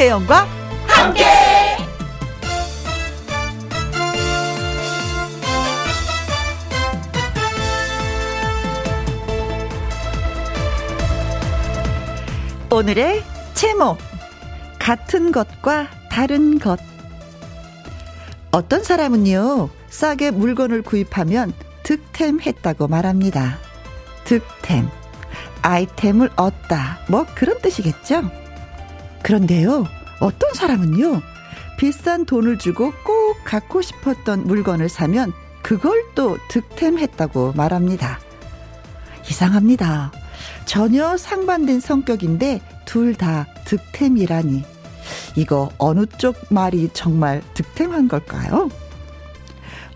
김혜영과 0.00 0.46
함께. 0.86 1.24
오늘의 12.72 13.22
제목 13.52 13.98
같은 14.78 15.32
것과 15.32 15.90
다른 16.10 16.58
것 16.58 16.80
어떤 18.52 18.82
사람은요 18.82 19.68
싸게 19.90 20.30
물건을 20.30 20.80
구입하면 20.80 21.52
득템했다고 21.82 22.88
말합니다. 22.88 23.58
득템 24.24 24.88
아이템을 25.60 26.30
얻다 26.36 27.00
뭐 27.10 27.26
그런 27.34 27.60
뜻이겠죠. 27.60 28.40
그런데요 29.22 29.86
어떤 30.20 30.54
사람은요 30.54 31.20
비싼 31.78 32.26
돈을 32.26 32.58
주고 32.58 32.92
꼭 33.04 33.36
갖고 33.44 33.80
싶었던 33.80 34.46
물건을 34.46 34.88
사면 34.88 35.32
그걸 35.62 36.04
또 36.14 36.36
득템했다고 36.48 37.54
말합니다. 37.56 38.18
이상합니다. 39.28 40.12
전혀 40.66 41.16
상반된 41.16 41.80
성격인데 41.80 42.60
둘 42.84 43.14
다 43.14 43.46
득템이라니. 43.64 44.62
이거 45.36 45.70
어느 45.78 46.04
쪽 46.18 46.36
말이 46.50 46.90
정말 46.92 47.42
득템한 47.54 48.08
걸까요? 48.08 48.68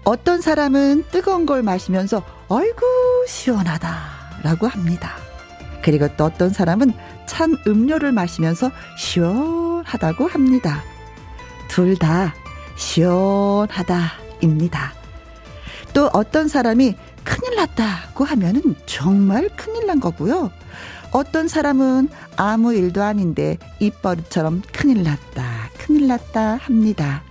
어떤 0.04 0.40
사람은 0.40 1.04
뜨거운 1.10 1.44
걸 1.44 1.62
마시면서 1.62 2.22
어이구 2.48 3.26
시원하다 3.28 4.40
라고 4.42 4.68
합니다. 4.68 5.12
그리고 5.82 6.08
또 6.16 6.24
어떤 6.24 6.50
사람은 6.50 6.92
찬 7.26 7.56
음료를 7.66 8.12
마시면서 8.12 8.70
시원하다고 8.96 10.28
합니다. 10.28 10.82
둘 11.68 11.96
다 11.96 12.34
시원하다입니다. 12.76 14.92
또 15.92 16.08
어떤 16.12 16.48
사람이 16.48 16.96
큰일 17.22 17.54
났다고 17.56 18.24
하면은 18.24 18.74
정말 18.86 19.48
큰일 19.56 19.86
난 19.86 20.00
거고요. 20.00 20.50
어떤 21.12 21.46
사람은 21.48 22.08
아무 22.36 22.74
일도 22.74 23.02
아닌데 23.02 23.56
입버릇처럼 23.78 24.62
큰일 24.72 25.04
났다, 25.04 25.70
큰일 25.78 26.08
났다 26.08 26.56
합니다. 26.56 27.22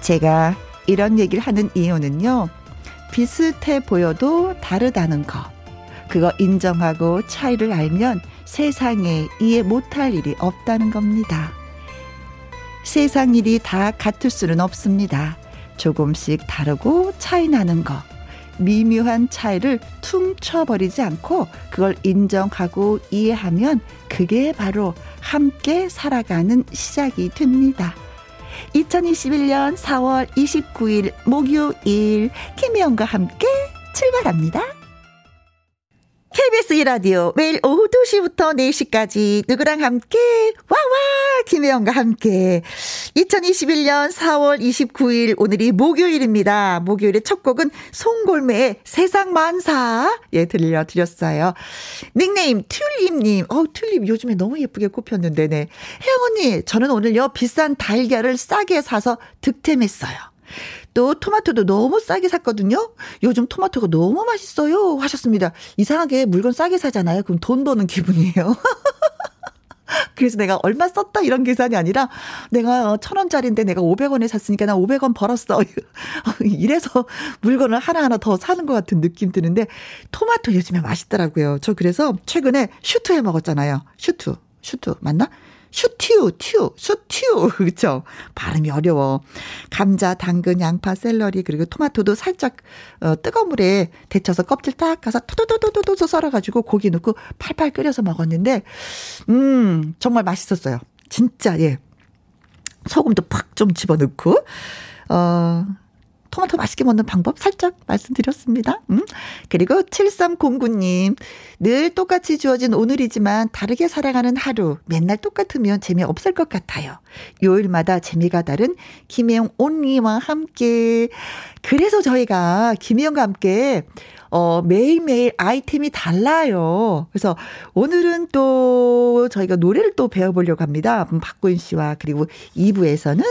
제가 0.00 0.56
이런 0.86 1.18
얘기를 1.18 1.44
하는 1.44 1.68
이유는요. 1.74 2.48
비슷해 3.12 3.80
보여도 3.80 4.58
다르다는 4.60 5.26
거. 5.26 5.38
그거 6.08 6.32
인정하고 6.38 7.26
차이를 7.26 7.74
알면 7.74 8.22
세상에 8.48 9.28
이해 9.40 9.62
못할 9.62 10.14
일이 10.14 10.34
없다는 10.38 10.90
겁니다. 10.90 11.52
세상 12.82 13.34
일이 13.34 13.60
다 13.62 13.90
같을 13.90 14.30
수는 14.30 14.58
없습니다. 14.58 15.36
조금씩 15.76 16.40
다르고 16.46 17.12
차이 17.18 17.46
나는 17.46 17.84
거. 17.84 17.94
미묘한 18.56 19.28
차이를 19.28 19.78
퉁쳐버리지 20.00 21.02
않고 21.02 21.46
그걸 21.70 21.94
인정하고 22.02 22.98
이해하면 23.10 23.80
그게 24.08 24.52
바로 24.52 24.94
함께 25.20 25.90
살아가는 25.90 26.64
시작이 26.72 27.28
됩니다. 27.28 27.94
2021년 28.74 29.76
4월 29.76 30.26
29일 30.30 31.12
목요일 31.26 32.30
김혜영과 32.56 33.04
함께 33.04 33.46
출발합니다. 33.94 34.77
KBS 36.38 36.74
이라디오 36.74 37.32
매일 37.34 37.58
오후 37.64 37.88
2시부터 37.88 38.56
4시까지 38.56 39.42
누구랑 39.48 39.82
함께 39.82 40.18
와와 40.68 41.42
김혜영과 41.46 41.90
함께 41.90 42.62
2021년 43.16 44.12
4월 44.12 44.60
29일 44.60 45.34
오늘이 45.36 45.72
목요일입니다. 45.72 46.78
목요일의 46.84 47.22
첫 47.22 47.42
곡은 47.42 47.72
송골매의 47.90 48.76
세상 48.84 49.32
만사 49.32 50.16
예 50.32 50.44
들려드렸어요. 50.44 51.54
닉네임 52.14 52.62
튤립님 52.68 53.46
어 53.48 53.64
튤립 53.72 54.06
요즘에 54.06 54.36
너무 54.36 54.60
예쁘게 54.60 54.86
꼽혔는데 54.86 55.48
네 55.48 55.56
혜영 55.56 56.20
언니 56.22 56.62
저는 56.62 56.92
오늘요 56.92 57.30
비싼 57.30 57.74
달걀을 57.74 58.36
싸게 58.36 58.82
사서 58.82 59.18
득템했어요. 59.40 60.16
또 60.98 61.14
토마토도 61.14 61.64
너무 61.64 62.00
싸게 62.00 62.28
샀거든요. 62.28 62.90
요즘 63.22 63.46
토마토가 63.46 63.86
너무 63.86 64.24
맛있어요. 64.24 64.96
하셨습니다. 64.96 65.52
이상하게 65.76 66.24
물건 66.24 66.50
싸게 66.50 66.76
사잖아요. 66.76 67.22
그럼 67.22 67.38
돈 67.40 67.62
버는 67.62 67.86
기분이에요. 67.86 68.56
그래서 70.16 70.36
내가 70.38 70.58
얼마 70.64 70.88
썼다 70.88 71.20
이런 71.20 71.44
계산이 71.44 71.76
아니라 71.76 72.08
내가 72.50 72.96
천 72.96 73.16
원짜리인데 73.16 73.62
내가 73.62 73.80
500원에 73.80 74.26
샀으니까 74.26 74.66
나 74.66 74.74
500원 74.74 75.14
벌었어. 75.14 75.60
이래서 76.42 77.06
물건을 77.42 77.78
하나하나 77.78 78.16
더 78.16 78.36
사는 78.36 78.66
것 78.66 78.72
같은 78.72 79.00
느낌 79.00 79.30
드는데 79.30 79.68
토마토 80.10 80.52
요즘에 80.52 80.80
맛있더라고요. 80.80 81.58
저 81.60 81.74
그래서 81.74 82.12
최근에 82.26 82.70
슈트 82.82 83.12
해 83.12 83.22
먹었잖아요. 83.22 83.84
슈트. 83.98 84.34
슈트 84.62 84.96
맞나? 84.98 85.30
슈튜, 85.70 86.32
튜, 86.38 86.70
슈튜. 86.76 87.48
그쵸? 87.56 88.02
발음이 88.34 88.70
어려워. 88.70 89.20
감자, 89.70 90.14
당근, 90.14 90.60
양파, 90.60 90.94
샐러리, 90.94 91.42
그리고 91.42 91.64
토마토도 91.64 92.14
살짝, 92.14 92.56
어, 93.00 93.14
뜨거운 93.20 93.48
물에 93.48 93.90
데쳐서 94.08 94.44
껍질 94.44 94.72
딱 94.74 95.00
가서 95.00 95.20
토도도도도도 95.20 96.06
썰어가지고 96.06 96.62
고기 96.62 96.90
넣고 96.90 97.14
팔팔 97.38 97.70
끓여서 97.70 98.02
먹었는데, 98.02 98.62
음, 99.28 99.94
정말 99.98 100.24
맛있었어요. 100.24 100.78
진짜, 101.08 101.58
예. 101.60 101.78
소금도 102.86 103.22
팍 103.28 103.56
좀 103.56 103.74
집어넣고, 103.74 104.36
어, 105.08 105.66
토마토 106.30 106.56
맛있게 106.56 106.84
먹는 106.84 107.06
방법 107.06 107.38
살짝 107.38 107.74
말씀드렸습니다. 107.86 108.80
음? 108.90 109.04
그리고 109.48 109.82
7309님, 109.82 111.16
늘 111.60 111.90
똑같이 111.94 112.38
주어진 112.38 112.74
오늘이지만 112.74 113.48
다르게 113.52 113.88
살아가는 113.88 114.36
하루, 114.36 114.78
맨날 114.86 115.16
똑같으면 115.16 115.80
재미없을 115.80 116.32
것 116.32 116.48
같아요. 116.48 116.98
요일마다 117.42 117.98
재미가 117.98 118.42
다른 118.42 118.76
김혜영 119.08 119.50
온리와 119.58 120.18
함께. 120.18 121.08
그래서 121.62 122.02
저희가 122.02 122.74
김혜영과 122.78 123.22
함께 123.22 123.84
어, 124.30 124.62
매일매일 124.62 125.32
아이템이 125.38 125.90
달라요. 125.90 127.06
그래서 127.12 127.36
오늘은 127.74 128.28
또 128.32 129.28
저희가 129.30 129.56
노래를 129.56 129.94
또 129.96 130.08
배워보려고 130.08 130.62
합니다. 130.62 131.08
음, 131.12 131.20
박구인 131.20 131.56
씨와 131.56 131.96
그리고 131.98 132.26
2부에서는 132.56 133.24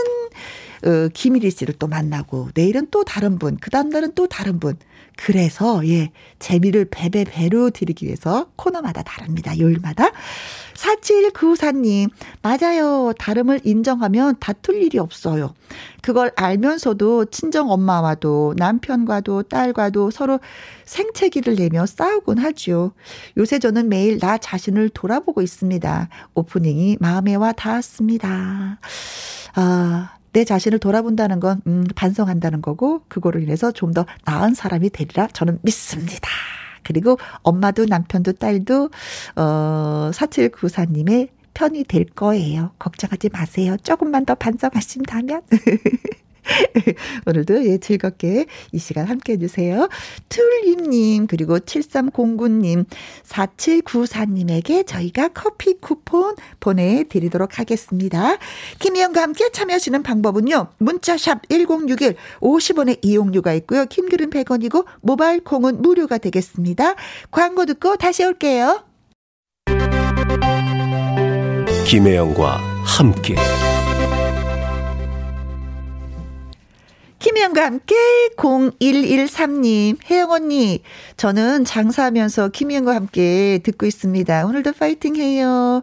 어, 0.84 1.08
김일희 1.12 1.50
씨를 1.50 1.74
또 1.78 1.86
만나고 1.86 2.50
내일은 2.54 2.88
또 2.90 3.04
다른 3.04 3.38
분, 3.38 3.56
그 3.60 3.70
다음 3.70 3.88
날은 3.88 4.12
또 4.14 4.26
다른 4.26 4.60
분. 4.60 4.76
그래서 5.18 5.84
예 5.88 6.12
재미를 6.38 6.86
배배 6.88 7.24
배로 7.24 7.70
드리기 7.70 8.06
위해서 8.06 8.46
코너마다 8.54 9.02
다릅니다. 9.02 9.58
요일마다 9.58 10.12
4794님 10.74 12.08
맞아요. 12.40 13.12
다름을 13.18 13.62
인정하면 13.64 14.36
다툴 14.38 14.76
일이 14.76 14.98
없어요. 14.98 15.54
그걸 16.02 16.30
알면서도 16.36 17.26
친정 17.26 17.72
엄마와도 17.72 18.54
남편과도 18.56 19.42
딸과도 19.44 20.12
서로 20.12 20.38
생채기를 20.84 21.56
내며 21.56 21.84
싸우곤 21.84 22.38
하죠. 22.38 22.92
요새 23.36 23.58
저는 23.58 23.88
매일 23.88 24.18
나 24.20 24.38
자신을 24.38 24.90
돌아보고 24.90 25.42
있습니다. 25.42 26.08
오프닝이 26.34 26.98
마음에 27.00 27.34
와 27.34 27.50
닿았습니다. 27.50 28.78
아, 29.56 30.17
내 30.38 30.44
자신을 30.44 30.78
돌아본다는 30.78 31.40
건, 31.40 31.60
음, 31.66 31.84
반성한다는 31.96 32.62
거고, 32.62 33.02
그거로 33.08 33.40
인해서 33.40 33.72
좀 33.72 33.88
더 33.92 34.04
나은 34.24 34.54
사람이 34.54 34.90
되리라 34.90 35.26
저는 35.32 35.58
믿습니다. 35.62 36.28
그리고 36.84 37.18
엄마도 37.42 37.86
남편도 37.86 38.32
딸도, 38.34 38.90
어, 39.36 40.10
4794님의 40.12 41.30
편이 41.54 41.84
될 41.84 42.04
거예요. 42.04 42.70
걱정하지 42.78 43.30
마세요. 43.30 43.76
조금만 43.82 44.24
더 44.26 44.34
반성하신다면. 44.36 45.40
오늘도 47.26 47.66
예, 47.66 47.78
즐겁게 47.78 48.46
이 48.72 48.78
시간 48.78 49.06
함께 49.06 49.34
해주세요. 49.34 49.88
툴님님, 50.28 51.26
그리고 51.26 51.58
7309님, 51.58 52.86
4794님에게 53.24 54.86
저희가 54.86 55.28
커피 55.28 55.74
쿠폰 55.74 56.36
보내드리도록 56.60 57.58
하겠습니다. 57.58 58.36
김희영과 58.78 59.22
함께 59.22 59.50
참여하시는 59.50 60.02
방법은요, 60.02 60.68
문자샵 60.78 61.48
1061, 61.48 62.16
50원의 62.40 62.98
이용료가 63.02 63.52
있고요. 63.54 63.86
킴글은 63.86 64.30
100원이고, 64.30 64.86
모바일 65.00 65.42
콩은 65.42 65.82
무료가 65.82 66.18
되겠습니다. 66.18 66.94
광고 67.30 67.64
듣고 67.66 67.96
다시 67.96 68.24
올게요. 68.24 68.84
김혜영과 71.86 72.58
함께. 72.84 73.36
김혜영과 77.18 77.64
함께 77.64 77.96
0113님, 78.36 79.98
혜영 80.08 80.30
언니, 80.30 80.82
저는 81.16 81.64
장사하면서 81.64 82.50
김혜영과 82.50 82.94
함께 82.94 83.58
듣고 83.64 83.86
있습니다. 83.86 84.46
오늘도 84.46 84.72
파이팅 84.74 85.16
해요. 85.16 85.82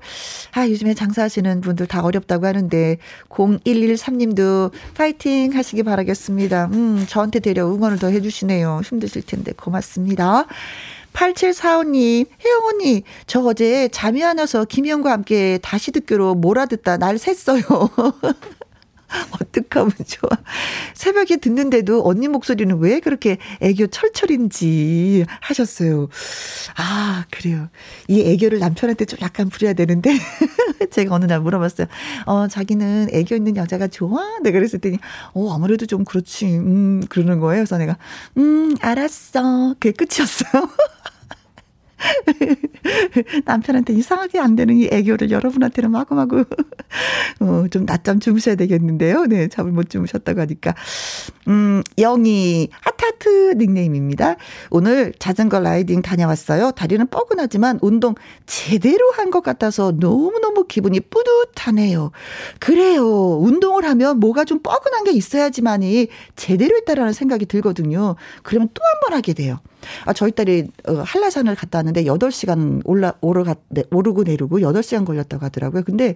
아, 0.54 0.70
요즘에 0.70 0.94
장사하시는 0.94 1.60
분들 1.60 1.88
다 1.88 2.04
어렵다고 2.04 2.46
하는데, 2.46 2.98
0113님도 3.28 4.72
파이팅 4.94 5.54
하시기 5.54 5.84
바라겠습니다. 5.84 6.70
음, 6.72 7.06
저한테 7.10 7.42
되려 7.42 7.68
응원을 7.68 8.00
더 8.00 8.08
해주시네요. 8.08 8.82
힘드실 8.86 9.24
텐데, 9.24 9.52
고맙습니다. 9.52 10.46
8745님, 11.12 12.28
혜영 12.46 12.66
언니, 12.66 13.04
저 13.28 13.42
어제 13.42 13.90
잠이 13.90 14.24
안 14.24 14.40
와서 14.40 14.64
김희영과 14.64 15.12
함께 15.12 15.60
다시 15.62 15.92
듣기로 15.92 16.36
몰아듣다 16.36 16.96
날 16.98 17.16
샜어요. 17.16 18.36
어떡하면 19.32 19.92
좋아. 20.08 20.30
새벽에 20.94 21.38
듣는데도 21.38 22.02
언니 22.06 22.28
목소리는 22.28 22.78
왜 22.80 23.00
그렇게 23.00 23.38
애교 23.62 23.88
철철인지 23.88 25.26
하셨어요. 25.42 26.10
아, 26.78 27.26
그래요. 27.32 27.70
이 28.08 28.22
애교를 28.22 28.60
남편한테 28.60 29.06
좀 29.06 29.20
약간 29.22 29.50
부려야 29.50 29.74
되는데. 29.74 30.18
제가 30.92 31.16
어느 31.16 31.26
날 31.26 31.40
물어봤어요. 31.42 31.88
어, 32.26 32.48
자기는 32.48 33.10
애교 33.12 33.36
있는 33.36 33.56
여자가 33.58 33.88
좋아? 33.88 34.22
내가 34.44 34.60
그랬을 34.60 34.80
때니, 34.80 34.98
어, 35.34 35.54
아무래도 35.54 35.86
좀 35.86 36.04
그렇지. 36.06 36.46
음, 36.46 37.02
그러는 37.10 37.40
거예요. 37.40 37.62
그래서 37.64 37.78
내가, 37.78 37.98
음, 38.38 38.76
알았어. 38.82 39.76
그게 39.80 39.92
끝이었어요. 39.92 40.70
남편한테 43.46 43.94
이상하게 43.94 44.40
안 44.40 44.56
되는 44.56 44.76
이 44.78 44.88
애교를 44.92 45.32
여러분한테는 45.32 45.92
마구마구 45.92 46.46
어, 47.42 47.66
좀 47.72 47.86
낮잠 47.86 48.20
주무셔야 48.20 48.56
되겠는데요. 48.56 49.26
네, 49.26 49.48
잠을 49.48 49.72
못 49.72 49.90
주무셨다고 49.90 50.40
하니까. 50.42 50.74
음, 51.48 51.84
영희 52.00 52.70
하타트 52.72 53.54
닉네임입니다. 53.58 54.36
오늘 54.70 55.14
자전거 55.20 55.60
라이딩 55.60 56.02
다녀왔어요. 56.02 56.72
다리는 56.72 57.06
뻐근하지만 57.08 57.80
운동 57.82 58.16
제대로 58.46 59.12
한 59.12 59.26
것 59.26 59.42
같아서 59.42 59.92
너무너무 59.92 60.66
기분이 60.68 61.00
뿌듯하네요. 61.00 62.12
그래요. 62.60 63.38
운동을 63.40 63.84
하면 63.84 64.20
뭐가 64.20 64.46
좀 64.46 64.60
뻐근한 64.62 65.04
게 65.04 65.12
있어야지만이 65.12 66.08
제대로 66.36 66.78
했다라는 66.78 67.12
생각이 67.12 67.48
들거든요. 67.48 68.16
그러면 68.44 68.70
또 68.74 68.82
한 68.86 69.00
번 69.02 69.14
하게 69.18 69.34
돼요. 69.34 69.60
아, 70.06 70.14
저희 70.14 70.32
딸이 70.32 70.68
어, 70.88 70.94
한라산을 71.06 71.56
갔다 71.56 71.80
왔는데 71.80 72.04
8시간 72.04 72.82
올라, 72.86 73.14
오르가, 73.22 73.56
네, 73.70 73.84
오르고 73.92 74.24
내리고 74.24 74.60
8시간 74.60 75.06
걸렸다고 75.06 75.46
하더라고요. 75.46 75.84
근데 75.84 76.16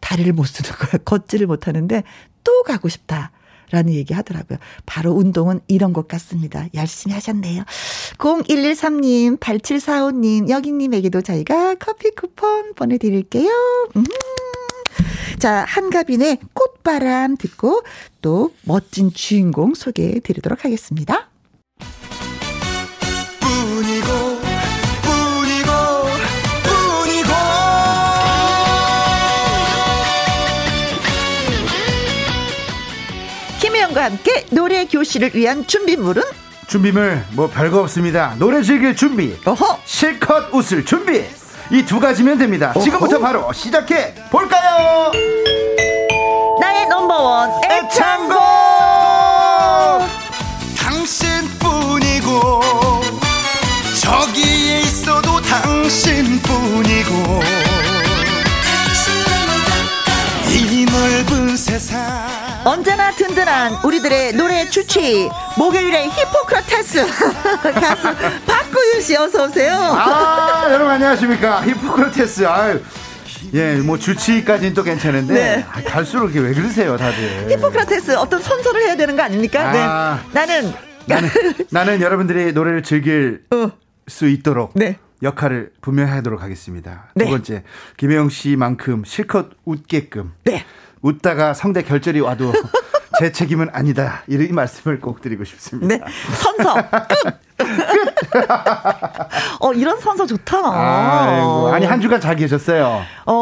다리를 0.00 0.32
못 0.32 0.44
쓰는 0.44 0.70
거야. 0.78 1.00
걷지를 1.04 1.46
못 1.46 1.68
하는데 1.68 2.02
또 2.44 2.62
가고 2.62 2.88
싶다. 2.88 3.32
라는 3.72 3.94
얘기 3.94 4.14
하더라고요. 4.14 4.58
바로 4.86 5.10
운동은 5.10 5.60
이런 5.66 5.92
것 5.92 6.06
같습니다. 6.06 6.68
열심히 6.74 7.14
하셨네요. 7.14 7.64
0113님, 8.18 9.40
8745님, 9.40 10.48
여기님에게도 10.48 11.20
저희가 11.22 11.74
커피 11.74 12.10
쿠폰 12.12 12.74
보내드릴게요. 12.74 13.50
음. 13.96 14.04
자, 15.38 15.64
한가빈의 15.68 16.38
꽃바람 16.54 17.36
듣고 17.36 17.82
또 18.22 18.52
멋진 18.62 19.12
주인공 19.12 19.74
소개해 19.74 20.20
드리도록 20.20 20.64
하겠습니다. 20.64 21.28
함께 34.06 34.46
노래 34.52 34.84
교실을 34.86 35.32
위한 35.34 35.66
준비물은 35.66 36.22
준비물 36.68 37.24
뭐 37.32 37.48
별거 37.48 37.80
없습니다. 37.80 38.36
노래 38.38 38.62
즐길 38.62 38.94
준비. 38.94 39.36
어허. 39.44 39.80
실컷 39.84 40.54
웃을 40.54 40.84
준비. 40.84 41.24
이 41.72 41.82
두 41.84 41.98
가지면 41.98 42.38
됩니다. 42.38 42.70
어허. 42.76 42.84
지금부터 42.84 43.18
바로 43.18 43.52
시작해 43.52 44.14
볼까요? 44.30 45.10
나의 46.60 46.86
넘버원 46.86 47.50
애창곡. 47.68 48.38
당신뿐이고 50.78 52.60
저기에 54.00 54.82
있어도 54.82 55.40
당신뿐이고 55.40 57.40
언제나 62.66 63.12
든든한 63.12 63.84
우리들의 63.84 64.32
노래 64.32 64.68
주치 64.68 65.28
목요일에 65.56 66.08
히포크라테스 66.08 67.06
가수 67.80 68.08
박구윤 68.44 69.00
씨 69.00 69.16
어서 69.16 69.44
오세요. 69.44 69.72
아 69.72 70.66
여러분 70.68 70.90
안녕하십니까 70.94 71.62
히포크라테스 71.64 72.44
아유. 72.44 72.80
예, 73.54 73.76
뭐 73.76 73.96
주치까지는 73.96 74.74
또 74.74 74.82
괜찮은데 74.82 75.32
네. 75.32 75.66
아, 75.70 75.80
갈수록 75.84 76.24
이렇게 76.34 76.40
왜 76.40 76.52
그러세요, 76.54 76.96
다들? 76.96 77.52
히포크라테스 77.52 78.16
어떤 78.16 78.42
선서를 78.42 78.82
해야 78.82 78.96
되는 78.96 79.14
거 79.14 79.22
아닙니까? 79.22 79.70
네. 79.70 79.78
아, 79.80 80.20
네. 80.32 80.34
나는 80.34 80.72
나는 81.06 81.28
나는 81.70 82.00
여러분들이 82.00 82.52
노래를 82.52 82.82
즐길 82.82 83.44
어. 83.52 83.70
수 84.08 84.26
있도록 84.26 84.72
네. 84.74 84.98
역할을 85.22 85.70
분명히 85.80 86.10
하도록 86.10 86.42
하겠습니다. 86.42 87.10
네. 87.14 87.26
두 87.26 87.30
번째, 87.30 87.62
김혜영 87.96 88.28
씨만큼 88.28 89.04
실컷 89.06 89.50
웃게끔. 89.64 90.32
네. 90.42 90.64
웃다가 91.06 91.54
성대 91.54 91.82
결절이 91.82 92.20
와도 92.20 92.52
제 93.18 93.32
책임은 93.32 93.70
아니다. 93.72 94.22
이런 94.26 94.54
말씀을 94.54 95.00
꼭 95.00 95.22
드리고 95.22 95.44
싶습니다. 95.44 96.04
네. 96.04 96.12
선서 96.34 96.74
끝. 97.08 97.34
어, 99.60 99.72
이런 99.72 99.98
선서 100.00 100.26
좋다. 100.26 100.58
아이고, 100.58 101.68
아니, 101.68 101.86
한 101.86 102.00
주간 102.00 102.20
잘 102.20 102.36
계셨어요? 102.36 103.02
어, 103.24 103.32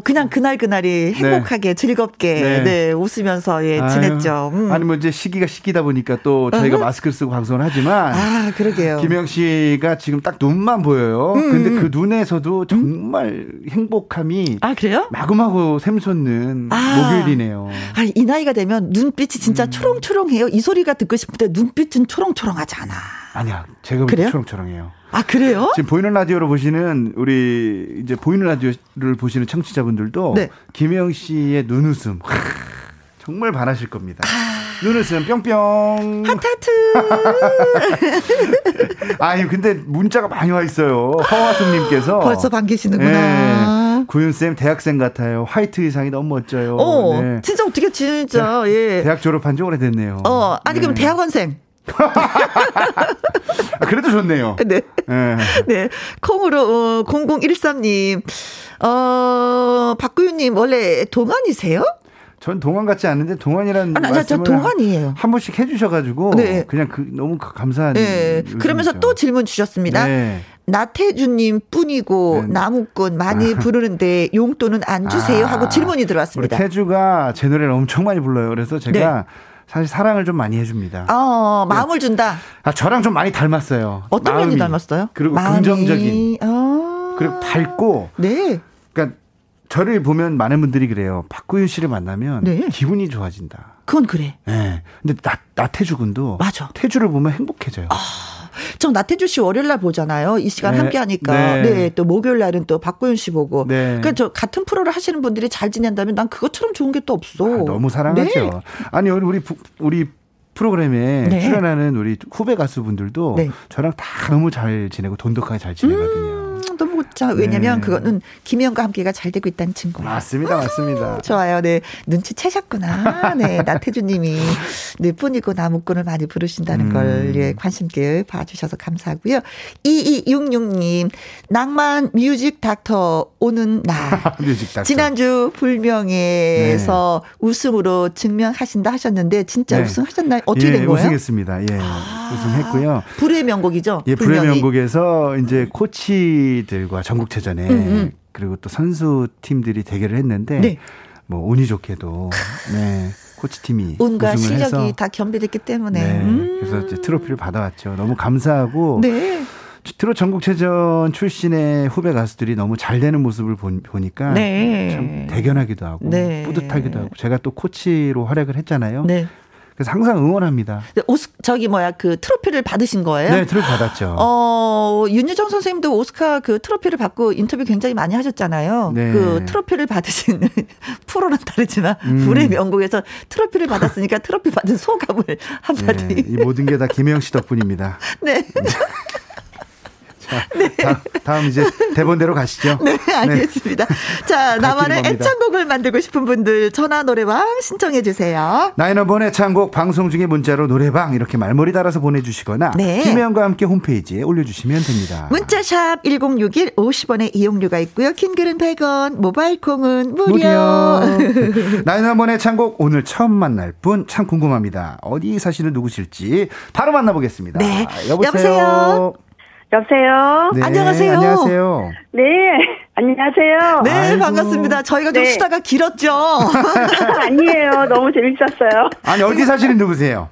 그냥 0.00 0.28
그날 0.28 0.56
그날이 0.56 0.88
네. 0.88 1.12
행복하게, 1.12 1.70
네. 1.70 1.74
즐겁게, 1.74 2.34
네. 2.34 2.62
네, 2.62 2.92
웃으면서, 2.92 3.64
예, 3.64 3.80
지냈죠. 3.88 4.50
음. 4.52 4.72
아니, 4.72 4.84
뭐, 4.84 4.94
이제 4.94 5.10
시기가 5.10 5.46
시기다 5.46 5.82
보니까 5.82 6.18
또 6.22 6.50
저희가 6.50 6.76
uh-huh. 6.76 6.84
마스크를 6.84 7.12
쓰고 7.12 7.30
방송을 7.30 7.64
하지만. 7.64 8.14
아, 8.14 8.52
그러게요. 8.56 8.98
김영 9.00 9.26
씨가 9.26 9.98
지금 9.98 10.20
딱 10.20 10.36
눈만 10.40 10.82
보여요. 10.82 11.34
음, 11.34 11.50
근데 11.50 11.70
음. 11.70 11.80
그 11.80 11.88
눈에서도 11.96 12.66
정말 12.66 13.26
음? 13.26 13.62
행복함이. 13.68 14.58
아, 14.60 14.74
그래요? 14.74 15.08
마구마구 15.10 15.78
샘솟는 15.80 16.68
아. 16.70 16.96
목요일이네요. 16.96 17.68
아, 17.96 18.06
이 18.14 18.24
나이가 18.24 18.52
되면 18.52 18.90
눈빛이 18.92 19.28
진짜 19.28 19.64
음. 19.64 19.70
초롱초롱해요. 19.70 20.48
이 20.48 20.60
소리가 20.60 20.94
듣고 20.94 21.16
싶을 21.16 21.36
때 21.36 21.48
눈빛은 21.50 22.06
초롱초롱하지 22.06 22.74
않아. 22.76 22.94
아니야. 23.34 23.64
제가 23.82 24.06
그래요? 24.06 24.28
초롱초롱해요. 24.30 25.01
아, 25.12 25.22
그래요? 25.22 25.70
지금 25.74 25.88
보이는 25.88 26.12
라디오로 26.12 26.48
보시는 26.48 27.12
우리 27.16 28.00
이제 28.02 28.16
보이는 28.16 28.46
라디오를 28.46 29.14
보시는 29.18 29.46
청취자분들도 29.46 30.32
네. 30.36 30.48
김혜영 30.72 31.12
씨의 31.12 31.64
눈웃음 31.66 32.18
정말 33.18 33.52
반하실 33.52 33.90
겁니다. 33.90 34.24
아. 34.26 34.62
눈웃음 34.82 35.24
뿅뿅. 35.26 36.24
하타트. 36.26 36.70
아니 39.20 39.46
근데 39.46 39.74
문자가 39.74 40.26
많이 40.26 40.50
와 40.50 40.62
있어요. 40.62 41.12
허화숙님께서 41.30 42.18
벌써 42.18 42.48
반기시는구나. 42.48 43.10
네. 44.00 44.04
구윤쌤 44.08 44.56
대학생 44.56 44.98
같아요. 44.98 45.44
화이트 45.48 45.80
의상이 45.82 46.10
너무 46.10 46.28
멋져요. 46.30 46.76
어, 46.76 47.22
네. 47.22 47.40
진짜 47.42 47.64
어떻게 47.64 47.90
진짜 47.92 48.64
예. 48.66 49.02
대학 49.04 49.22
졸업한 49.22 49.56
지 49.56 49.62
오래됐네요. 49.62 50.22
어, 50.26 50.56
아니 50.64 50.80
그럼 50.80 50.94
네. 50.94 51.02
대학원생. 51.02 51.56
아, 53.80 53.86
그래도 53.86 54.10
좋네요. 54.10 54.56
네. 54.66 54.82
네. 55.06 55.36
네. 55.66 55.88
콩으로, 56.20 56.60
어, 56.60 57.04
0013님. 57.04 58.22
어, 58.84 59.94
박구윤 59.98 60.36
님, 60.36 60.56
원래 60.56 61.04
동안이세요? 61.06 61.84
전 62.40 62.58
동안 62.58 62.86
같지 62.86 63.06
않은데 63.06 63.36
동안이라는 63.36 63.96
아, 63.96 64.00
말씀을 64.00 64.24
저 64.24 64.42
동안이에요. 64.42 65.14
한 65.16 65.30
번씩 65.30 65.60
해주셔가지고 65.60 66.34
네. 66.34 66.64
그냥 66.66 66.88
그 66.88 67.06
너무 67.12 67.38
감사한. 67.38 67.92
네. 67.94 68.42
그러면서 68.58 68.94
또 68.94 69.14
질문 69.14 69.44
주셨습니다. 69.44 70.06
네. 70.06 70.40
나태주님 70.66 71.60
뿐이고 71.70 72.42
네. 72.46 72.52
나무꾼 72.52 73.16
많이 73.16 73.54
아. 73.54 73.58
부르는데 73.58 74.28
용돈은 74.34 74.80
안 74.86 75.08
주세요 75.08 75.46
하고 75.46 75.66
아. 75.66 75.68
질문이 75.68 76.04
들어왔습니다. 76.06 76.56
태주가 76.56 77.32
제 77.36 77.46
노래를 77.46 77.72
엄청 77.72 78.04
많이 78.04 78.18
불러요. 78.18 78.48
그래서 78.48 78.80
제가 78.80 79.14
네. 79.20 79.24
사실 79.72 79.88
사랑을 79.88 80.26
좀 80.26 80.36
많이 80.36 80.58
해줍니다. 80.58 81.06
어, 81.08 81.64
마음을 81.64 81.98
준다. 81.98 82.36
아, 82.62 82.72
저랑 82.72 83.02
좀 83.02 83.14
많이 83.14 83.32
닮았어요. 83.32 84.02
어떤. 84.10 84.36
면이 84.36 84.58
닮았어요? 84.58 85.08
그리고 85.14 85.34
마음이. 85.34 85.66
긍정적인. 85.66 86.38
어. 86.42 87.14
그리고 87.16 87.40
밝고. 87.40 88.10
네. 88.16 88.60
그러니까 88.92 89.16
저를 89.70 90.02
보면 90.02 90.36
많은 90.36 90.60
분들이 90.60 90.88
그래요. 90.88 91.24
박구윤 91.30 91.68
씨를 91.68 91.88
만나면 91.88 92.44
네. 92.44 92.68
기분이 92.70 93.08
좋아진다. 93.08 93.76
그건 93.86 94.04
그래. 94.04 94.36
네. 94.44 94.82
근데 95.00 95.14
나, 95.22 95.38
나태주 95.54 95.96
군도 95.96 96.36
맞아. 96.36 96.68
태주를 96.74 97.08
보면 97.08 97.32
행복해져요. 97.32 97.86
아. 97.88 98.41
저 98.78 98.90
나태주 98.90 99.26
씨 99.26 99.40
월요일 99.40 99.68
날 99.68 99.78
보잖아요. 99.78 100.38
이 100.38 100.48
시간 100.48 100.72
네. 100.72 100.78
함께 100.78 100.98
하니까. 100.98 101.56
네. 101.56 101.62
네. 101.62 101.90
또 101.94 102.04
목요일 102.04 102.38
날은 102.38 102.64
또 102.66 102.78
박구윤 102.78 103.16
씨 103.16 103.30
보고. 103.30 103.66
네. 103.68 103.84
그러니까 104.00 104.12
저 104.12 104.32
같은 104.32 104.64
프로를 104.64 104.92
하시는 104.92 105.20
분들이 105.20 105.48
잘 105.48 105.70
지낸다면 105.70 106.14
난 106.14 106.28
그것처럼 106.28 106.72
좋은 106.74 106.90
게 106.92 107.02
또 107.04 107.14
없어. 107.14 107.44
아, 107.44 107.56
너무 107.64 107.90
사랑하죠. 107.90 108.30
네. 108.40 108.50
아니 108.92 109.10
우리 109.10 109.40
우리 109.80 110.06
프로그램에 110.54 111.28
네. 111.28 111.40
출연하는 111.40 111.96
우리 111.96 112.16
후배 112.30 112.54
가수분들도 112.54 113.34
네. 113.38 113.50
저랑 113.70 113.92
다 113.96 114.06
너무 114.30 114.50
잘 114.52 114.88
지내고 114.90 115.16
돈독하게 115.16 115.58
잘 115.58 115.74
지내거든요. 115.74 116.12
음, 116.14 116.41
너무 116.76 117.04
자 117.14 117.28
왜냐면 117.28 117.80
네. 117.80 117.86
그거는 117.86 118.20
김희영과 118.44 118.82
함께가 118.84 119.12
잘 119.12 119.30
되고 119.32 119.48
있다는 119.48 119.74
증거예요. 119.74 120.08
맞습니다, 120.08 120.56
맞습니다. 120.56 121.18
좋아요, 121.22 121.60
네 121.60 121.80
눈치 122.06 122.34
채셨구나. 122.34 123.34
네 123.34 123.62
나태주 123.62 124.02
님이 124.02 124.38
뿐이고 124.98 125.52
나무꾼을 125.54 126.04
많이 126.04 126.26
부르신다는 126.26 126.86
음. 126.86 126.92
걸 126.92 127.32
예, 127.36 127.52
관심 127.54 127.86
있게 127.86 128.24
봐주셔서 128.26 128.76
감사하고요. 128.76 129.40
2266님 129.84 131.10
낭만 131.48 132.10
뮤직 132.12 132.60
닥터 132.60 133.26
오는 133.38 133.82
날 133.82 133.96
뮤직 134.40 134.66
닥터. 134.72 134.84
지난주 134.84 135.50
불명에서 135.54 137.22
네. 137.24 137.36
우승으로 137.40 138.10
증명하신다 138.14 138.92
하셨는데 138.92 139.44
진짜 139.44 139.78
네. 139.78 139.84
우승하셨나요? 139.84 140.40
어떻게 140.46 140.68
예, 140.68 140.72
된 140.72 140.86
거예요? 140.86 140.98
우승했습니다. 141.00 141.62
예, 141.62 141.66
아, 141.80 142.30
우승했고요. 142.34 143.02
불후의 143.18 143.42
명곡이죠. 143.44 144.02
예, 144.06 144.14
불후의 144.14 144.42
명곡에서 144.42 145.36
이제 145.38 145.68
코치 145.72 146.61
들과 146.66 147.02
전국체전에 147.02 147.68
음, 147.68 147.76
음. 147.76 148.10
그리고 148.32 148.56
또 148.56 148.68
선수 148.68 149.28
팀들이 149.42 149.82
대결을 149.82 150.16
했는데 150.16 150.60
네. 150.60 150.78
뭐 151.26 151.46
운이 151.48 151.66
좋게도 151.66 152.30
네. 152.72 153.08
코치팀이 153.36 153.96
운과 153.98 154.36
실력이 154.36 154.62
해서. 154.62 154.92
다 154.92 155.08
겸비됐기 155.08 155.58
때문에 155.58 156.00
네, 156.00 156.20
음. 156.20 156.58
그래서 156.60 156.86
이제 156.86 156.96
트로피를 157.00 157.36
받아왔죠. 157.36 157.96
너무 157.96 158.14
감사하고 158.14 159.00
네. 159.02 159.42
트롯 159.98 160.16
전국체전 160.16 161.12
출신의 161.12 161.88
후배 161.88 162.12
가수들이 162.12 162.54
너무 162.54 162.76
잘 162.76 163.00
되는 163.00 163.20
모습을 163.20 163.56
보, 163.56 163.98
니까 163.98 164.32
네. 164.32 164.90
참 164.92 165.26
대견하기도 165.28 165.84
하고 165.84 166.08
네. 166.08 166.44
뿌듯하기도 166.44 166.98
하고 166.98 167.08
제가 167.16 167.38
또 167.38 167.50
코치로 167.50 168.24
활약을 168.24 168.56
했잖아요. 168.56 169.04
네. 169.72 169.76
그래서 169.76 169.90
항상 169.90 170.18
응원합니다. 170.18 170.82
오스 171.06 171.28
저기 171.42 171.66
뭐야 171.68 171.92
그 171.92 172.18
트로피를 172.20 172.60
받으신 172.62 173.04
거예요? 173.04 173.30
네, 173.34 173.46
트로피 173.46 173.66
받았죠. 173.66 174.16
어 174.18 175.06
윤여정 175.08 175.48
선생님도 175.48 175.96
오스카 175.96 176.40
그 176.40 176.58
트로피를 176.58 176.98
받고 176.98 177.32
인터뷰 177.32 177.64
굉장히 177.64 177.94
많이 177.94 178.14
하셨잖아요. 178.14 178.92
네. 178.94 179.12
그 179.12 179.44
트로피를 179.46 179.86
받으신 179.86 180.40
프로는 181.06 181.38
다르지만 181.46 181.96
음. 182.04 182.24
불의 182.26 182.48
명곡에서 182.48 183.02
트로피를 183.30 183.66
받았으니까 183.66 184.18
트로피 184.18 184.50
받은 184.50 184.76
소감을 184.76 185.24
한마디. 185.62 186.06
네, 186.06 186.24
이 186.26 186.36
모든 186.36 186.66
게 186.66 186.76
다 186.76 186.86
김혜영 186.86 187.20
씨 187.20 187.30
덕분입니다. 187.32 187.98
네. 188.22 188.44
네. 190.56 190.68
다 191.24 191.40
음, 191.40 191.46
이제 191.46 191.64
대본대로 191.94 192.34
가시죠. 192.34 192.78
네, 192.84 192.98
알겠습니다. 193.14 193.86
네. 193.86 193.94
자, 194.26 194.56
나만의 194.56 195.02
애창곡을 195.06 195.64
만들고 195.66 196.00
싶은 196.00 196.24
분들 196.24 196.70
전화 196.72 197.02
노래방 197.02 197.46
신청해 197.60 198.02
주세요. 198.02 198.72
나인원번 198.76 199.22
애창곡 199.22 199.70
방송 199.70 200.10
중에 200.10 200.26
문자로 200.26 200.66
노래방 200.66 201.14
이렇게 201.14 201.36
말머리 201.36 201.72
달아서 201.72 202.00
보내주시거나 202.00 202.72
네. 202.76 203.02
김혜영과 203.02 203.42
함께 203.42 203.64
홈페이지에 203.64 204.22
올려주시면 204.22 204.82
됩니다. 204.82 205.28
문자샵 205.30 206.04
1061 206.04 206.76
50원의 206.76 207.30
이용료가 207.34 207.78
있고요. 207.80 208.12
킹글은 208.12 208.58
100원, 208.58 209.16
모바일 209.16 209.60
콩은 209.60 210.14
무료. 210.14 210.32
무료. 210.32 210.52
나인원번 211.84 212.30
애창곡 212.30 212.76
오늘 212.78 213.04
처음 213.04 213.32
만날 213.32 213.72
분 213.80 214.02
참 214.12 214.26
궁금합니다. 214.26 214.98
어디 215.00 215.38
사시는 215.38 215.72
누구실지 215.72 216.48
바로 216.72 216.92
만나보겠습니다. 216.92 217.58
네. 217.58 217.86
여보세요. 218.08 218.26
여보세요. 218.26 219.14
여보세요. 219.72 220.50
네, 220.54 220.62
안녕하세요. 220.64 221.12
안녕하세요. 221.14 221.92
네, 222.12 222.22
안녕하세요. 222.94 223.80
네, 223.84 223.90
아이고. 223.90 224.18
반갑습니다. 224.22 224.82
저희가 224.82 225.12
좀 225.12 225.22
네. 225.22 225.30
수다가 225.30 225.60
길었죠. 225.60 226.10
아니에요. 227.20 227.86
너무 227.88 228.12
재밌었어요. 228.12 228.90
아니 229.04 229.22
어디 229.22 229.44
사시는 229.46 229.78
누구세요? 229.78 230.28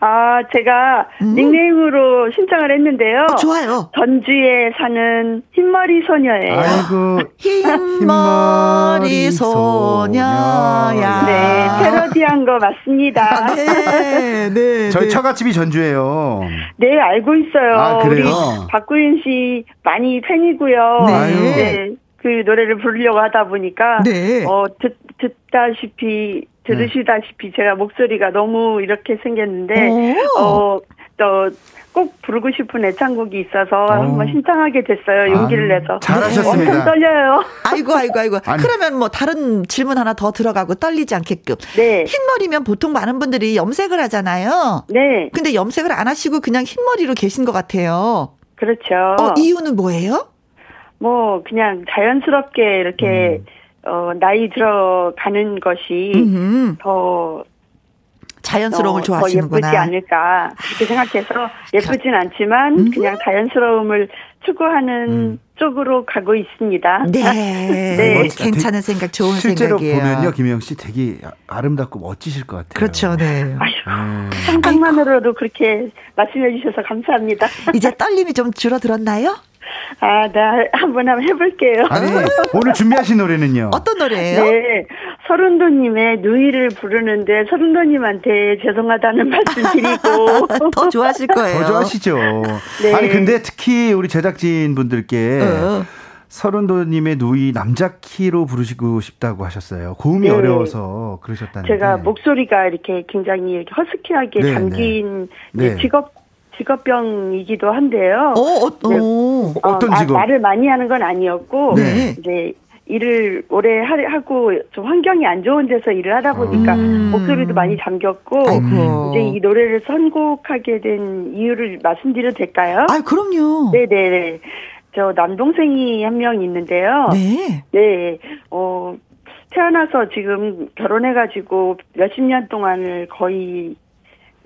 아, 0.00 0.42
제가 0.52 1.08
음. 1.22 1.34
닉네임으로 1.34 2.30
신청을 2.32 2.72
했는데요. 2.72 3.26
어, 3.30 3.36
좋아요. 3.36 3.90
전주에 3.94 4.72
사는 4.78 5.42
흰머리 5.52 6.02
소녀예요. 6.06 6.58
아이고. 6.58 7.20
흰머리 7.36 9.30
소녀야. 9.30 11.22
네, 11.26 11.68
패러디한 11.82 12.44
거 12.44 12.58
맞습니다. 12.58 13.22
아, 13.22 13.54
네, 13.54 14.50
네. 14.52 14.90
저희 14.90 15.04
네. 15.04 15.08
처갓집이 15.08 15.52
전주예요. 15.52 16.40
네, 16.76 16.98
알고 16.98 17.34
있어요. 17.34 17.74
아, 17.76 17.98
그래요? 17.98 18.26
우리 18.26 18.66
박구윤 18.70 19.20
씨 19.24 19.64
많이 19.82 20.20
팬이고요. 20.20 21.04
네. 21.06 21.30
네. 21.34 21.90
그 22.20 22.42
노래를 22.44 22.78
부르려고 22.78 23.20
하다 23.20 23.44
보니까 23.44 24.02
네. 24.02 24.44
어 24.44 24.64
듣, 24.80 24.96
듣다시피 25.18 26.44
들으시다시피 26.68 27.52
제가 27.56 27.74
목소리가 27.74 28.30
너무 28.30 28.80
이렇게 28.82 29.18
생겼는데 29.22 30.14
어또 30.36 31.50
꼭 31.92 32.14
부르고 32.22 32.50
싶은 32.56 32.84
애창곡이 32.84 33.40
있어서 33.40 33.86
오. 33.86 33.90
한번 33.90 34.28
신청하게 34.28 34.84
됐어요. 34.84 35.32
용기를 35.32 35.72
아, 35.72 35.78
내서. 35.78 35.98
잘하셨습니다. 36.00 36.70
엄청 36.70 36.84
떨려요. 36.84 37.42
아이고 37.64 37.92
아이고 37.92 38.18
아이고. 38.20 38.38
아니. 38.46 38.62
그러면 38.62 38.98
뭐 38.98 39.08
다른 39.08 39.64
질문 39.64 39.98
하나 39.98 40.12
더 40.14 40.30
들어가고 40.30 40.76
떨리지 40.76 41.14
않게끔. 41.16 41.56
네. 41.76 42.04
흰머리면 42.04 42.62
보통 42.62 42.92
많은 42.92 43.18
분들이 43.18 43.56
염색을 43.56 43.98
하잖아요. 44.02 44.84
네. 44.90 45.30
근데 45.32 45.54
염색을 45.54 45.90
안 45.90 46.06
하시고 46.06 46.40
그냥 46.40 46.62
흰머리로 46.64 47.14
계신 47.14 47.44
것 47.44 47.50
같아요. 47.50 48.34
그렇죠. 48.54 48.94
어, 49.20 49.34
이유는 49.36 49.74
뭐예요? 49.74 50.28
뭐 51.00 51.42
그냥 51.42 51.84
자연스럽게 51.90 52.62
이렇게 52.80 53.40
음. 53.40 53.46
어, 53.84 54.12
나이 54.18 54.50
들어가는 54.50 55.60
것이 55.60 56.12
음흠. 56.14 56.76
더 56.80 57.44
자연스러움을 58.42 59.00
어, 59.00 59.04
좋아하시는구나. 59.04 59.60
더 59.60 59.66
예쁘지 59.68 59.76
않을까 59.76 60.50
그렇게 60.56 60.84
생각해서 60.86 61.50
예쁘진 61.74 62.14
않지만 62.14 62.78
음. 62.78 62.90
그냥 62.90 63.16
자연스러움을 63.22 64.08
추구하는 64.46 65.08
음. 65.08 65.38
쪽으로 65.56 66.06
가고 66.06 66.34
있습니다. 66.34 67.06
네, 67.10 67.20
네. 67.96 68.28
괜찮은 68.36 68.80
생각, 68.80 69.12
좋은 69.12 69.34
실제로 69.34 69.76
생각이에요. 69.78 69.94
실제로 69.96 70.14
보면요, 70.14 70.32
김영 70.32 70.60
씨 70.60 70.76
되게 70.76 71.18
아름답고 71.48 71.98
멋지실 71.98 72.46
것 72.46 72.58
같아요. 72.58 72.74
그렇죠, 72.74 73.16
네. 73.16 73.56
아유, 73.58 74.28
네. 74.30 74.36
상상만으로도 74.46 75.34
그렇게 75.34 75.90
말씀해 76.16 76.58
주셔서 76.58 76.82
감사합니다. 76.86 77.48
이제 77.74 77.94
떨림이 77.96 78.32
좀 78.34 78.52
줄어들었나요? 78.52 79.36
아, 80.00 80.28
네, 80.28 80.68
한번 80.72 81.08
한번 81.08 81.22
해볼게요. 81.22 81.84
아니, 81.90 82.06
오늘 82.54 82.72
준비하신 82.72 83.18
노래는요? 83.18 83.70
어떤 83.72 83.98
노래예요? 83.98 84.44
네, 84.44 84.86
서른도님의 85.26 86.18
누이를 86.18 86.68
부르는데 86.68 87.44
서른도님한테 87.50 88.58
죄송하다는 88.62 89.28
말씀 89.30 89.62
드리고 89.72 90.46
더 90.70 90.88
좋아하실 90.88 91.26
거예요. 91.28 91.60
더 91.60 91.66
좋아하시죠. 91.66 92.16
네. 92.82 92.94
아니 92.94 93.08
근데 93.08 93.42
특히 93.42 93.92
우리 93.92 94.08
제작진 94.08 94.74
분들께 94.74 95.40
어. 95.42 95.84
서른도님의 96.28 97.16
누이 97.16 97.52
남자 97.52 97.96
키로 98.00 98.44
부르시고 98.44 99.00
싶다고 99.00 99.44
하셨어요. 99.44 99.94
고음이 99.94 100.28
네. 100.28 100.34
어려워서 100.34 101.20
그러셨다는데. 101.22 101.74
제가 101.74 101.96
목소리가 101.98 102.66
이렇게 102.66 103.04
굉장히 103.08 103.64
허스키하게 103.76 104.40
네, 104.40 104.54
담긴 104.54 105.28
네. 105.52 105.76
직업 105.76 106.17
직업병이기도 106.58 107.70
한데요. 107.70 108.34
어, 108.36 108.40
어, 108.40 108.66
어. 108.66 109.54
어떤 109.62 109.94
직업? 109.96 110.16
아, 110.16 110.20
말을 110.20 110.40
많이 110.40 110.66
하는 110.68 110.88
건 110.88 111.02
아니었고 111.02 111.74
네. 111.76 112.14
이제 112.18 112.52
일을 112.86 113.42
오래 113.50 113.80
하고 113.82 114.50
좀 114.72 114.86
환경이 114.86 115.24
안 115.26 115.42
좋은 115.42 115.66
데서 115.68 115.90
일을 115.92 116.14
하다 116.16 116.34
보니까 116.34 116.74
음. 116.74 117.10
목소리도 117.12 117.52
많이 117.54 117.76
잠겼고 117.78 118.48
아이고. 118.48 119.10
이제 119.10 119.20
이 119.36 119.40
노래를 119.40 119.82
선곡하게 119.86 120.80
된 120.80 121.34
이유를 121.34 121.80
말씀드려도 121.82 122.36
될까요? 122.36 122.86
아, 122.88 123.00
그럼요. 123.04 123.70
네네네. 123.72 124.40
저 124.94 125.12
남동생이 125.14 126.02
한 126.02 126.16
명 126.16 126.42
있는데요. 126.42 127.10
네. 127.12 127.62
네. 127.72 128.18
어 128.50 128.96
태어나서 129.50 130.08
지금 130.14 130.68
결혼해가지고 130.74 131.76
몇십 131.94 132.22
년 132.24 132.48
동안을 132.48 133.08
거의 133.10 133.76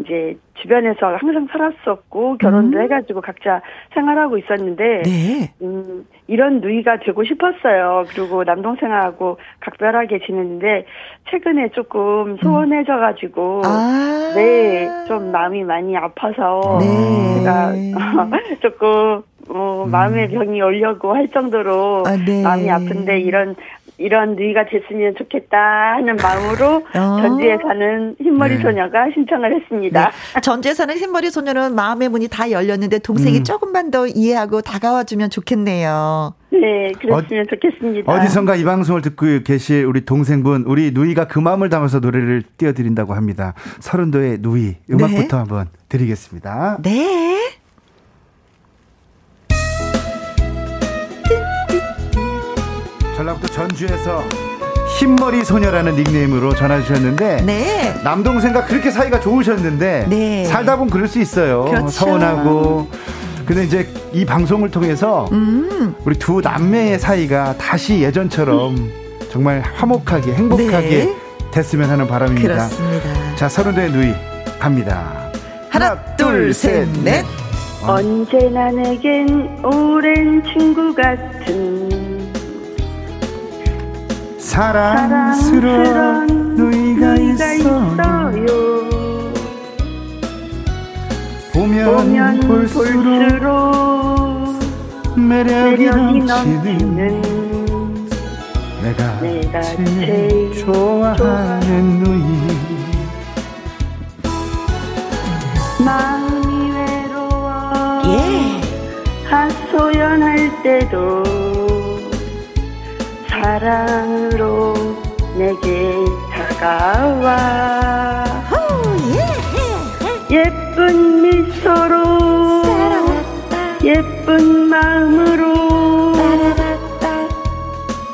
이제 0.03 0.37
주변에서 0.55 1.17
항상 1.17 1.47
살았었고 1.51 2.39
결혼도 2.39 2.79
음. 2.79 2.83
해가지고 2.83 3.21
각자 3.21 3.61
생활하고 3.95 4.39
있었는데 4.39 5.03
네. 5.05 5.53
음, 5.63 6.07
이런 6.27 6.61
누이가 6.61 6.99
되고 6.99 7.25
싶었어요. 7.25 8.05
그리고 8.09 8.45
남동생하고 8.45 9.39
각별하게 9.61 10.21
지냈는데 10.27 10.87
최근에 11.31 11.71
조금 11.71 12.37
소원해져가지고 12.39 13.63
아. 13.65 14.33
네좀 14.35 15.33
마음이 15.33 15.65
많이 15.65 15.97
아파서 15.97 16.79
네. 16.81 17.39
제가 17.39 17.73
조금 18.61 19.23
어, 19.49 19.87
마음의 19.91 20.27
음. 20.27 20.31
병이 20.31 20.63
오려고 20.63 21.15
할 21.15 21.29
정도로 21.29 22.05
아, 22.07 22.17
네. 22.17 22.43
마음이 22.43 22.71
아픈데 22.71 23.21
이런 23.21 23.57
이런 24.03 24.37
누이가 24.37 24.65
됐으면 24.67 25.15
좋겠다 25.17 25.95
하는 25.97 26.17
마음으로 26.17 26.85
어. 26.95 27.23
전주에 27.23 27.59
사는 27.63 28.17
흰머리 28.21 28.57
네. 28.57 28.63
소녀가 28.63 29.07
신청을 29.15 29.55
했습니다. 29.55 30.11
네. 30.35 30.41
전주에 30.41 30.75
사는 30.75 30.95
흰머리 30.97 31.31
소녀는 31.31 31.75
마음의 31.75 32.09
문이 32.09 32.29
다 32.29 32.51
열렸는데 32.51 32.99
동생이 32.99 33.39
음. 33.39 33.45
조금만 33.45 33.91
더 33.91 34.07
이해하고 34.07 34.61
다가와주면 34.63 35.31
좋겠네요. 35.31 36.35
네, 36.51 36.93
그랬으면 37.01 37.43
어, 37.43 37.45
좋겠습니다. 37.49 38.13
어디선가 38.13 38.57
이 38.57 38.65
방송을 38.65 39.01
듣고 39.01 39.27
계실 39.45 39.87
우리 39.87 40.05
동생분, 40.05 40.65
우리 40.67 40.91
누이가 40.93 41.27
그 41.27 41.39
마음을 41.39 41.71
담아서 41.71 42.01
노래를 42.01 42.43
띄워드린다고 42.59 43.15
합니다. 43.15 43.55
서른도의 43.81 44.39
누이, 44.41 44.77
음악부터 44.91 45.37
네. 45.37 45.37
한번 45.37 45.67
드리겠습니다. 45.89 46.79
네. 46.83 47.62
전라북도 53.23 53.49
전주에서 53.49 54.25
흰머리 54.99 55.45
소녀라는 55.45 55.95
닉네임으로 55.95 56.55
전화 56.55 56.81
주셨는데 56.81 57.43
네. 57.43 57.95
남동생과 58.03 58.65
그렇게 58.65 58.91
사이가 58.91 59.21
좋으셨는데 59.21 60.07
네. 60.09 60.45
살다 60.45 60.77
보면 60.77 60.91
그럴 60.91 61.07
수 61.07 61.21
있어요. 61.21 61.65
그렇죠. 61.65 61.89
서운하고 61.89 62.89
근데 63.47 63.65
이제 63.65 63.89
이 64.13 64.25
방송을 64.25 64.71
통해서 64.71 65.29
음. 65.33 65.95
우리 66.05 66.19
두 66.19 66.41
남매의 66.41 66.99
사이가 66.99 67.57
다시 67.59 68.01
예전처럼 68.03 68.91
정말 69.31 69.63
화목하게 69.77 70.35
행복하게 70.35 70.89
네. 70.89 71.17
됐으면 71.53 71.91
하는 71.91 72.07
바람입니다. 72.09 72.49
그렇습니다. 72.49 73.37
자, 73.37 73.49
서른도의 73.49 73.91
누이 73.91 74.15
갑니다. 74.59 75.31
하나, 75.71 75.91
하나 75.91 76.17
둘, 76.17 76.53
셋, 76.53 76.89
넷. 77.05 77.25
언제나 77.85 78.71
내겐 78.71 79.59
오랜 79.65 80.43
친구 80.45 80.95
같은 80.95 82.02
사랑스러운 84.53 86.27
누이가, 86.57 87.15
있어요. 87.17 87.97
보면, 91.55 92.41
볼수록, 92.41 93.01
매력이, 95.17 95.87
넘치는 95.87 97.23
내가, 98.83 99.21
내가 99.23 99.63
제일 99.63 100.53
좋아하는 100.53 102.03
누이 102.03 102.23
마음이 105.83 106.73
외로워 106.73 108.03
예. 108.05 108.61
하소연할 109.25 110.63
때도 110.63 111.22
사랑으로 113.63 114.75
내게 115.37 115.95
다가와. 116.59 118.25
예쁜 120.31 121.23
미소로 121.23 122.63
예쁜 123.85 124.69
마음으로 124.69 126.13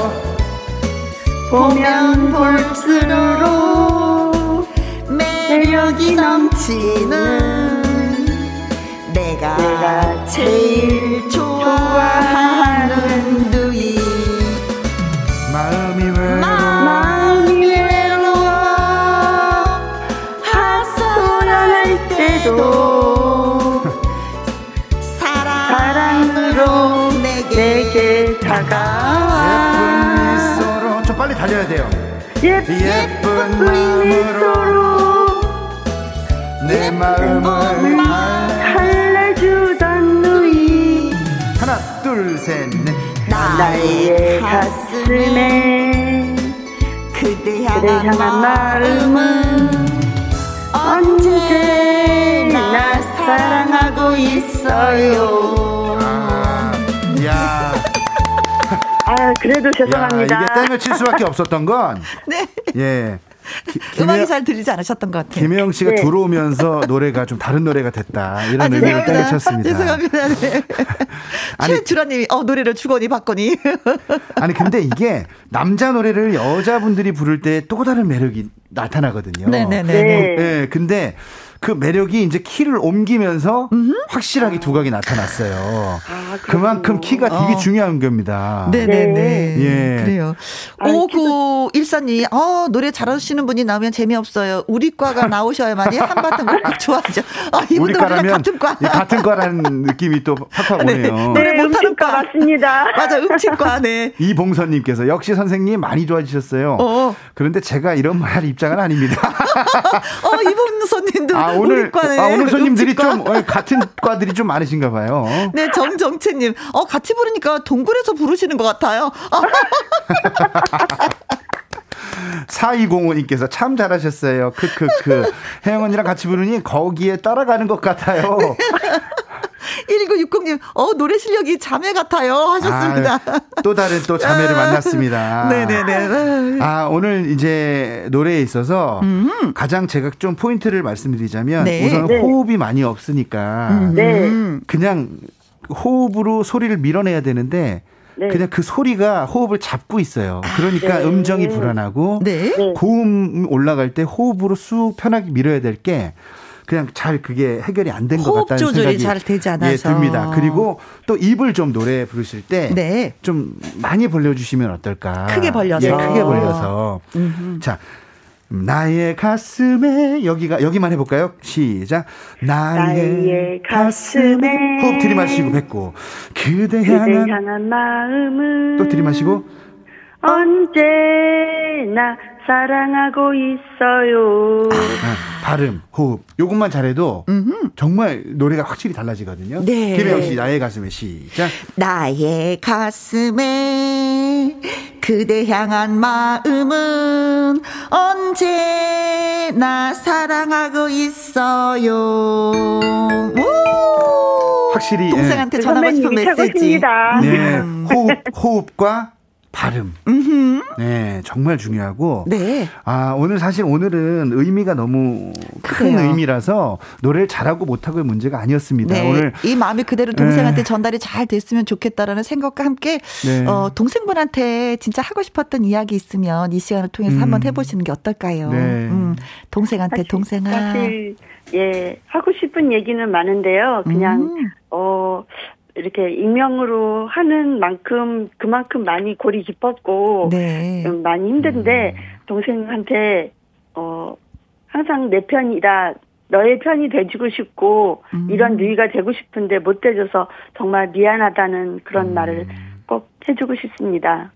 보면 1.51 2.33
볼수록 2.33 3.55
매력이 5.09 6.15
넘치는 6.15 7.83
내가, 9.13 9.57
내가 9.57 10.25
제일 10.27 11.29
좋아하는 11.31 12.54
예, 32.81 33.03
예쁜 33.03 33.65
마음으로 33.65 35.43
내 36.69 36.91
마음을 36.91 37.97
달래주던 37.97 40.23
누이 40.23 41.13
하나 41.61 41.79
둘 42.03 42.37
셋 42.39 42.71
넷 42.85 42.95
나의 43.29 44.41
가슴에 44.41 46.35
그대 47.13 47.65
향한 47.65 48.41
마음은 48.41 49.19
언제나 50.73 52.59
사랑하고 53.03 54.17
있어요 54.17 55.99
아, 56.01 56.73
야 57.25 57.73
아, 59.07 59.33
그래도 59.41 59.71
죄송합니다. 59.71 60.35
야, 60.35 60.41
이게 60.43 60.55
땡을 60.63 60.79
칠 60.79 60.95
수밖에 60.95 61.25
없었던 61.25 61.67
건. 61.67 62.03
네. 62.27 62.47
예. 62.77 63.19
기, 63.71 63.79
음악이 64.01 64.27
잘 64.27 64.43
들리지 64.43 64.71
않으셨던 64.71 65.11
것 65.11 65.19
같아요. 65.19 65.43
김혜영 65.43 65.73
씨가 65.73 65.91
네. 65.91 65.97
들어오면서 66.03 66.83
노래가 66.89 67.27
좀 67.27 67.39
다른 67.39 67.65
노래가 67.65 67.91
됐다. 67.91 68.43
이런 68.47 68.61
아, 68.73 68.75
의미로 68.75 69.05
때려쳤습니다. 69.05 69.71
죄송합니다. 69.71 70.29
네. 70.29 70.63
아니, 71.59 71.75
최주라님이 71.75 72.27
어 72.31 72.43
노래를 72.43 72.75
주거니 72.75 73.09
받거니. 73.09 73.57
아니 74.37 74.55
근데 74.55 74.81
이게 74.81 75.27
남자 75.51 75.93
노래를 75.93 76.35
여자분들이 76.35 77.13
부를 77.13 77.41
때 77.41 77.63
또 77.69 77.85
다른 77.85 78.09
매력이 78.09 78.49
나타나거든요. 78.71 79.49
네네네. 79.49 79.83
네. 79.83 80.37
네. 80.37 80.69
근데 80.69 81.15
그 81.65 81.71
매력이 81.71 82.23
이제 82.23 82.41
키를 82.41 82.77
옮기면서 82.77 83.71
음흠. 83.73 83.95
확실하게 84.09 84.61
두각이 84.61 84.91
나타났어요. 84.91 85.99
아, 86.07 86.37
그만큼 86.43 87.01
키가 87.01 87.31
되게 87.31 87.55
어. 87.55 87.57
중요한 87.57 88.01
겁니다. 88.01 88.69
네네네. 88.71 89.07
네. 89.15 89.57
예. 89.61 90.03
그래요. 90.05 90.35
오구 90.87 91.71
일사님, 91.73 92.27
어, 92.33 92.67
노래 92.71 92.91
잘하시는 92.91 93.47
분이 93.47 93.65
나오면 93.65 93.93
재미없어요. 93.93 94.65
우리 94.69 94.91
과가 94.95 95.25
나오셔야만이 95.29 95.97
한바탕 95.97 96.47
좋아하죠. 96.79 97.23
아, 97.53 97.67
우리 97.81 97.95
과라면 97.95 98.33
같은 98.33 98.59
과. 98.59 98.75
같은 98.75 99.23
과라는 99.23 99.63
느낌이 99.85 100.23
또 100.23 100.35
팍팍 100.35 100.85
네. 100.85 100.93
오네요. 100.93 101.15
네, 101.15 101.27
노래 101.29 101.63
못하는 101.63 101.97
과 101.97 102.23
맞습니다. 102.25 102.93
맞아, 102.95 103.17
음치과. 103.19 103.81
네. 103.81 104.13
이봉선님께서 104.19 105.09
역시 105.09 105.35
선생님 105.35 105.81
많이 105.81 106.07
좋아지셨어요. 106.07 106.77
어. 106.79 107.17
그런데 107.33 107.61
제가 107.61 107.95
이런 107.95 108.19
말 108.19 108.45
입장은 108.45 108.79
아닙니다. 108.79 109.17
어, 110.23 110.43
이봉선님도 110.43 111.37
아, 111.39 111.54
오늘 111.59 111.91
아, 112.19 112.27
오늘 112.27 112.49
손님들이? 112.49 112.95
좀 112.95 113.21
어, 113.21 113.43
같은 113.47 113.81
과들이 114.01 114.33
좀 114.35 114.47
많으신가 114.47 114.91
봐요. 114.91 115.27
네, 115.53 115.71
정정채 115.71 116.33
님. 116.33 116.55
어, 116.73 116.85
같이 116.85 117.15
부르니까 117.15 117.65
동굴에서 117.65 118.13
부르시는 118.15 118.57
것 118.57 118.65
같아요. 118.65 119.11
4205님께서 122.47 123.49
참 123.51 123.77
잘하셨어요. 123.77 124.53
크크크. 124.53 125.33
혜영 125.67 125.83
언니랑 125.83 126.05
같이 126.05 126.27
부르니 126.27 126.63
거기에 126.63 127.17
따라가는 127.17 127.67
것 127.67 127.81
같아요. 127.81 128.39
1960님, 129.89 130.59
어, 130.75 130.93
노래 130.95 131.19
실력이 131.19 131.59
자매 131.59 131.93
같아요. 131.93 132.35
하셨습니다. 132.35 133.21
아, 133.27 133.41
또 133.63 133.75
다른 133.75 134.01
또 134.07 134.19
자매를 134.19 134.55
만났습니다. 134.55 135.49
네네네. 135.51 136.59
아, 136.61 136.89
오늘 136.91 137.31
이제 137.31 138.07
노래에 138.11 138.41
있어서 138.43 139.01
음. 139.03 139.53
가장 139.55 139.87
제가 139.87 140.11
좀 140.19 140.37
포인트를 140.37 140.83
말씀드리자면 140.83 141.65
네. 141.65 141.87
우선 141.87 142.07
네. 142.07 142.19
호흡이 142.19 142.57
많이 142.57 142.83
없으니까 142.83 143.69
음. 143.71 143.95
네. 143.95 144.61
그냥 144.67 145.09
호흡으로 145.69 146.43
소리를 146.43 146.77
밀어내야 146.77 147.21
되는데 147.23 147.83
네. 148.17 148.29
그냥 148.29 148.49
그 148.51 148.63
소리가 148.63 149.25
호흡을 149.25 149.59
잡고 149.59 149.99
있어요. 149.99 150.41
그러니까 150.57 150.99
네. 150.99 151.05
음정이 151.05 151.49
불안하고 151.49 152.21
네. 152.25 152.53
고음 152.77 153.47
올라갈 153.51 153.93
때 153.95 154.03
호흡으로 154.03 154.55
쑥 154.55 154.95
편하게 154.97 155.31
밀어야 155.31 155.61
될 155.61 155.77
게 155.83 156.13
그냥 156.67 156.89
잘 156.95 157.21
그게 157.23 157.61
해결이 157.63 157.91
안 157.91 158.09
된 158.09 158.23
것 158.23 158.33
같다는 158.33 158.73
생각이 158.73 158.99
잘 158.99 159.19
되지 159.21 159.49
않아서 159.51 159.73
예, 159.73 159.77
듭니다. 159.77 160.31
그리고 160.35 160.79
또 161.07 161.17
입을 161.17 161.53
좀 161.55 161.73
노래 161.73 162.05
부르실 162.07 162.43
때좀 162.47 162.75
네. 162.75 163.15
많이 163.83 164.09
벌려주시면 164.09 164.71
어떨까? 164.73 165.27
크게 165.27 165.51
벌려서 165.51 165.87
예, 165.87 165.91
크게 165.91 166.23
벌려서 166.23 167.01
음흠. 167.17 167.61
자. 167.61 167.79
나의 168.49 169.17
가슴에 169.17 170.25
여기가 170.25 170.63
여기만 170.63 170.93
해볼까요? 170.93 171.33
시작. 171.41 172.05
나의, 172.41 172.77
나의 172.77 173.63
가슴에 173.69 174.81
호흡 174.83 174.99
들이마시고 175.01 175.51
뱉고 175.51 175.95
그대 176.35 176.85
향한, 176.85 177.29
향한 177.29 177.69
마음은 177.69 178.77
또 178.77 178.87
들이마시고 178.89 179.45
언제나 180.21 182.17
사랑하고 182.47 183.33
있어요. 183.35 184.69
아, 184.71 185.34
발음, 185.45 185.83
호흡, 185.95 186.23
요것만 186.41 186.71
잘해도 186.71 187.27
음흠. 187.29 187.73
정말 187.77 188.23
노래가 188.25 188.63
확실히 188.63 188.95
달라지거든요. 188.95 189.63
네. 189.63 189.95
김혜영 189.95 190.23
씨, 190.23 190.37
나의 190.37 190.59
가슴에 190.59 190.89
시작. 190.89 191.51
나의 191.75 192.63
가슴에 192.63 194.57
그대 195.03 195.45
향한 195.45 196.01
마음은 196.01 197.61
언제나 197.91 199.93
사랑하고 199.93 200.89
있어요. 200.89 202.53
오! 202.55 204.73
확실히 204.73 205.11
동생한테 205.11 205.59
예. 205.59 205.61
전하고 205.61 205.95
싶은 205.95 206.15
메시지. 206.15 206.81
네, 207.21 207.59
호흡, 207.93 208.23
호흡과 208.35 209.14
발음. 209.55 209.95
음흠. 210.09 210.63
네, 210.79 211.21
정말 211.25 211.57
중요하고. 211.57 212.25
네. 212.27 212.69
아, 212.85 213.15
오늘 213.17 213.39
사실 213.39 213.65
오늘은 213.65 214.33
의미가 214.33 214.75
너무 214.75 215.33
큰 215.63 215.93
그래요. 215.93 216.09
의미라서 216.09 216.79
노래를 217.03 217.29
잘하고 217.29 217.65
못하고의 217.65 218.05
문제가 218.05 218.41
아니었습니다. 218.41 218.95
네. 218.95 219.09
오늘 219.09 219.33
이 219.45 219.55
마음이 219.55 219.85
그대로 219.85 220.13
동생한테 220.13 220.59
네. 220.59 220.65
전달이 220.65 220.99
잘 220.99 221.27
됐으면 221.27 221.65
좋겠다라는 221.67 222.23
생각과 222.25 222.65
함께 222.65 222.99
네. 223.25 223.47
어, 223.47 223.71
동생분한테 223.75 224.77
진짜 224.79 225.03
하고 225.03 225.23
싶었던 225.23 225.65
이야기 225.65 225.95
있으면 225.95 226.53
이 226.53 226.59
시간을 226.59 226.89
통해서 226.89 227.17
음. 227.17 227.23
한번 227.23 227.43
해보시는 227.45 227.85
게 227.85 227.93
어떨까요? 227.93 228.51
네. 228.51 228.59
음, 228.59 229.15
동생한테 229.51 229.99
사실, 229.99 230.09
동생아. 230.09 230.51
사실 230.51 231.17
예 231.55 232.01
하고 232.07 232.33
싶은 232.33 232.73
얘기는 232.73 233.11
많은데요. 233.11 233.83
그냥 233.85 234.23
음. 234.23 234.51
어 234.71 235.25
이렇게 235.75 236.11
익명으로 236.11 237.07
하는 237.07 237.59
만큼 237.59 238.29
그만큼 238.39 238.85
많이 238.85 239.17
골이 239.17 239.43
깊었고 239.43 240.29
네. 240.31 240.85
많이 241.03 241.29
힘든데 241.29 241.95
음. 241.97 242.01
동생한테 242.27 243.33
어 243.75 244.17
항상 244.69 245.11
내 245.11 245.21
편이다 245.21 245.95
너의 246.29 246.59
편이 246.61 246.89
돼주고 246.89 247.29
싶고 247.31 248.03
음. 248.15 248.29
이런 248.31 248.57
누이가 248.57 248.89
되고 248.89 249.13
싶은데 249.13 249.59
못 249.59 249.81
돼줘서 249.81 250.29
정말 250.57 250.89
미안하다는 250.89 251.81
그런 251.85 252.09
음. 252.09 252.15
말을 252.15 252.47
꼭 252.87 253.09
해주고 253.29 253.57
싶습니다. 253.57 254.33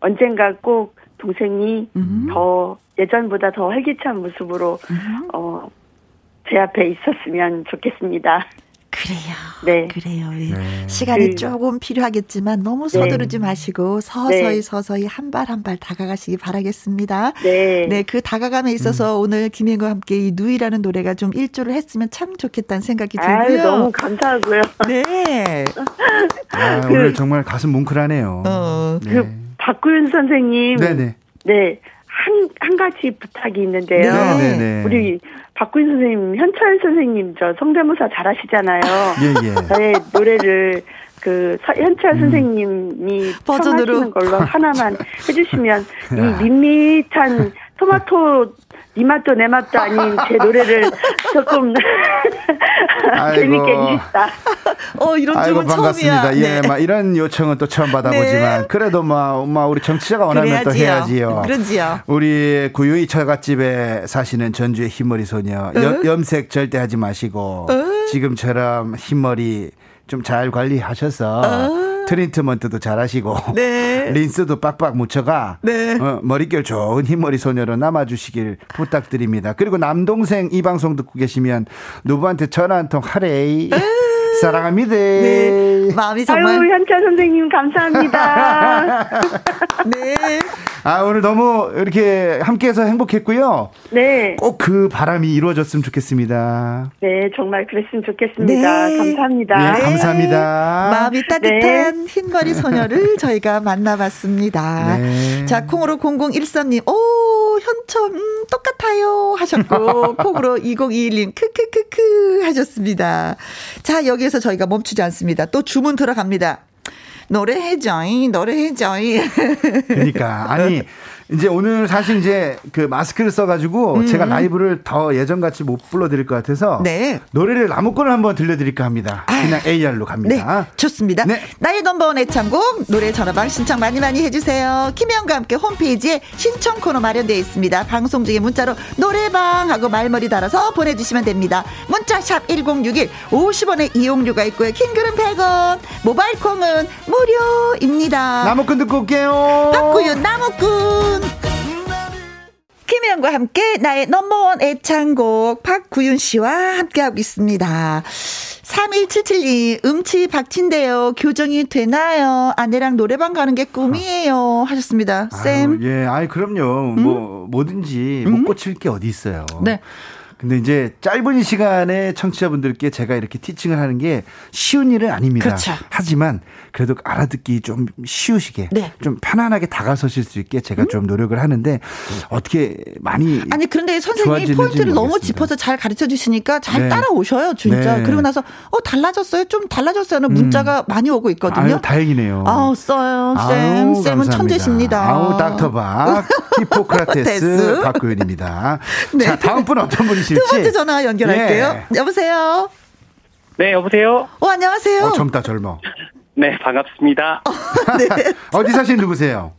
언젠가 0.00 0.54
꼭 0.60 0.96
동생이 1.18 1.88
음. 1.96 2.26
더 2.30 2.78
예전보다 2.98 3.52
더 3.52 3.68
활기찬 3.70 4.20
모습으로 4.20 4.78
음. 4.90 5.28
어제 5.32 6.58
앞에 6.58 6.88
있었으면 6.88 7.64
좋겠습니다. 7.68 8.46
그래요. 8.94 9.34
네. 9.64 9.88
그래요. 9.88 10.28
예. 10.34 10.52
네. 10.54 10.86
시간이 10.86 11.30
그, 11.30 11.34
조금 11.34 11.78
필요하겠지만 11.80 12.62
너무 12.62 12.88
네. 12.88 12.98
서두르지 12.98 13.38
네. 13.38 13.46
마시고 13.46 14.00
서서히 14.02 14.56
네. 14.56 14.62
서서히 14.62 15.06
한 15.06 15.30
발 15.30 15.48
한 15.48 15.62
발 15.62 15.78
다가가시기 15.78 16.36
바라겠습니다. 16.36 17.32
네. 17.42 17.86
네. 17.88 18.02
그 18.02 18.20
다가감에 18.20 18.70
있어서 18.72 19.16
음. 19.18 19.22
오늘 19.24 19.48
김혜과 19.48 19.88
함께 19.88 20.18
이 20.18 20.32
누이라는 20.34 20.82
노래가 20.82 21.14
좀 21.14 21.30
일조를 21.34 21.72
했으면 21.72 22.10
참 22.10 22.36
좋겠다는 22.36 22.82
생각이 22.82 23.16
들고요. 23.16 23.36
아유, 23.38 23.56
너무 23.56 23.90
감사하고요. 23.92 24.62
네. 24.86 25.64
아, 26.50 26.80
그, 26.82 26.92
오늘 26.92 27.14
정말 27.14 27.42
가슴 27.44 27.70
뭉클하네요. 27.70 28.42
어. 28.46 28.98
네. 29.02 29.10
그 29.10 29.26
박구윤 29.58 30.08
선생님. 30.08 30.76
네네. 30.76 31.14
네. 31.46 31.80
한, 32.06 32.48
한 32.60 32.76
가지 32.76 33.10
부탁이 33.18 33.62
있는데요. 33.62 34.12
네네네. 34.12 34.58
네, 34.58 34.82
우리 34.84 35.18
박구인 35.54 35.86
선생님, 35.86 36.36
현철 36.36 36.78
선생님 36.82 37.34
저 37.38 37.54
성대모사 37.58 38.08
잘하시잖아요. 38.14 38.80
예, 39.22 39.48
예. 39.48 39.54
저의 39.68 39.94
노래를 40.12 40.82
그 41.20 41.56
현철 41.62 42.14
음. 42.14 42.20
선생님이 42.20 43.32
버전으로 43.46 43.94
하시는 43.94 44.10
걸로 44.10 44.38
하나만 44.38 44.96
해주시면 45.28 45.86
이 46.42 46.50
밋밋한 46.50 47.52
토마토 47.82 48.54
니 48.94 49.04
맛도 49.04 49.32
내 49.34 49.48
맛도 49.48 49.80
아닌 49.80 50.16
제 50.28 50.36
노래를 50.36 50.82
조금 51.32 51.72
재밌게 53.34 53.72
해주시다. 53.72 54.28
어 55.00 55.16
이런 55.16 55.36
아이고 55.36 55.64
반갑습니다. 55.64 56.22
처음이야. 56.22 56.44
예, 56.46 56.60
네. 56.60 56.68
막 56.68 56.78
이런 56.78 57.16
요청은 57.16 57.58
또 57.58 57.66
처음 57.66 57.90
받아보지만 57.90 58.60
네. 58.62 58.66
그래도 58.68 59.02
막, 59.02 59.48
막 59.48 59.66
우리 59.66 59.80
정치자가 59.80 60.26
원하면 60.26 60.62
그래야지요. 60.62 60.72
또 60.72 60.78
해야지요. 60.78 61.42
그러지요. 61.44 62.00
우리 62.06 62.70
구유이 62.72 63.06
처갓집에 63.06 64.06
사시는 64.06 64.52
전주의 64.52 64.88
흰머리 64.88 65.24
소녀 65.24 65.72
어? 65.74 66.04
염색 66.04 66.50
절대 66.50 66.78
하지 66.78 66.96
마시고 66.96 67.66
어? 67.70 68.06
지금처럼 68.10 68.94
흰머리 68.96 69.70
좀 70.06 70.22
잘 70.22 70.50
관리하셔서. 70.50 71.40
어? 71.40 71.91
트리트먼트도 72.06 72.78
잘하시고 72.78 73.36
네. 73.54 74.10
린스도 74.14 74.60
빡빡 74.60 74.96
묻혀가 74.96 75.58
네. 75.62 75.98
어, 76.00 76.20
머릿결 76.22 76.64
좋은 76.64 77.04
흰머리 77.04 77.38
소녀로 77.38 77.76
남아주시길 77.76 78.58
부탁드립니다. 78.74 79.52
그리고 79.54 79.76
남동생 79.78 80.48
이 80.52 80.62
방송 80.62 80.96
듣고 80.96 81.18
계시면 81.18 81.66
누구한테 82.04 82.46
전화 82.48 82.76
한 82.76 82.88
통 82.88 83.00
하래이 83.02 83.70
사랑합니다. 84.40 84.90
네. 84.90 85.92
마음이 85.94 86.24
정말. 86.24 86.46
아유, 86.58 86.72
현철 86.72 87.00
선생님 87.04 87.48
감사합니다. 87.48 89.08
네. 89.86 90.40
아, 90.84 91.02
오늘 91.02 91.20
너무 91.20 91.70
이렇게 91.76 92.40
함께해서 92.42 92.82
행복했고요. 92.84 93.70
네. 93.90 94.36
꼭 94.36 94.62
그 94.62 94.88
바람이 94.88 95.32
이루어졌으면 95.34 95.82
좋겠습니다. 95.82 96.92
네, 97.00 97.30
정말 97.34 97.66
그랬으면 97.66 98.04
좋겠습니다. 98.04 98.88
네. 98.88 98.96
감사합니다. 98.96 99.72
네, 99.74 99.80
감사합니다. 99.80 100.88
마음이 100.92 101.22
따뜻한 101.28 102.04
네. 102.04 102.06
흰머리 102.06 102.54
소녀를 102.54 103.16
저희가 103.18 103.60
만나봤습니다. 103.60 104.98
네. 104.98 105.46
자, 105.46 105.66
콩으로 105.66 105.96
0013님, 105.96 106.88
오, 106.88 107.58
현철, 107.60 108.10
음, 108.12 108.44
똑같아요. 108.50 109.34
하셨고, 109.38 110.14
콩으로 110.22 110.56
2021님, 110.58 111.34
크크크크 111.34 112.42
하셨습니다. 112.44 113.36
자, 113.82 114.06
여기에서 114.06 114.38
저희가 114.38 114.66
멈추지 114.66 115.02
않습니다. 115.02 115.46
또 115.46 115.62
주문 115.62 115.96
들어갑니다. 115.96 116.60
노래해줘이, 117.32 118.28
노래해줘이. 118.28 119.20
그러니까, 119.88 120.52
아니, 120.52 120.82
이제 121.32 121.48
오늘 121.48 121.88
사실 121.88 122.18
이제 122.18 122.58
그 122.72 122.80
마스크를 122.80 123.30
써가지고 123.30 123.94
음. 123.94 124.06
제가 124.06 124.26
라이브를 124.26 124.82
더 124.84 125.14
예전같이 125.14 125.64
못 125.64 125.80
불러드릴 125.90 126.26
것 126.26 126.34
같아서 126.34 126.80
네. 126.84 127.20
노래를 127.32 127.68
나무꾼을 127.68 128.10
한번 128.12 128.34
들려드릴까 128.34 128.84
합니다. 128.84 129.24
그냥 129.26 129.60
아. 129.64 129.68
AR로 129.68 130.04
갑니다. 130.04 130.60
네, 130.60 130.76
좋습니다. 130.76 131.24
네. 131.24 131.42
나의 131.58 131.82
넘버원 131.82 132.18
애창곡 132.18 132.86
노래 132.88 133.12
전화방 133.12 133.48
신청 133.48 133.80
많이 133.80 133.98
많이 134.00 134.22
해주세요. 134.22 134.92
김혜영과 134.94 135.34
함께 135.36 135.54
홈페이지에 135.54 136.20
신청 136.36 136.78
코너 136.80 137.00
마련되어 137.00 137.36
있습니다. 137.36 137.86
방송 137.86 138.24
중에 138.24 138.38
문자로 138.38 138.74
노래방 138.96 139.70
하고 139.70 139.88
말머리 139.88 140.28
달아서 140.28 140.72
보내주시면 140.74 141.24
됩니다. 141.24 141.64
문자 141.88 142.20
샵 142.20 142.46
1061 142.48 143.08
50원의 143.30 143.96
이용료가 143.96 144.44
있고요. 144.44 144.70
킹글은 144.72 145.12
100원 145.12 145.78
모바일 146.04 146.38
콩은 146.38 146.86
무료입니다. 147.06 148.44
나무꾼 148.44 148.78
듣고 148.78 149.00
올게요. 149.00 149.70
박구윤 149.72 150.22
나무꾼 150.22 151.21
김혜영과 152.86 153.32
함께 153.32 153.78
나의 153.78 154.06
넘버원 154.06 154.60
애창곡 154.62 155.62
박구윤 155.62 156.18
씨와 156.18 156.50
함께하고 156.78 157.18
있습니다. 157.18 158.02
3177님, 158.62 159.84
음치 159.84 160.26
박친데요. 160.28 161.12
교정이 161.16 161.64
되나요? 161.64 162.52
아내랑 162.56 162.96
노래방 162.96 163.32
가는 163.32 163.54
게 163.54 163.64
꿈이에요. 163.64 164.64
하셨습니다. 164.66 165.28
쌤. 165.42 165.72
아유, 165.72 165.78
예, 165.82 166.06
아이, 166.06 166.26
그럼요. 166.28 166.94
음? 166.94 167.02
뭐, 167.02 167.46
뭐든지 167.50 168.24
못 168.26 168.36
음? 168.36 168.44
고칠 168.44 168.74
게 168.74 168.88
어디 168.88 169.08
있어요. 169.08 169.46
네. 169.62 169.80
근데 170.42 170.58
이제 170.58 170.92
짧은 171.00 171.44
시간에 171.44 172.12
청취자분들께 172.14 172.90
제가 172.90 173.14
이렇게 173.14 173.38
티칭을 173.38 173.78
하는 173.78 173.96
게 173.98 174.24
쉬운 174.50 174.90
일은 174.90 175.12
아닙니다. 175.12 175.44
그렇죠. 175.44 175.72
하지만 175.88 176.40
그래도 176.72 176.96
알아듣기 177.04 177.60
좀 177.60 177.86
쉬우시게 178.04 178.70
네. 178.72 178.92
좀 179.00 179.18
편안하게 179.20 179.66
다가서실 179.66 180.24
수 180.24 180.40
있게 180.40 180.60
제가 180.60 180.82
음? 180.82 180.88
좀 180.88 181.06
노력을 181.06 181.38
하는데 181.38 181.78
어떻게 182.28 182.76
많이 183.00 183.40
아니 183.52 183.66
그런데 183.66 184.00
선생님이 184.00 184.54
포인트를 184.56 184.92
너무 184.92 185.20
짚어서 185.20 185.54
잘 185.54 185.76
가르쳐 185.76 186.08
주시니까 186.08 186.58
잘 186.58 186.82
네. 186.82 186.88
따라오셔요 186.88 187.54
진짜 187.54 187.98
네. 187.98 188.02
그러고 188.02 188.20
나서 188.20 188.42
어 188.70 188.80
달라졌어요 188.80 189.44
좀 189.44 189.68
달라졌어요는 189.68 190.28
음. 190.28 190.34
문자가 190.34 190.84
많이 190.88 191.08
오고 191.08 191.30
있거든요. 191.30 191.74
아유, 191.74 191.80
다행이네요. 191.80 192.42
아우 192.48 192.74
써요 192.74 193.36
쌤 193.48 193.94
쌤은 193.94 193.94
감사합니다. 193.94 194.36
천재십니다. 194.36 195.08
아우 195.08 195.38
닥터박 195.38 196.26
히포크라테스 196.58 197.80
박구현입니다. 197.84 198.80
네. 199.14 199.24
자 199.24 199.38
다음 199.38 199.64
분 199.64 199.78
어떤 199.78 200.08
분이 200.08 200.31
두 200.34 200.44
번째 200.50 200.70
전화 200.70 201.04
연결할게요. 201.04 201.84
예. 201.92 201.98
여보세요. 201.98 202.70
네 203.58 203.72
여보세요. 203.72 204.28
어 204.40 204.48
안녕하세요. 204.48 205.04
어, 205.04 205.12
젊다 205.12 205.42
젊어. 205.42 205.80
네, 206.34 206.56
반갑습니다. 206.58 207.42
네. 207.98 208.32
어디 208.58 208.72
사시는 208.72 209.00
누구세요? 209.00 209.52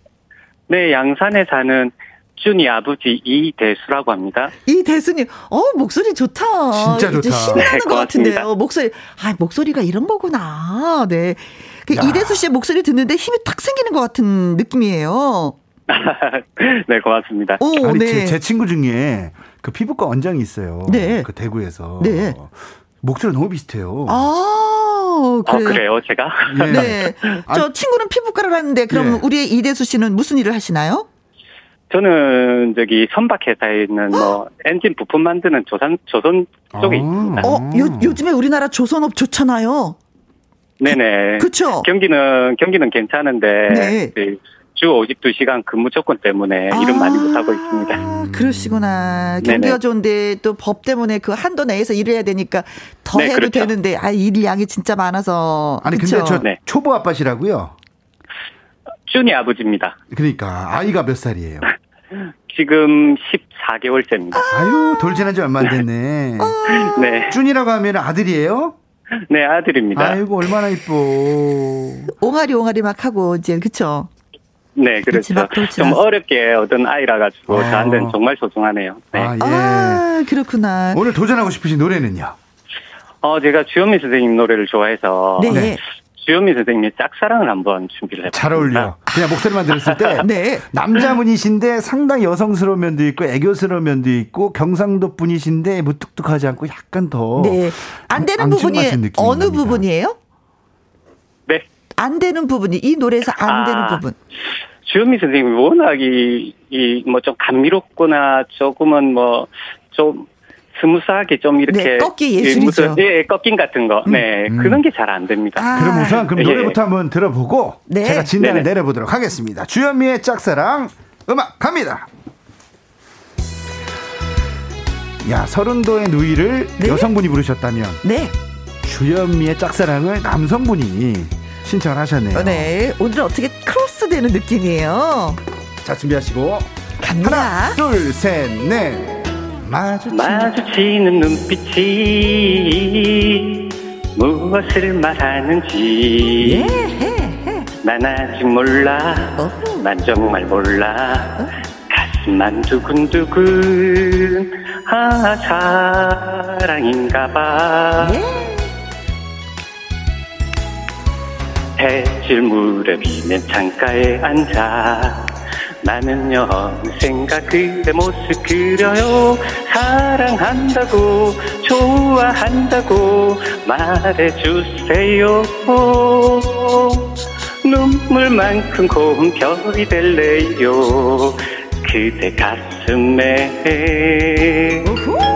네, 0.67 0.91
양산에 0.91 1.45
사는 1.49 1.91
준이 2.35 2.67
아버지 2.67 3.21
이대수라고 3.23 4.11
합니다. 4.11 4.49
이대수님, 4.65 5.27
어 5.49 5.61
목소리 5.77 6.13
좋다. 6.13 6.71
진짜 6.71 7.11
좋다. 7.11 7.29
신나는 7.29 7.71
네, 7.71 7.77
것 7.77 7.95
같은데요. 7.95 8.55
목소리, 8.55 8.89
아 9.23 9.35
목소리가 9.37 9.81
이런 9.81 10.07
거구나. 10.07 11.05
네. 11.07 11.35
그 11.85 11.93
이대수 11.93 12.35
씨의 12.35 12.49
목소리 12.49 12.81
듣는데 12.81 13.15
힘이 13.15 13.37
탁 13.45 13.61
생기는 13.61 13.91
것 13.91 13.99
같은 13.99 14.57
느낌이에요. 14.57 15.53
네, 16.87 16.99
고맙습니다. 17.01 17.57
오, 17.59 17.87
아니, 17.87 17.99
네. 17.99 18.05
제, 18.07 18.25
제, 18.25 18.39
친구 18.39 18.65
중에 18.65 19.31
그 19.63 19.71
피부과 19.71 20.05
원장이 20.05 20.41
있어요. 20.41 20.85
네. 20.91 21.23
그 21.23 21.31
대구에서. 21.31 22.01
네. 22.03 22.33
목소리 22.99 23.31
너무 23.31 23.47
비슷해요. 23.47 24.05
아, 24.09 25.41
그래. 25.47 25.65
어, 25.65 25.67
그래요, 25.69 26.01
제가? 26.05 26.29
네. 26.57 26.71
네. 26.73 27.15
저 27.55 27.61
아, 27.67 27.73
친구는 27.73 28.09
피부과를 28.09 28.51
하는데 28.53 28.85
그럼 28.85 29.13
네. 29.13 29.19
우리 29.23 29.45
이대수 29.45 29.85
씨는 29.85 30.17
무슨 30.17 30.37
일을 30.37 30.53
하시나요? 30.53 31.07
저는 31.93 32.73
저기 32.75 33.07
선박 33.13 33.47
회사에 33.47 33.83
있는 33.83 34.09
뭐 34.09 34.49
엔진 34.65 34.95
부품 34.95 35.21
만드는 35.21 35.63
조선 35.67 35.97
조선 36.05 36.45
쪽에 36.81 36.97
아. 36.97 36.99
있습니다. 36.99 37.41
어, 37.45 37.69
요, 37.77 37.99
요즘에 38.03 38.31
우리나라 38.31 38.67
조선업 38.67 39.15
좋잖아요. 39.15 39.95
네네. 40.81 41.37
그렇죠. 41.37 41.83
경기는 41.83 42.57
경기는 42.59 42.89
괜찮은데 42.89 43.69
네. 43.73 44.11
그주 44.73 44.87
52시간 44.87 45.63
근무 45.65 45.89
조건 45.89 46.17
때문에 46.17 46.69
아, 46.71 46.81
일은 46.81 46.97
많이 46.99 47.17
못하고 47.17 47.53
있습니다. 47.53 48.31
그러시구나. 48.31 49.39
경기가 49.45 49.77
네네. 49.77 49.79
좋은데 49.79 50.35
또 50.41 50.53
법 50.53 50.83
때문에 50.83 51.19
그 51.19 51.31
한도 51.31 51.65
내에서 51.65 51.93
일을 51.93 52.13
해야 52.13 52.23
되니까 52.23 52.63
더 53.03 53.19
네, 53.19 53.25
해도 53.25 53.35
그렇죠. 53.35 53.59
되는데 53.59 53.95
아, 53.97 54.09
일 54.11 54.43
양이 54.43 54.65
진짜 54.65 54.95
많아서. 54.95 55.79
아니 55.83 55.97
그쵸? 55.97 56.17
근데 56.17 56.29
저 56.29 56.39
네. 56.41 56.57
초보 56.65 56.93
아빠시라고요? 56.93 57.71
준이 59.07 59.33
아버지입니다. 59.33 59.97
그러니까 60.15 60.75
아이가 60.77 61.03
몇 61.03 61.15
살이에요? 61.17 61.59
지금 62.55 63.15
14개월째입니다. 63.15 64.35
아유, 64.35 64.95
돌 65.01 65.15
지난 65.15 65.33
지 65.33 65.41
얼마 65.41 65.59
안 65.59 65.69
됐네. 65.69 66.37
네. 67.01 67.29
준이라고 67.31 67.69
하면 67.71 67.97
아들이에요? 67.97 68.75
네, 69.29 69.43
아들입니다. 69.43 70.03
아이고, 70.03 70.37
얼마나 70.37 70.69
이뻐. 70.69 70.93
옹알이 72.21 72.53
옹알이 72.53 72.81
막 72.83 73.03
하고, 73.05 73.35
이제, 73.35 73.59
그쵸? 73.59 74.07
네, 74.75 75.01
그렇죠. 75.01 75.33
좀 75.75 75.93
어렵게 75.93 76.53
얻은 76.53 76.87
아이라 76.87 77.19
가지고 77.19 77.59
아. 77.59 77.69
저한테는 77.69 78.09
정말 78.11 78.35
소중하네요. 78.39 78.95
네. 79.11 79.19
아, 79.21 79.35
예. 79.35 79.39
아, 79.41 80.23
그렇구나. 80.27 80.93
오늘 80.97 81.13
도전하고 81.13 81.49
싶으신 81.51 81.77
노래는요? 81.77 82.27
어, 83.21 83.39
제가 83.39 83.63
주현미 83.65 83.99
선생님 83.99 84.35
노래를 84.35 84.65
좋아해서 84.67 85.39
네. 85.43 85.51
네. 85.51 85.77
주현미 86.25 86.53
선생님의 86.53 86.93
짝사랑을 86.97 87.49
한번 87.49 87.87
준비를 87.99 88.25
해봤습니다. 88.25 88.39
잘 88.39 88.53
어울려. 88.53 88.95
그냥 89.03 89.29
목소리만 89.29 89.65
들었을 89.65 89.97
때 89.97 90.21
네. 90.25 90.59
남자분이신데 90.71 91.81
상당히 91.81 92.23
여성스러운 92.23 92.79
면도 92.79 93.03
있고 93.07 93.25
애교스러운 93.25 93.83
면도 93.83 94.09
있고 94.09 94.53
경상도 94.53 95.15
분이신데 95.17 95.81
무뚝뚝하지 95.81 96.47
않고 96.47 96.67
약간 96.69 97.09
더 97.09 97.41
네. 97.43 97.69
안 98.07 98.25
되는 98.25 98.49
부분이 98.49 98.79
어느. 99.17 99.51
부분이에요? 99.51 100.15
네. 101.95 102.03
안 102.03 102.19
되는 102.19 102.47
부분이 102.47 102.79
이 102.83 102.95
노래에서 102.97 103.31
안 103.37 103.49
아, 103.49 103.65
되는 103.65 103.87
부분. 103.87 104.13
주현미 104.85 105.17
선생님이 105.19 105.55
워낙 105.59 105.99
이, 105.99 106.53
이, 106.69 107.03
뭐 107.07 107.19
좀 107.21 107.35
감미롭거나 107.39 108.43
조금은 108.49 109.13
뭐, 109.13 109.47
좀 109.91 110.25
스무스하게 110.81 111.37
좀 111.39 111.61
이렇게 111.61 111.83
네, 111.83 111.97
꺾기 111.97 112.35
예술이죠. 112.43 112.95
예, 112.99 113.17
예, 113.19 113.23
꺾기 113.25 113.55
같은 113.55 113.87
거. 113.87 114.03
음. 114.07 114.11
네, 114.11 114.47
음. 114.49 114.57
그런 114.57 114.81
게 114.81 114.89
잘 114.91 115.09
안 115.09 115.27
됩니다. 115.27 115.61
아. 115.63 115.79
그럼 115.79 116.01
우선 116.01 116.27
그럼 116.27 116.39
예. 116.45 116.49
노래부터 116.51 116.81
한번 116.81 117.09
들어보고 117.09 117.75
네. 117.85 118.03
제가 118.03 118.23
진단을 118.23 118.63
네네. 118.63 118.69
내려보도록 118.69 119.13
하겠습니다. 119.13 119.65
주현미의 119.65 120.21
짝사랑 120.23 120.89
음악 121.29 121.57
갑니다. 121.59 122.07
야, 125.31 125.45
설운도의 125.45 126.07
누이를 126.09 126.67
네? 126.81 126.87
여성분이 126.89 127.29
부르셨다면 127.29 127.85
네. 128.05 128.27
주현미의 128.89 129.57
짝사랑을 129.57 130.21
남성분이 130.21 131.13
신청을 131.63 131.97
하셨네요. 131.97 132.37
어, 132.39 132.43
네. 132.43 132.93
오늘은 132.99 133.23
어떻게 133.23 133.47
크로스 133.65 134.09
되는 134.09 134.29
느낌이에요. 134.31 135.35
자, 135.85 135.95
준비하시고 135.95 136.59
갑니다. 137.01 137.37
하나, 137.37 137.75
둘, 137.75 138.13
셋, 138.13 138.49
넷. 138.67 139.23
마주치는, 139.67 140.17
마주치는 140.17 141.19
눈빛이 141.19 142.53
무엇을 144.15 144.93
말하는지 144.93 146.51
예, 146.53 147.65
난 147.81 148.05
아직 148.05 148.45
몰라 148.45 149.15
어후. 149.37 149.81
난 149.81 149.97
정말 150.05 150.45
몰라 150.45 151.37
어? 151.39 151.47
가슴만 151.89 152.61
두근두근 152.61 154.51
아 154.85 155.35
사랑인가 156.59 157.27
봐 157.33 158.07
예. 158.13 158.52
해질 161.79 162.41
무렵이면 162.41 163.47
창가에 163.47 164.19
앉아. 164.21 165.25
나는요 165.85 166.47
언젠가 166.49 167.39
그대 167.41 167.91
모습 167.91 168.41
그려요. 168.43 169.37
사랑한다고 169.73 171.33
좋아한다고 171.67 173.37
말해주세요. 173.67 175.43
눈물만큼 177.65 178.87
고운 178.87 179.33
별이 179.33 179.87
될래요. 179.87 181.35
그대 181.91 182.33
가슴에. 182.35 183.51
아, 185.19 185.32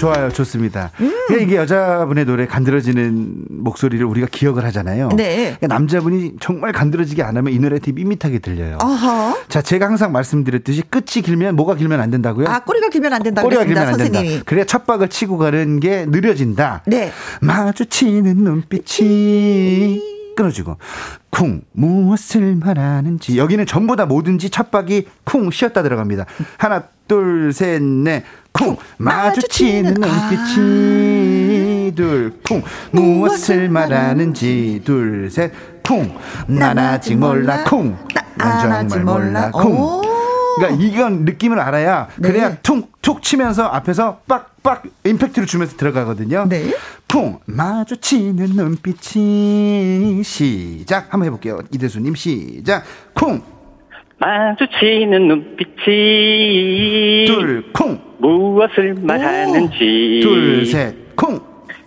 좋아요. 0.00 0.30
좋습니다. 0.32 0.90
음. 1.00 1.12
이게 1.42 1.56
여자분의 1.56 2.24
노래 2.24 2.46
간드러지는 2.46 3.44
목소리를 3.50 4.04
우리가 4.06 4.26
기억을 4.30 4.64
하잖아요. 4.64 5.10
네. 5.14 5.56
그러니까 5.58 5.66
남자분이 5.68 6.32
정말 6.40 6.72
간드러지게 6.72 7.22
안 7.22 7.36
하면 7.36 7.52
이 7.52 7.58
노래 7.58 7.78
되게 7.78 7.92
밋밋하게 7.92 8.38
들려요. 8.38 8.78
어허. 8.82 9.36
자, 9.48 9.60
제가 9.60 9.86
항상 9.86 10.10
말씀드렸듯이 10.12 10.82
끝이 10.88 11.22
길면 11.22 11.54
뭐가 11.54 11.74
길면 11.74 12.00
안 12.00 12.10
된다고요? 12.10 12.48
아, 12.48 12.60
꼬리가 12.60 12.88
길면 12.88 13.12
안 13.12 13.22
된다고 13.22 13.46
꼬리가 13.46 13.64
길면 13.64 13.82
안 13.82 13.88
선생님이. 13.94 14.28
된다. 14.28 14.44
그래야 14.46 14.64
첫 14.64 14.86
박을 14.86 15.08
치고 15.08 15.36
가는 15.38 15.80
게 15.80 16.06
느려진다. 16.06 16.82
네. 16.86 17.12
마주치는 17.42 18.36
눈빛이 18.38 20.19
끊어지고 20.40 20.76
쿵 21.30 21.62
무엇을 21.72 22.56
말하는지 22.56 23.36
여기는 23.36 23.66
전부 23.66 23.94
다 23.96 24.06
뭐든지 24.06 24.48
첫박이 24.50 25.06
쿵 25.24 25.50
쉬었다 25.50 25.82
들어갑니다. 25.82 26.24
하나 26.56 26.84
둘 27.06 27.50
셋 27.52 27.82
넷 27.82 28.24
쿵 28.52 28.76
마주치는 28.98 29.94
눈빛이 29.94 31.90
아. 31.90 31.94
둘쿵 31.94 32.62
무엇을 32.92 33.68
말하는지 33.68 34.82
둘셋 34.84 35.52
쿵. 35.84 36.16
난 36.46 36.78
아직 36.78 37.16
몰라 37.16 37.64
쿵난 37.64 38.88
정말 38.88 39.04
몰라. 39.04 39.50
쿵 39.50 40.00
그러니까 40.60 40.84
이건 40.84 41.24
느낌을 41.24 41.58
알아야 41.58 42.08
그래야 42.22 42.50
네. 42.50 42.58
퉁툭 42.62 43.22
치면서 43.22 43.64
앞에서 43.64 44.20
빡빡 44.28 44.84
임팩트를 45.04 45.46
주면서 45.46 45.76
들어가거든요. 45.76 46.46
네. 46.48 46.70
쿵 47.08 47.40
마주치는 47.46 48.46
눈빛이. 48.50 50.22
시작. 50.22 51.12
한번 51.12 51.26
해볼게요. 51.26 51.58
이대수님 51.72 52.14
시작. 52.14 52.84
쿵. 53.14 53.42
마주치는 54.18 55.28
눈빛이. 55.28 57.26
둘쿵. 57.26 58.00
무엇을 58.18 58.94
말하는지. 59.00 60.20
둘셋쿵. 60.22 61.40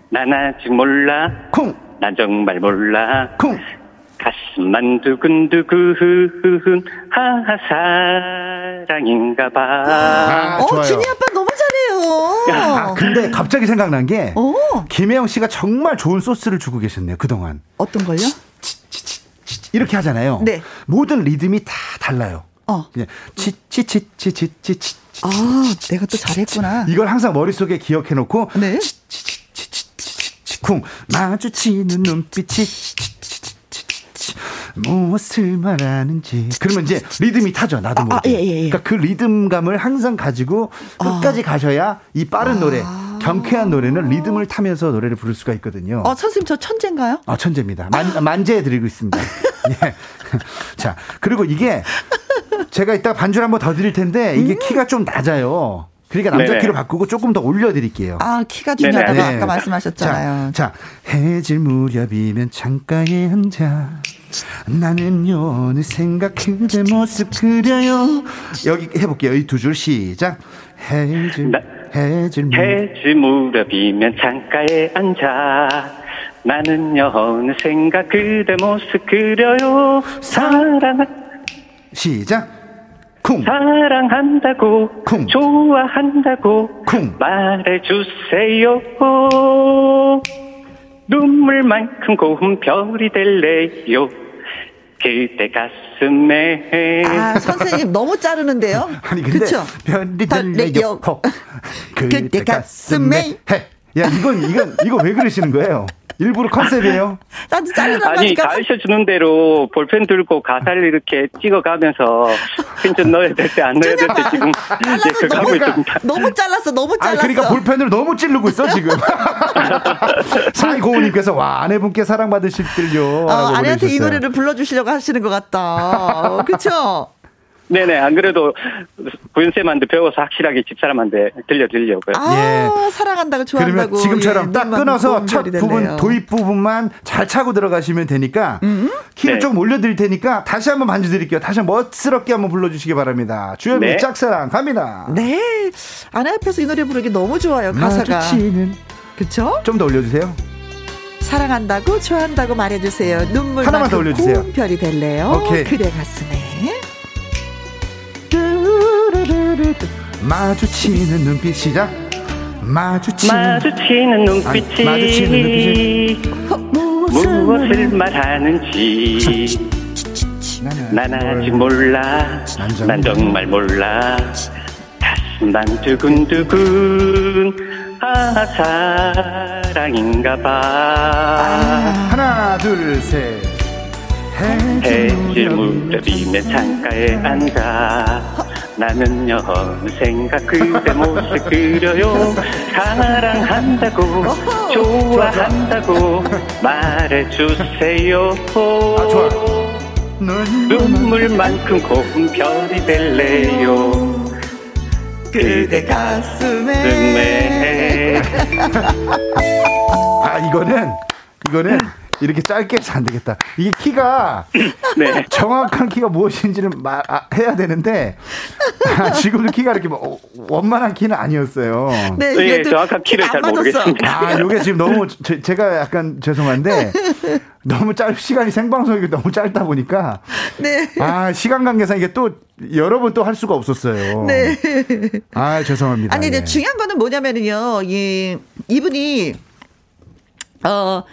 난 0.09 0.33
아직 0.33 0.73
몰라. 0.73 1.31
쿵. 1.51 1.73
난 2.01 2.15
정말 2.17 2.59
몰라. 2.59 3.29
쿵 3.39 3.57
가슴만 4.53 5.01
두근두근 5.01 6.83
하하 7.09 7.57
사랑인가 8.87 9.49
봐. 9.49 9.59
아, 9.61 10.57
어, 10.59 10.81
준이 10.81 11.03
아빠 11.07 11.25
너무 11.33 11.49
잘해요. 11.57 12.45
아, 12.51 12.93
근데 12.93 13.29
갑자기 13.31 13.65
생각난 13.65 14.05
게 14.05 14.33
오. 14.35 14.55
김혜영 14.89 15.27
씨가 15.27 15.47
정말 15.47 15.97
좋은 15.97 16.19
소스를 16.19 16.59
주고 16.59 16.79
계셨네요 16.79 17.17
그동안. 17.17 17.61
어떤 17.77 18.03
걸요? 18.05 18.21
이렇게 19.73 19.95
하잖아요. 19.97 20.41
네. 20.43 20.61
모든 20.85 21.23
리듬이 21.23 21.63
다 21.63 21.73
달라요. 21.99 22.43
어. 22.67 22.85
치치치치치치치. 23.35 24.95
아, 25.23 25.29
내가 25.89 26.05
또 26.05 26.17
잘했구나. 26.17 26.85
이걸 26.89 27.07
항상 27.07 27.33
머릿속에 27.33 27.77
기억해 27.77 28.13
놓고 28.15 28.51
네. 28.55 28.79
쿵 30.61 30.81
마주치는 31.11 32.03
눈빛이 32.03 32.65
무엇을 34.75 35.57
말하는지. 35.57 36.49
그러면 36.59 36.83
이제 36.83 37.01
리듬이 37.19 37.53
타죠. 37.53 37.79
나도 37.79 38.03
모르게. 38.03 38.29
아, 38.29 38.31
예, 38.31 38.39
예, 38.39 38.47
예. 38.47 38.69
그러니까 38.69 38.81
그 38.83 38.95
리듬감을 38.95 39.77
항상 39.77 40.15
가지고 40.15 40.71
끝까지 40.97 41.41
아. 41.41 41.43
가셔야 41.43 41.99
이 42.13 42.25
빠른 42.25 42.57
아. 42.57 42.59
노래, 42.59 42.83
경쾌한 43.21 43.69
노래는 43.69 44.09
리듬을 44.09 44.47
타면서 44.47 44.91
노래를 44.91 45.15
부를 45.15 45.33
수가 45.33 45.53
있거든요. 45.53 46.03
어, 46.05 46.15
선생님 46.15 46.45
저 46.45 46.55
천재인가요? 46.55 47.21
아, 47.25 47.37
천재입니다. 47.37 47.89
만, 47.91 48.23
만재해 48.23 48.63
드리고 48.63 48.85
있습니다. 48.85 49.17
예. 49.83 49.95
자, 50.75 50.95
그리고 51.19 51.45
이게 51.45 51.83
제가 52.71 52.93
이따 52.95 53.13
반주를 53.13 53.43
한번 53.43 53.59
더 53.59 53.73
드릴 53.73 53.93
텐데 53.93 54.35
이게 54.37 54.53
음. 54.53 54.59
키가 54.59 54.87
좀 54.87 55.05
낮아요. 55.05 55.87
그러니까 56.13 56.29
남자 56.37 56.51
네네. 56.53 56.61
키로 56.61 56.73
바꾸고 56.73 57.07
조금 57.07 57.33
더 57.33 57.41
올려드릴게요. 57.41 58.19
아 58.21 58.43
키가 58.47 58.75
중요하다고 58.75 59.13
네네. 59.19 59.35
아까 59.37 59.45
말씀하셨잖아요. 59.47 60.51
자, 60.53 60.71
자 60.71 61.11
해질 61.11 61.57
무렵이면 61.59 62.51
창가에 62.51 63.29
앉아 63.31 63.89
나는요 64.67 65.69
어느샌가 65.69 66.29
그대 66.29 66.83
모습 66.83 67.29
그려요. 67.31 68.23
여기 68.67 68.89
해볼게요. 68.97 69.33
이 69.33 69.47
두 69.47 69.57
줄 69.57 69.73
시작. 69.73 70.37
해질 70.91 71.49
나, 71.49 71.59
해질 71.95 72.45
무렵 72.45 72.61
해질 72.63 73.15
무렵이면 73.15 74.15
창가에 74.21 74.91
앉아 74.93 76.03
나는요 76.43 77.11
어느샌가 77.15 78.03
그대 78.03 78.55
모습 78.59 79.03
그려요. 79.07 80.03
사랑 80.21 80.79
시작. 81.93 82.62
쿵. 83.23 83.41
사랑한다고 83.43 84.89
쿵. 85.05 85.27
좋아한다고 85.27 86.83
쿵. 86.85 87.15
말해주세요 87.19 88.81
눈물만큼 91.07 92.15
고운 92.17 92.59
별이 92.59 93.09
될래요 93.13 94.09
그대 95.01 95.49
가슴에. 95.51 97.03
아, 97.05 97.37
선생님 97.37 97.91
너무 97.91 98.17
자르는데요? 98.17 98.89
아니, 99.03 99.21
근데. 99.21 99.39
그쵸? 99.39 99.61
별이 99.85 100.25
들려요. 100.25 101.01
그대 101.93 102.39
가슴에. 102.45 103.17
해. 103.51 103.55
야, 103.99 104.07
이건, 104.07 104.49
이건, 104.49 104.77
이거 104.85 104.95
왜 105.03 105.11
그러시는 105.13 105.51
거예요? 105.51 105.85
일부러 106.19 106.49
컨셉이에요? 106.49 107.17
나도 107.49 107.65
잘라 107.73 108.11
아니, 108.11 108.33
가르쳐 108.35 108.77
주는 108.77 109.05
대로 109.05 109.67
볼펜 109.73 110.05
들고 110.07 110.41
가사를 110.41 110.83
이렇게 110.83 111.27
찍어가면서 111.41 112.27
펜좀 112.81 113.11
넣어야 113.11 113.33
될 113.33 113.49
때, 113.53 113.61
안 113.61 113.79
넣어야 113.79 113.95
될 113.95 114.07
때 114.07 114.23
지금 114.29 114.49
이제 114.49 115.35
하고 115.35 115.55
있습니다. 115.55 115.99
너무 116.03 116.33
잘랐어, 116.33 116.71
너무 116.71 116.97
잘랐어. 116.97 117.17
아 117.17 117.21
그러니까 117.21 117.49
볼펜으로 117.49 117.89
너무 117.89 118.15
찌르고 118.15 118.49
있어, 118.49 118.67
지금. 118.69 118.95
사이고우님께서, 120.53 121.33
와, 121.33 121.61
아내분께 121.63 122.03
사랑받으실 122.03 122.65
들요. 122.75 123.25
어, 123.25 123.53
아내한테 123.55 123.87
이 123.89 123.99
노래를 123.99 124.29
불러주시려고 124.29 124.89
하시는 124.89 125.21
것 125.21 125.29
같다. 125.29 126.43
그쵸? 126.45 127.07
네네, 127.69 127.97
안 127.97 128.13
그래도 128.13 128.53
구윤쌤한테 129.33 129.85
배워서 129.87 130.21
확실하게 130.21 130.63
집사람한테 130.67 131.31
들려드리려고요. 131.47 132.13
아, 132.17 132.35
예. 132.35 132.91
사랑한다고 132.91 133.45
좋아한다고. 133.45 133.89
그러면 133.91 134.01
지금처럼 134.01 134.47
예, 134.49 134.51
딱 134.51 134.69
끊어서 134.69 135.25
첫 135.25 135.43
부분, 135.43 135.95
도입 135.97 136.27
부분만 136.27 136.91
잘 137.03 137.27
차고 137.27 137.53
들어가시면 137.53 138.05
되니까 138.07 138.59
음? 138.63 138.91
키를 139.15 139.35
네. 139.35 139.39
좀 139.39 139.57
올려드릴 139.57 139.95
테니까 139.95 140.43
다시 140.43 140.69
한번 140.69 140.87
반주드릴게요. 140.87 141.39
다시 141.39 141.59
한번 141.59 141.77
멋스럽게 141.85 142.33
한번 142.33 142.51
불러주시기 142.51 142.93
바랍니다. 142.93 143.55
주현미 143.57 143.87
네. 143.87 143.97
짝사랑 143.97 144.49
갑니다. 144.49 145.07
네. 145.15 145.39
아내 146.11 146.31
앞에서 146.31 146.61
이 146.61 146.65
노래 146.65 146.83
부르기 146.83 147.09
너무 147.11 147.39
좋아요, 147.39 147.71
가사가. 147.73 148.15
마주치는. 148.15 148.73
그쵸? 149.17 149.61
좀 149.63 149.77
더 149.77 149.85
올려주세요. 149.85 150.33
사랑한다고 151.21 151.99
좋아한다고 151.99 152.53
말해주세요. 152.55 153.29
눈물 153.33 153.65
하나만 153.65 153.89
더 153.89 153.97
올려주세요. 153.97 154.45
별이 154.53 154.77
될래요. 154.77 155.41
오케이. 155.47 155.63
그대 155.63 155.89
가슴에. 155.89 156.82
마주치는 160.21 161.23
눈빛 161.25 161.53
시작 161.55 161.87
마주치는, 162.61 163.35
마주치는 163.35 164.25
눈빛이 164.25 164.65
아니, 164.67 164.83
마주치는 164.85 165.31
눈빛이 165.31 166.21
무엇을 167.11 167.89
말하는지. 167.89 169.59
난 170.91 171.13
아직 171.13 171.51
몰라. 171.55 172.43
난 172.87 173.01
정말 173.03 173.45
몰라. 173.45 174.17
가슴만 174.99 175.65
두근두근. 175.81 177.53
아 178.01 178.45
사랑인가 179.71 180.35
봐. 180.37 180.49
아, 180.49 182.07
하나 182.09 182.57
둘셋. 182.57 183.43
해질 184.39 185.49
무렵이면 185.51 186.41
창가에 186.49 187.15
앉아 187.23 188.21
나는요 188.75 189.39
생각 189.99 190.45
그대 190.47 190.93
모습 190.93 191.49
그려요. 191.49 192.33
사랑한다고 192.71 194.01
좋아한다고 194.73 196.23
말해주세요. 196.61 198.31
눈물만큼 200.19 201.81
고운 201.83 202.31
별이 202.31 202.85
될래요. 202.85 203.91
그대 205.31 205.83
가슴에. 205.85 206.73
아 210.23 210.39
이거는 210.39 210.91
이거는 211.49 211.77
이렇게 212.23 212.41
짧게 212.41 212.77
해서 212.77 212.93
안 212.93 213.03
되겠다. 213.03 213.37
이게 213.57 213.71
키가 213.77 214.45
네. 214.97 215.25
정확한 215.29 215.89
키가 215.89 216.09
무엇인지는 216.09 216.71
말, 216.77 217.03
아, 217.07 217.27
해야 217.35 217.55
되는데 217.55 218.17
아, 218.97 219.11
지금도 219.11 219.51
키가 219.51 219.71
이렇게 219.71 219.87
뭐, 219.87 220.19
원만한 220.49 220.93
키는 220.93 221.15
아니었어요. 221.15 221.89
네, 222.17 222.35
네 222.35 222.63
정확한 222.63 223.03
키를 223.03 223.25
잘 223.25 223.41
모르겠습니다. 223.41 224.27
아, 224.27 224.39
요게 224.39 224.59
지금 224.61 224.77
너무 224.77 225.07
제, 225.07 225.55
가 225.55 225.77
약간 225.77 226.19
죄송한데 226.21 226.91
너무 227.63 227.93
짧 227.93 228.15
시간이 228.15 228.51
생방송이 228.51 229.09
너무 229.09 229.31
짧다 229.31 229.63
보니까 229.65 230.19
네. 230.57 230.89
아 230.99 231.31
시간 231.31 231.63
관계상 231.63 231.97
이게 231.97 232.11
또 232.13 232.31
여러 232.73 232.99
번 232.99 233.13
또 233.13 233.23
할 233.23 233.35
수가 233.35 233.53
없었어요. 233.53 234.23
네. 234.25 234.57
아 235.33 235.63
죄송합니다. 235.63 236.15
아니 236.15 236.27
근데 236.27 236.39
네. 236.39 236.45
중요한 236.45 236.77
거는 236.77 236.97
뭐냐면은요, 236.97 237.81
이 237.83 238.37
이분이 238.67 239.33
어 240.65 241.03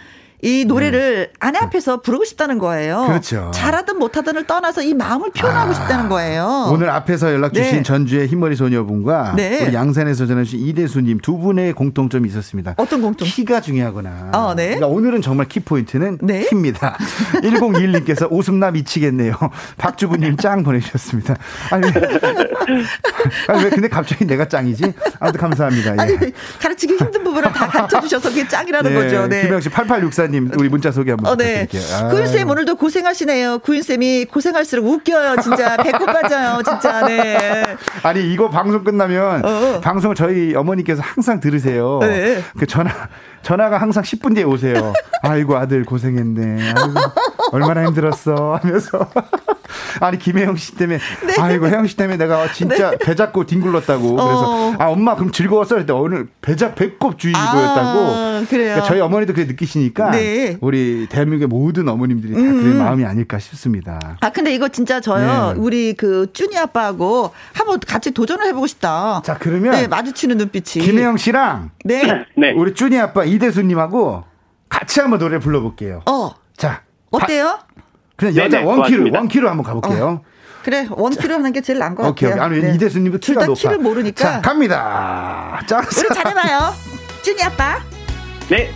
이 0.43 0.65
노래를 0.65 1.29
음. 1.31 1.35
아내 1.39 1.59
앞에서 1.59 2.01
부르고 2.01 2.25
싶다는 2.25 2.57
거예요. 2.57 3.05
그렇죠. 3.07 3.51
잘하든 3.53 3.99
못하든을 3.99 4.47
떠나서 4.47 4.81
이 4.81 4.93
마음을 4.93 5.29
표현하고 5.31 5.71
아, 5.71 5.73
싶다는 5.73 6.09
거예요. 6.09 6.69
오늘 6.71 6.89
앞에서 6.89 7.31
연락 7.31 7.53
주신 7.53 7.77
네. 7.77 7.83
전주의 7.83 8.27
흰머리 8.27 8.55
소녀분과 8.55 9.33
네. 9.35 9.63
우리 9.63 9.73
양산에서 9.73 10.25
전해주신 10.25 10.59
이대수님 10.67 11.19
두 11.19 11.37
분의 11.37 11.73
공통점이 11.73 12.27
있었습니다. 12.29 12.73
어떤 12.77 13.01
공통? 13.01 13.27
키가 13.27 13.61
중요하거나. 13.61 14.31
어, 14.33 14.55
네. 14.55 14.75
그러니까 14.75 14.87
오늘은 14.87 15.21
정말 15.21 15.47
키 15.47 15.59
포인트는 15.59 16.17
네. 16.21 16.45
키입니다. 16.47 16.97
1021님께서 17.43 18.27
웃음나 18.31 18.71
미치겠네요. 18.71 19.35
박주부님 19.77 20.37
짱 20.37 20.63
보내주셨습니다. 20.63 21.35
아니, 21.69 21.87
아니 23.47 23.63
왜 23.63 23.69
근데 23.69 23.87
갑자기 23.87 24.25
내가 24.25 24.47
짱이지? 24.47 24.91
아무튼 25.19 25.39
감사합니다. 25.39 25.93
예. 25.93 25.97
아니 25.99 26.17
가르치기 26.59 26.95
힘든 26.95 27.23
부분을 27.23 27.51
다 27.51 27.67
가르쳐 27.67 28.01
주셔서 28.01 28.29
그게 28.29 28.47
짱이라는 28.47 28.91
네. 28.91 28.97
거죠. 29.03 29.27
네. 29.27 29.43
김영 29.43 29.61
씨 29.61 29.69
8864. 29.69 30.30
님 30.30 30.30
우리 30.37 30.69
문자 30.69 30.91
소개 30.91 31.11
한번 31.11 31.31
어, 31.31 31.35
네. 31.35 31.67
부탁드릴게요. 31.67 31.97
아. 31.97 32.09
구윤 32.09 32.27
쌤 32.27 32.49
오늘도 32.49 32.75
고생하시네요. 32.75 33.59
구윤 33.59 33.83
쌤이 33.83 34.25
고생할수록 34.25 34.85
웃겨요. 34.85 35.41
진짜 35.41 35.77
배꼽 35.77 36.05
빠져요. 36.05 36.61
진짜 36.63 37.05
네. 37.05 37.63
아니 38.03 38.31
이거 38.31 38.49
방송 38.49 38.83
끝나면 38.83 39.45
어. 39.45 39.79
방송 39.81 40.15
저희 40.15 40.55
어머니께서 40.55 41.01
항상 41.01 41.39
들으세요. 41.39 41.99
네. 42.01 42.43
그 42.57 42.65
전화 42.67 42.91
전화가 43.43 43.77
항상 43.79 44.03
10분 44.03 44.35
뒤에 44.35 44.43
오세요. 44.43 44.93
아이고 45.23 45.57
아들 45.57 45.83
고생했네. 45.83 46.73
아이고, 46.75 46.99
얼마나 47.51 47.85
힘들었어 47.85 48.59
하면서 48.61 49.07
아니 49.99 50.17
김혜영 50.17 50.55
씨 50.55 50.75
때문에 50.75 50.99
네. 51.25 51.35
아이고 51.39 51.67
혜영 51.67 51.87
씨 51.87 51.95
때문에 51.95 52.17
내가 52.17 52.51
진짜 52.51 52.91
네. 52.91 52.97
배 52.97 53.15
잡고 53.15 53.45
뒹굴렀다고 53.45 54.19
어. 54.19 54.25
그래서 54.25 54.83
아 54.83 54.89
엄마 54.89 55.15
그럼 55.15 55.31
즐거웠어 55.31 55.75
그랬더니 55.75 55.99
오늘 55.99 56.27
배잡 56.41 56.75
배꼽 56.75 57.17
주의보였다고 57.17 57.99
아, 57.99 58.45
그래요. 58.49 58.73
그러니까 58.73 58.83
저희 58.83 58.99
어머니도 58.99 59.33
그렇게 59.33 59.51
느끼시니까 59.51 60.11
네. 60.11 60.57
우리 60.61 61.07
대한민국의 61.09 61.47
모든 61.47 61.87
어머님들이 61.89 62.33
다 62.33 62.39
음. 62.39 62.61
그런 62.61 62.77
마음이 62.77 63.05
아닐까 63.05 63.39
싶습니다. 63.39 64.17
아 64.21 64.29
근데 64.29 64.53
이거 64.53 64.67
진짜 64.69 64.99
저요 64.99 65.53
네. 65.53 65.59
우리 65.59 65.93
그 65.93 66.31
쭈니 66.33 66.57
아빠하고 66.57 67.31
한번 67.53 67.79
같이 67.79 68.11
도전을 68.11 68.45
해보고 68.47 68.67
싶다. 68.67 69.21
자 69.23 69.37
그러면 69.37 69.73
네, 69.73 69.87
마주치는 69.87 70.37
눈빛이 70.37 70.85
김혜영 70.85 71.17
씨랑 71.17 71.71
네. 71.85 72.25
네. 72.37 72.51
우리 72.53 72.73
쭈니 72.73 72.97
아빠 72.97 73.23
이대수님하고 73.23 74.23
같이 74.69 74.99
한번 75.01 75.19
노래 75.19 75.39
불러볼게요. 75.39 76.01
어. 76.09 76.31
자 76.55 76.81
어때요? 77.11 77.59
그냥 78.15 78.35
여자 78.35 78.57
네네, 78.59 78.69
원키로 78.69 79.09
원키로 79.13 79.49
한번 79.49 79.63
가볼게요. 79.65 80.07
어. 80.07 80.21
그래 80.63 80.87
원키로 80.89 81.33
하는 81.35 81.51
게 81.53 81.61
제일 81.61 81.79
나은 81.79 81.95
것 81.95 82.07
오케이, 82.07 82.29
같아요. 82.29 82.45
오케이. 82.47 82.59
아니 82.59 82.67
네. 82.69 82.75
이대수님도 82.75 83.17
키가 83.19 83.45
높아. 83.45 83.59
키를 83.59 83.77
모르니까. 83.79 84.23
자 84.23 84.41
갑니다. 84.41 85.59
자 85.67 85.79
우리 85.79 86.07
잘해봐요. 86.15 86.73
쭈니 87.23 87.41
아빠. 87.43 87.79
네. 88.49 88.71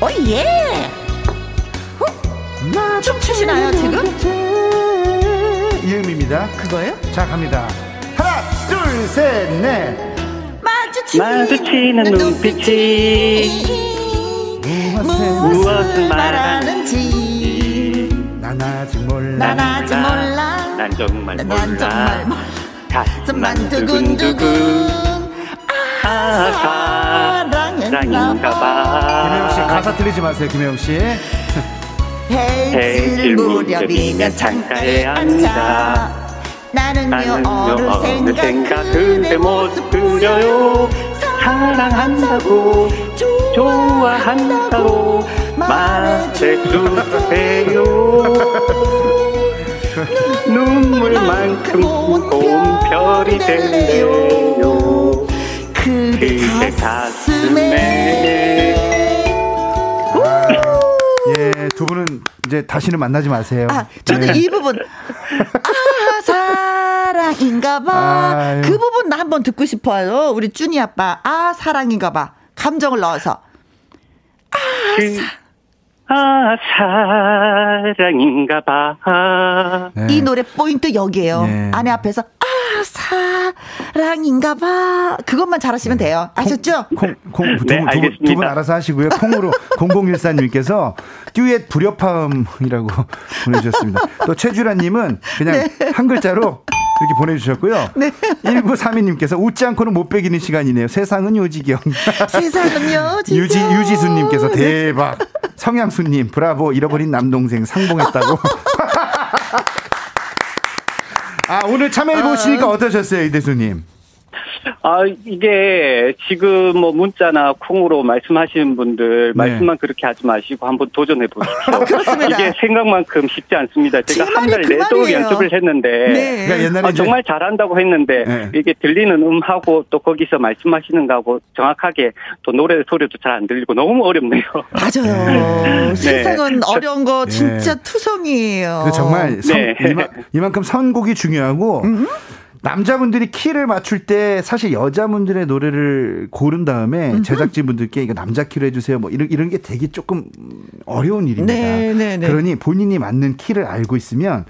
오예. 0.00 0.44
춤추시나요 3.02 3.70
지금? 3.72 4.04
이음입니다. 5.84 6.48
그거예요? 6.56 6.96
자 7.12 7.26
갑니다. 7.26 7.68
하나 8.16 8.40
둘 8.68 9.06
셋 9.08 9.52
넷. 9.60 9.96
마주치는 10.62 12.04
눈빛이 12.04 13.62
무엇을 15.00 16.08
말하는지. 16.08 18.08
난 18.40 18.60
아직 18.60 18.98
몰라. 19.06 19.54
난 19.54 19.60
아직 19.60 19.94
몰라. 19.94 20.56
난 20.76 20.90
정말 20.96 21.36
몰라. 21.36 21.56
난 21.56 21.78
정말 21.78 22.26
몰라. 22.26 22.42
가슴만 22.90 23.68
두근두근. 23.70 24.88
아 26.04 27.46
사랑인가봐. 27.90 29.22
김혜영 29.24 29.50
씨 29.50 29.56
가사 29.60 29.94
틀리지 29.96 30.20
마세요 30.20 30.48
김혜영 30.48 30.76
씨. 30.76 30.98
해질 32.30 33.36
무렵이면 33.36 34.36
창가에 34.36 35.06
앉아. 35.06 36.22
나는요 36.72 37.42
어느 37.48 38.32
생각 38.34 38.82
그대 38.92 39.36
모습 39.36 39.88
그려요. 39.90 40.88
사랑한다고 41.40 42.88
좋아한다고 43.54 45.26
말해주세요 45.56 46.62
눈물만큼 50.46 51.80
고운 51.80 52.80
별이 52.80 53.38
될래요 53.38 55.26
그대 55.74 56.70
가슴에 56.78 58.02
예. 61.38 61.68
이제 62.52 62.66
다시는 62.66 62.98
만나지 62.98 63.30
마세요. 63.30 63.66
아, 63.70 63.86
저는 64.04 64.32
네. 64.32 64.38
이 64.38 64.48
부분. 64.50 64.78
아, 64.78 66.22
사랑인가 66.22 67.80
봐. 67.80 68.60
그 68.62 68.78
부분 68.78 69.08
나 69.08 69.18
한번 69.18 69.42
듣고 69.42 69.64
싶어요. 69.64 70.32
우리 70.34 70.50
쭈니 70.50 70.78
아빠. 70.78 71.20
아, 71.22 71.54
사랑인가 71.56 72.10
봐. 72.10 72.34
감정을 72.62 73.00
넣어서. 73.00 73.42
아, 74.52 74.56
그, 74.96 75.18
아, 76.08 76.56
사랑인가 77.96 78.60
봐. 78.60 79.90
네. 79.94 80.06
이 80.10 80.22
노래 80.22 80.42
포인트 80.44 80.94
여기에요. 80.94 81.42
네. 81.42 81.70
아내 81.74 81.90
앞에서 81.90 82.22
아, 82.22 83.92
사랑인가 83.92 84.54
봐. 84.54 85.16
그것만 85.26 85.58
잘하시면 85.58 85.98
네. 85.98 86.04
돼요. 86.04 86.30
아셨죠? 86.36 86.86
콩, 86.96 87.16
콩, 87.32 87.56
두, 87.56 87.64
네, 87.64 87.84
두, 87.90 88.24
두, 88.24 88.34
분 88.36 88.46
알아서 88.46 88.74
하시고요. 88.74 89.08
콩으로 89.08 89.50
0014님께서 89.78 90.94
듀엣 91.32 91.68
불협화음이라고 91.68 92.86
보내주셨습니다. 93.44 94.00
또 94.26 94.36
최주라님은 94.36 95.20
그냥 95.38 95.54
네. 95.54 95.90
한 95.92 96.06
글자로 96.06 96.62
이렇게 97.02 97.18
보내주셨고요. 97.18 97.90
네. 97.96 98.10
1932님께서 98.44 99.38
웃지 99.38 99.66
않고는 99.66 99.92
못 99.92 100.08
베기는 100.08 100.38
시간이네요. 100.38 100.88
세상은 100.88 101.36
요지경. 101.36 101.78
세상은요, 102.28 103.22
유지, 103.30 103.60
유지수님께서 103.60 104.48
네. 104.50 104.56
대박. 104.56 105.18
성향수님, 105.56 106.28
브라보, 106.28 106.72
잃어버린 106.72 107.10
남동생 107.10 107.64
상봉했다고. 107.64 108.38
아, 111.48 111.60
오늘 111.66 111.90
참여해 111.90 112.22
보시니까 112.22 112.64
아. 112.64 112.68
어떠셨어요, 112.70 113.24
이대수님? 113.24 113.84
아, 114.82 115.02
이게 115.26 116.14
지금 116.28 116.76
뭐 116.78 116.92
문자나 116.92 117.54
콩으로 117.58 118.02
말씀하시는 118.02 118.76
분들 118.76 119.28
네. 119.28 119.32
말씀만 119.34 119.78
그렇게 119.78 120.06
하지 120.06 120.26
마시고 120.26 120.66
한번 120.66 120.88
도전해 120.92 121.26
보십시오. 121.26 121.78
그렇습니다. 121.84 122.26
이게 122.26 122.52
생각만큼 122.60 123.26
쉽지 123.28 123.54
않습니다. 123.54 124.00
제가 124.02 124.30
한 124.40 124.48
달 124.48 124.60
내도록 124.62 125.10
연습을 125.10 125.52
했는데 125.52 125.88
네. 125.88 126.46
그러니까 126.46 126.64
옛날에 126.64 126.88
아, 126.88 126.92
정말 126.92 127.22
잘한다고 127.24 127.78
했는데 127.80 128.24
네. 128.24 128.50
이게 128.54 128.74
들리는 128.80 129.14
음하고 129.22 129.84
또 129.90 129.98
거기서 129.98 130.38
말씀하시는 130.38 131.06
거하고 131.06 131.40
정확하게 131.56 132.12
또 132.42 132.52
노래 132.52 132.82
소리도 132.88 133.18
잘 133.22 133.32
안 133.32 133.46
들리고 133.46 133.72
너무 133.72 134.04
어렵네요. 134.04 134.42
맞아요. 134.72 135.62
네. 135.64 135.94
세상은 135.94 136.60
어려운 136.68 137.04
거 137.04 137.24
진짜 137.26 137.74
네. 137.74 137.80
투성이에요. 137.82 138.90
정말 138.94 139.40
성, 139.42 139.56
네. 139.56 139.74
이만, 139.88 140.06
이만큼 140.34 140.62
선곡이 140.62 141.14
중요하고 141.14 141.80
음? 141.84 142.06
남자분들이 142.62 143.30
키를 143.30 143.66
맞출 143.66 144.00
때 144.06 144.40
사실 144.42 144.72
여자분들의 144.72 145.46
노래를 145.46 146.28
고른 146.30 146.64
다음에 146.64 147.20
제작진분들께 147.22 148.02
이거 148.04 148.14
남자 148.14 148.44
키로 148.44 148.66
해주세요. 148.66 149.00
뭐 149.00 149.10
이런 149.10 149.28
이런 149.30 149.48
게 149.48 149.58
되게 149.58 149.88
조금 149.88 150.24
어려운 150.86 151.26
일입니다. 151.26 151.52
네, 151.52 151.92
네, 151.92 152.16
네. 152.16 152.26
그러니 152.26 152.56
본인이 152.56 152.98
맞는 152.98 153.36
키를 153.36 153.64
알고 153.66 153.96
있으면 153.96 154.44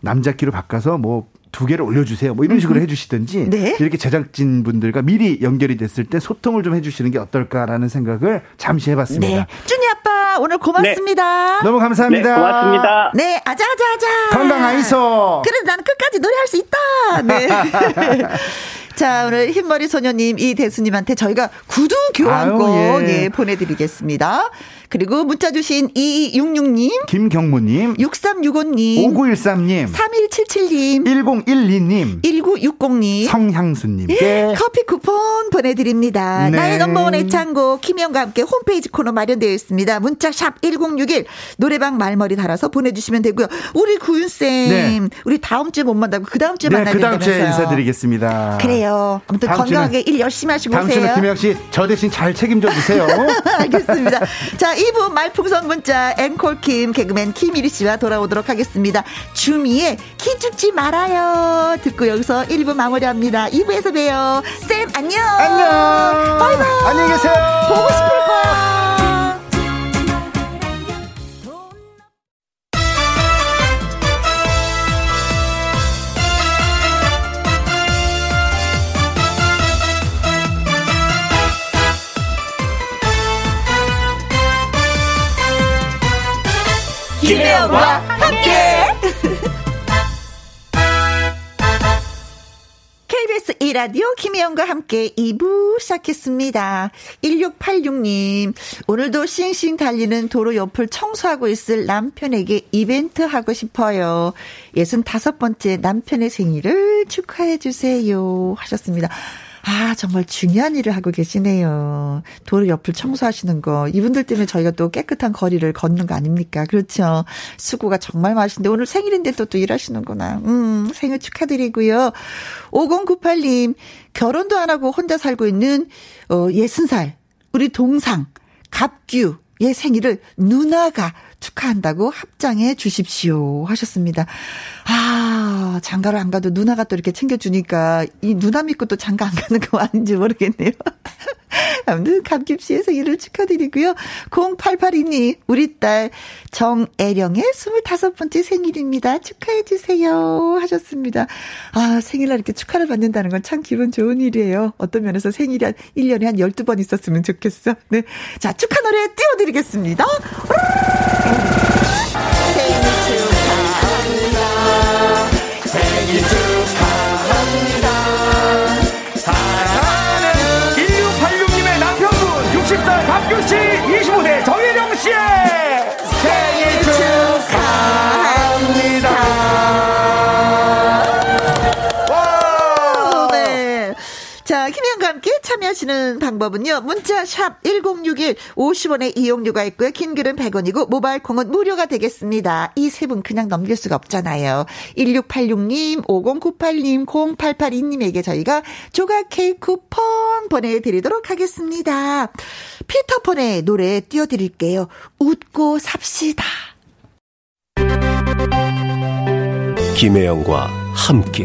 남자 0.00 0.32
키로 0.32 0.50
바꿔서 0.50 0.96
뭐 0.96 1.28
두 1.52 1.66
개를 1.66 1.84
올려주세요. 1.84 2.34
뭐 2.34 2.44
이런 2.44 2.60
식으로 2.60 2.80
해주시든지 2.80 3.50
네. 3.50 3.76
이렇게 3.80 3.96
제작진 3.96 4.62
분들과 4.62 5.02
미리 5.02 5.40
연결이 5.42 5.76
됐을 5.76 6.04
때 6.04 6.20
소통을 6.20 6.62
좀 6.62 6.74
해주시는 6.74 7.10
게 7.10 7.18
어떨까라는 7.18 7.88
생각을 7.88 8.42
잠시 8.56 8.90
해봤습니다. 8.90 9.36
네. 9.36 9.46
준이 9.66 9.88
아빠 9.88 10.38
오늘 10.38 10.58
고맙습니다. 10.58 11.58
네. 11.58 11.64
너무 11.64 11.78
감사합니다. 11.78 12.28
네, 12.28 12.34
고맙습니다. 12.36 13.12
네, 13.14 13.42
아자아자아자. 13.44 14.06
건강하이소. 14.38 15.42
그래도 15.44 15.66
나는 15.66 15.84
끝까지 15.84 16.18
노래할 16.20 16.46
수 16.46 16.56
있다. 16.56 17.22
네. 17.24 18.28
자, 18.94 19.24
오늘 19.26 19.50
흰머리 19.50 19.88
소녀님 19.88 20.38
이 20.38 20.54
대수님한테 20.54 21.14
저희가 21.14 21.48
구두 21.66 21.96
교환권 22.14 22.72
아유, 22.72 23.08
예. 23.08 23.22
예, 23.24 23.28
보내드리겠습니다. 23.30 24.50
그리고 24.90 25.22
문자 25.22 25.52
주신 25.52 25.88
2266님, 25.90 27.06
김경무님, 27.06 27.94
6365님, 27.94 29.06
5913님, 29.06 29.86
3177님, 29.92 31.04
1012님, 31.06 32.22
1960님, 32.22 33.28
성향수님께 33.28 34.54
커피 34.58 34.82
쿠폰 34.82 35.50
보내드립니다. 35.50 36.50
네. 36.50 36.56
나의 36.56 36.78
넘버원 36.78 37.14
애창곡 37.14 37.80
김영과 37.80 38.20
함께 38.20 38.42
홈페이지 38.42 38.88
코너 38.88 39.12
마련되어 39.12 39.52
있습니다. 39.52 40.00
문자 40.00 40.32
샵 40.32 40.60
1061, 40.60 41.24
노래방 41.56 41.96
말머리 41.96 42.34
달아서 42.34 42.70
보내주시면 42.70 43.22
되고요. 43.22 43.46
우리 43.74 43.96
구윤쌤, 43.96 44.48
네. 44.48 45.00
우리 45.24 45.38
다음 45.40 45.70
주에 45.70 45.84
못 45.84 45.94
만나고 45.94 46.24
그 46.28 46.40
다음 46.40 46.58
주에 46.58 46.68
네, 46.68 46.78
만나야 46.78 46.94
그 46.94 47.00
다음 47.00 47.20
주에 47.20 47.38
인사드리겠습니다. 47.46 48.58
그래요. 48.60 49.20
아무튼 49.28 49.50
건강하게 49.50 50.00
일 50.00 50.18
열심히 50.18 50.50
하시고 50.50 50.74
오세요. 50.74 50.88
다음 50.88 51.00
주는 51.00 51.14
김영 51.14 51.36
씨, 51.36 51.56
저 51.70 51.86
대신 51.86 52.10
잘 52.10 52.34
책임져 52.34 52.68
주세요. 52.70 53.06
알겠습니다. 53.60 54.18
자, 54.56 54.79
2부 54.80 55.12
말풍선 55.12 55.66
문자 55.66 56.14
앵콜킴 56.16 56.92
개그맨 56.92 57.34
김일희 57.34 57.68
씨와 57.68 57.98
돌아오도록 57.98 58.48
하겠습니다. 58.48 59.04
주미의 59.34 59.98
기죽지 60.16 60.72
말아요. 60.72 61.76
듣고 61.82 62.08
여기서 62.08 62.44
1부 62.44 62.74
마무리합니다. 62.74 63.48
2부에서 63.48 63.92
봬요. 63.92 64.42
쌤 64.66 64.88
안녕. 64.94 65.22
안녕. 65.22 66.38
바이바이. 66.38 66.84
안녕히 66.86 67.12
계세요. 67.12 67.34
보고 67.68 67.88
싶을 67.92 68.08
거야. 68.08 69.09
김혜영과 87.30 87.98
함께. 88.08 88.50
KBS 93.06 93.52
1라디오 93.58 94.16
김혜영과 94.16 94.64
함께 94.64 95.10
2부 95.10 95.78
시작했습니다. 95.78 96.90
1686님, 97.22 98.52
오늘도 98.88 99.26
싱싱 99.26 99.76
달리는 99.76 100.28
도로 100.28 100.56
옆을 100.56 100.88
청소하고 100.88 101.46
있을 101.46 101.86
남편에게 101.86 102.62
이벤트 102.72 103.22
하고 103.22 103.52
싶어요. 103.52 104.32
65번째 104.74 105.78
남편의 105.80 106.30
생일을 106.30 107.04
축하해주세요. 107.06 108.56
하셨습니다. 108.58 109.08
아, 109.62 109.94
정말 109.94 110.24
중요한 110.24 110.76
일을 110.76 110.94
하고 110.96 111.10
계시네요. 111.10 112.22
도로 112.46 112.68
옆을 112.68 112.94
청소하시는 112.94 113.60
거. 113.60 113.88
이분들 113.88 114.24
때문에 114.24 114.46
저희가 114.46 114.70
또 114.72 114.90
깨끗한 114.90 115.32
거리를 115.32 115.70
걷는 115.72 116.06
거 116.06 116.14
아닙니까? 116.14 116.64
그렇죠. 116.64 117.24
수고가 117.56 117.98
정말 117.98 118.34
많으신데 118.34 118.68
오늘 118.68 118.86
생일인데 118.86 119.32
또, 119.32 119.44
또 119.44 119.58
일하시는구나. 119.58 120.40
음, 120.44 120.90
생일 120.94 121.18
축하드리고요. 121.18 122.12
5098님, 122.70 123.74
결혼도 124.14 124.58
안 124.58 124.70
하고 124.70 124.90
혼자 124.90 125.18
살고 125.18 125.46
있는, 125.46 125.88
어, 126.28 126.48
60살. 126.48 127.12
우리 127.52 127.68
동상, 127.68 128.26
갑규 128.70 129.36
의 129.62 129.74
생일을 129.74 130.22
누나가 130.38 131.12
축하한다고 131.38 132.08
합장해 132.08 132.76
주십시오 132.76 133.66
하셨습니다. 133.66 134.24
아, 134.92 135.78
장가를 135.82 136.18
안 136.18 136.30
가도 136.30 136.50
누나가 136.50 136.84
또 136.84 136.96
이렇게 136.96 137.12
챙겨주니까 137.12 138.06
이 138.22 138.34
누나 138.34 138.62
믿고 138.62 138.86
또 138.86 138.96
장가 138.96 139.24
안 139.26 139.32
가는 139.32 139.60
거 139.60 139.78
아닌지 139.78 140.16
모르겠네요. 140.16 140.72
아무튼 141.86 142.22
감김씨의 142.22 142.82
생일을 142.84 143.18
축하드리고요. 143.18 143.94
0882님, 144.30 145.38
우리 145.46 145.78
딸 145.78 146.10
정애령의 146.52 147.42
25번째 147.54 148.42
생일입니다. 148.42 149.18
축하해주세요. 149.18 150.58
하셨습니다. 150.60 151.26
아, 151.72 152.00
생일날 152.00 152.36
이렇게 152.38 152.52
축하를 152.52 152.86
받는다는 152.86 153.30
건 153.30 153.40
참 153.42 153.62
기분 153.62 153.90
좋은 153.90 154.20
일이에요. 154.20 154.74
어떤 154.78 155.02
면에서 155.02 155.30
생일이 155.30 155.64
한 155.64 155.74
1년에 155.96 156.24
한 156.24 156.36
12번 156.36 156.78
있었으면 156.78 157.22
좋겠어. 157.22 157.74
네. 157.88 158.02
자, 158.38 158.52
축하 158.52 158.80
노래 158.82 159.08
띄워드리겠습니다. 159.14 160.04
참여하시는 185.70 186.18
방법은요. 186.18 186.80
문자 186.82 187.24
샵 187.24 187.62
1061, 187.62 188.34
50원의 188.56 189.16
이용료가 189.16 189.64
있고요. 189.64 189.90
긴 189.90 190.14
글은 190.14 190.36
100원이고 190.36 190.88
모바일 190.88 191.20
콩은 191.22 191.50
무료가 191.50 191.86
되겠습니다. 191.86 192.72
이 192.76 192.86
세 192.88 193.06
분 193.08 193.22
그냥 193.22 193.48
넘길 193.48 193.76
수가 193.76 193.96
없잖아요. 193.96 194.66
1686님, 194.96 196.04
5098님, 196.06 197.06
0882님에게 197.06 198.22
저희가 198.24 198.62
조각 198.92 199.28
케이크 199.30 199.58
쿠폰 199.60 200.48
보내드리도록 200.48 201.30
하겠습니다. 201.30 202.30
피터폰의 202.86 203.62
노래 203.62 204.00
띄워드릴게요. 204.00 204.88
웃고 205.18 205.78
삽시다. 205.78 206.44
김혜영과 209.96 210.66
함께 210.94 211.44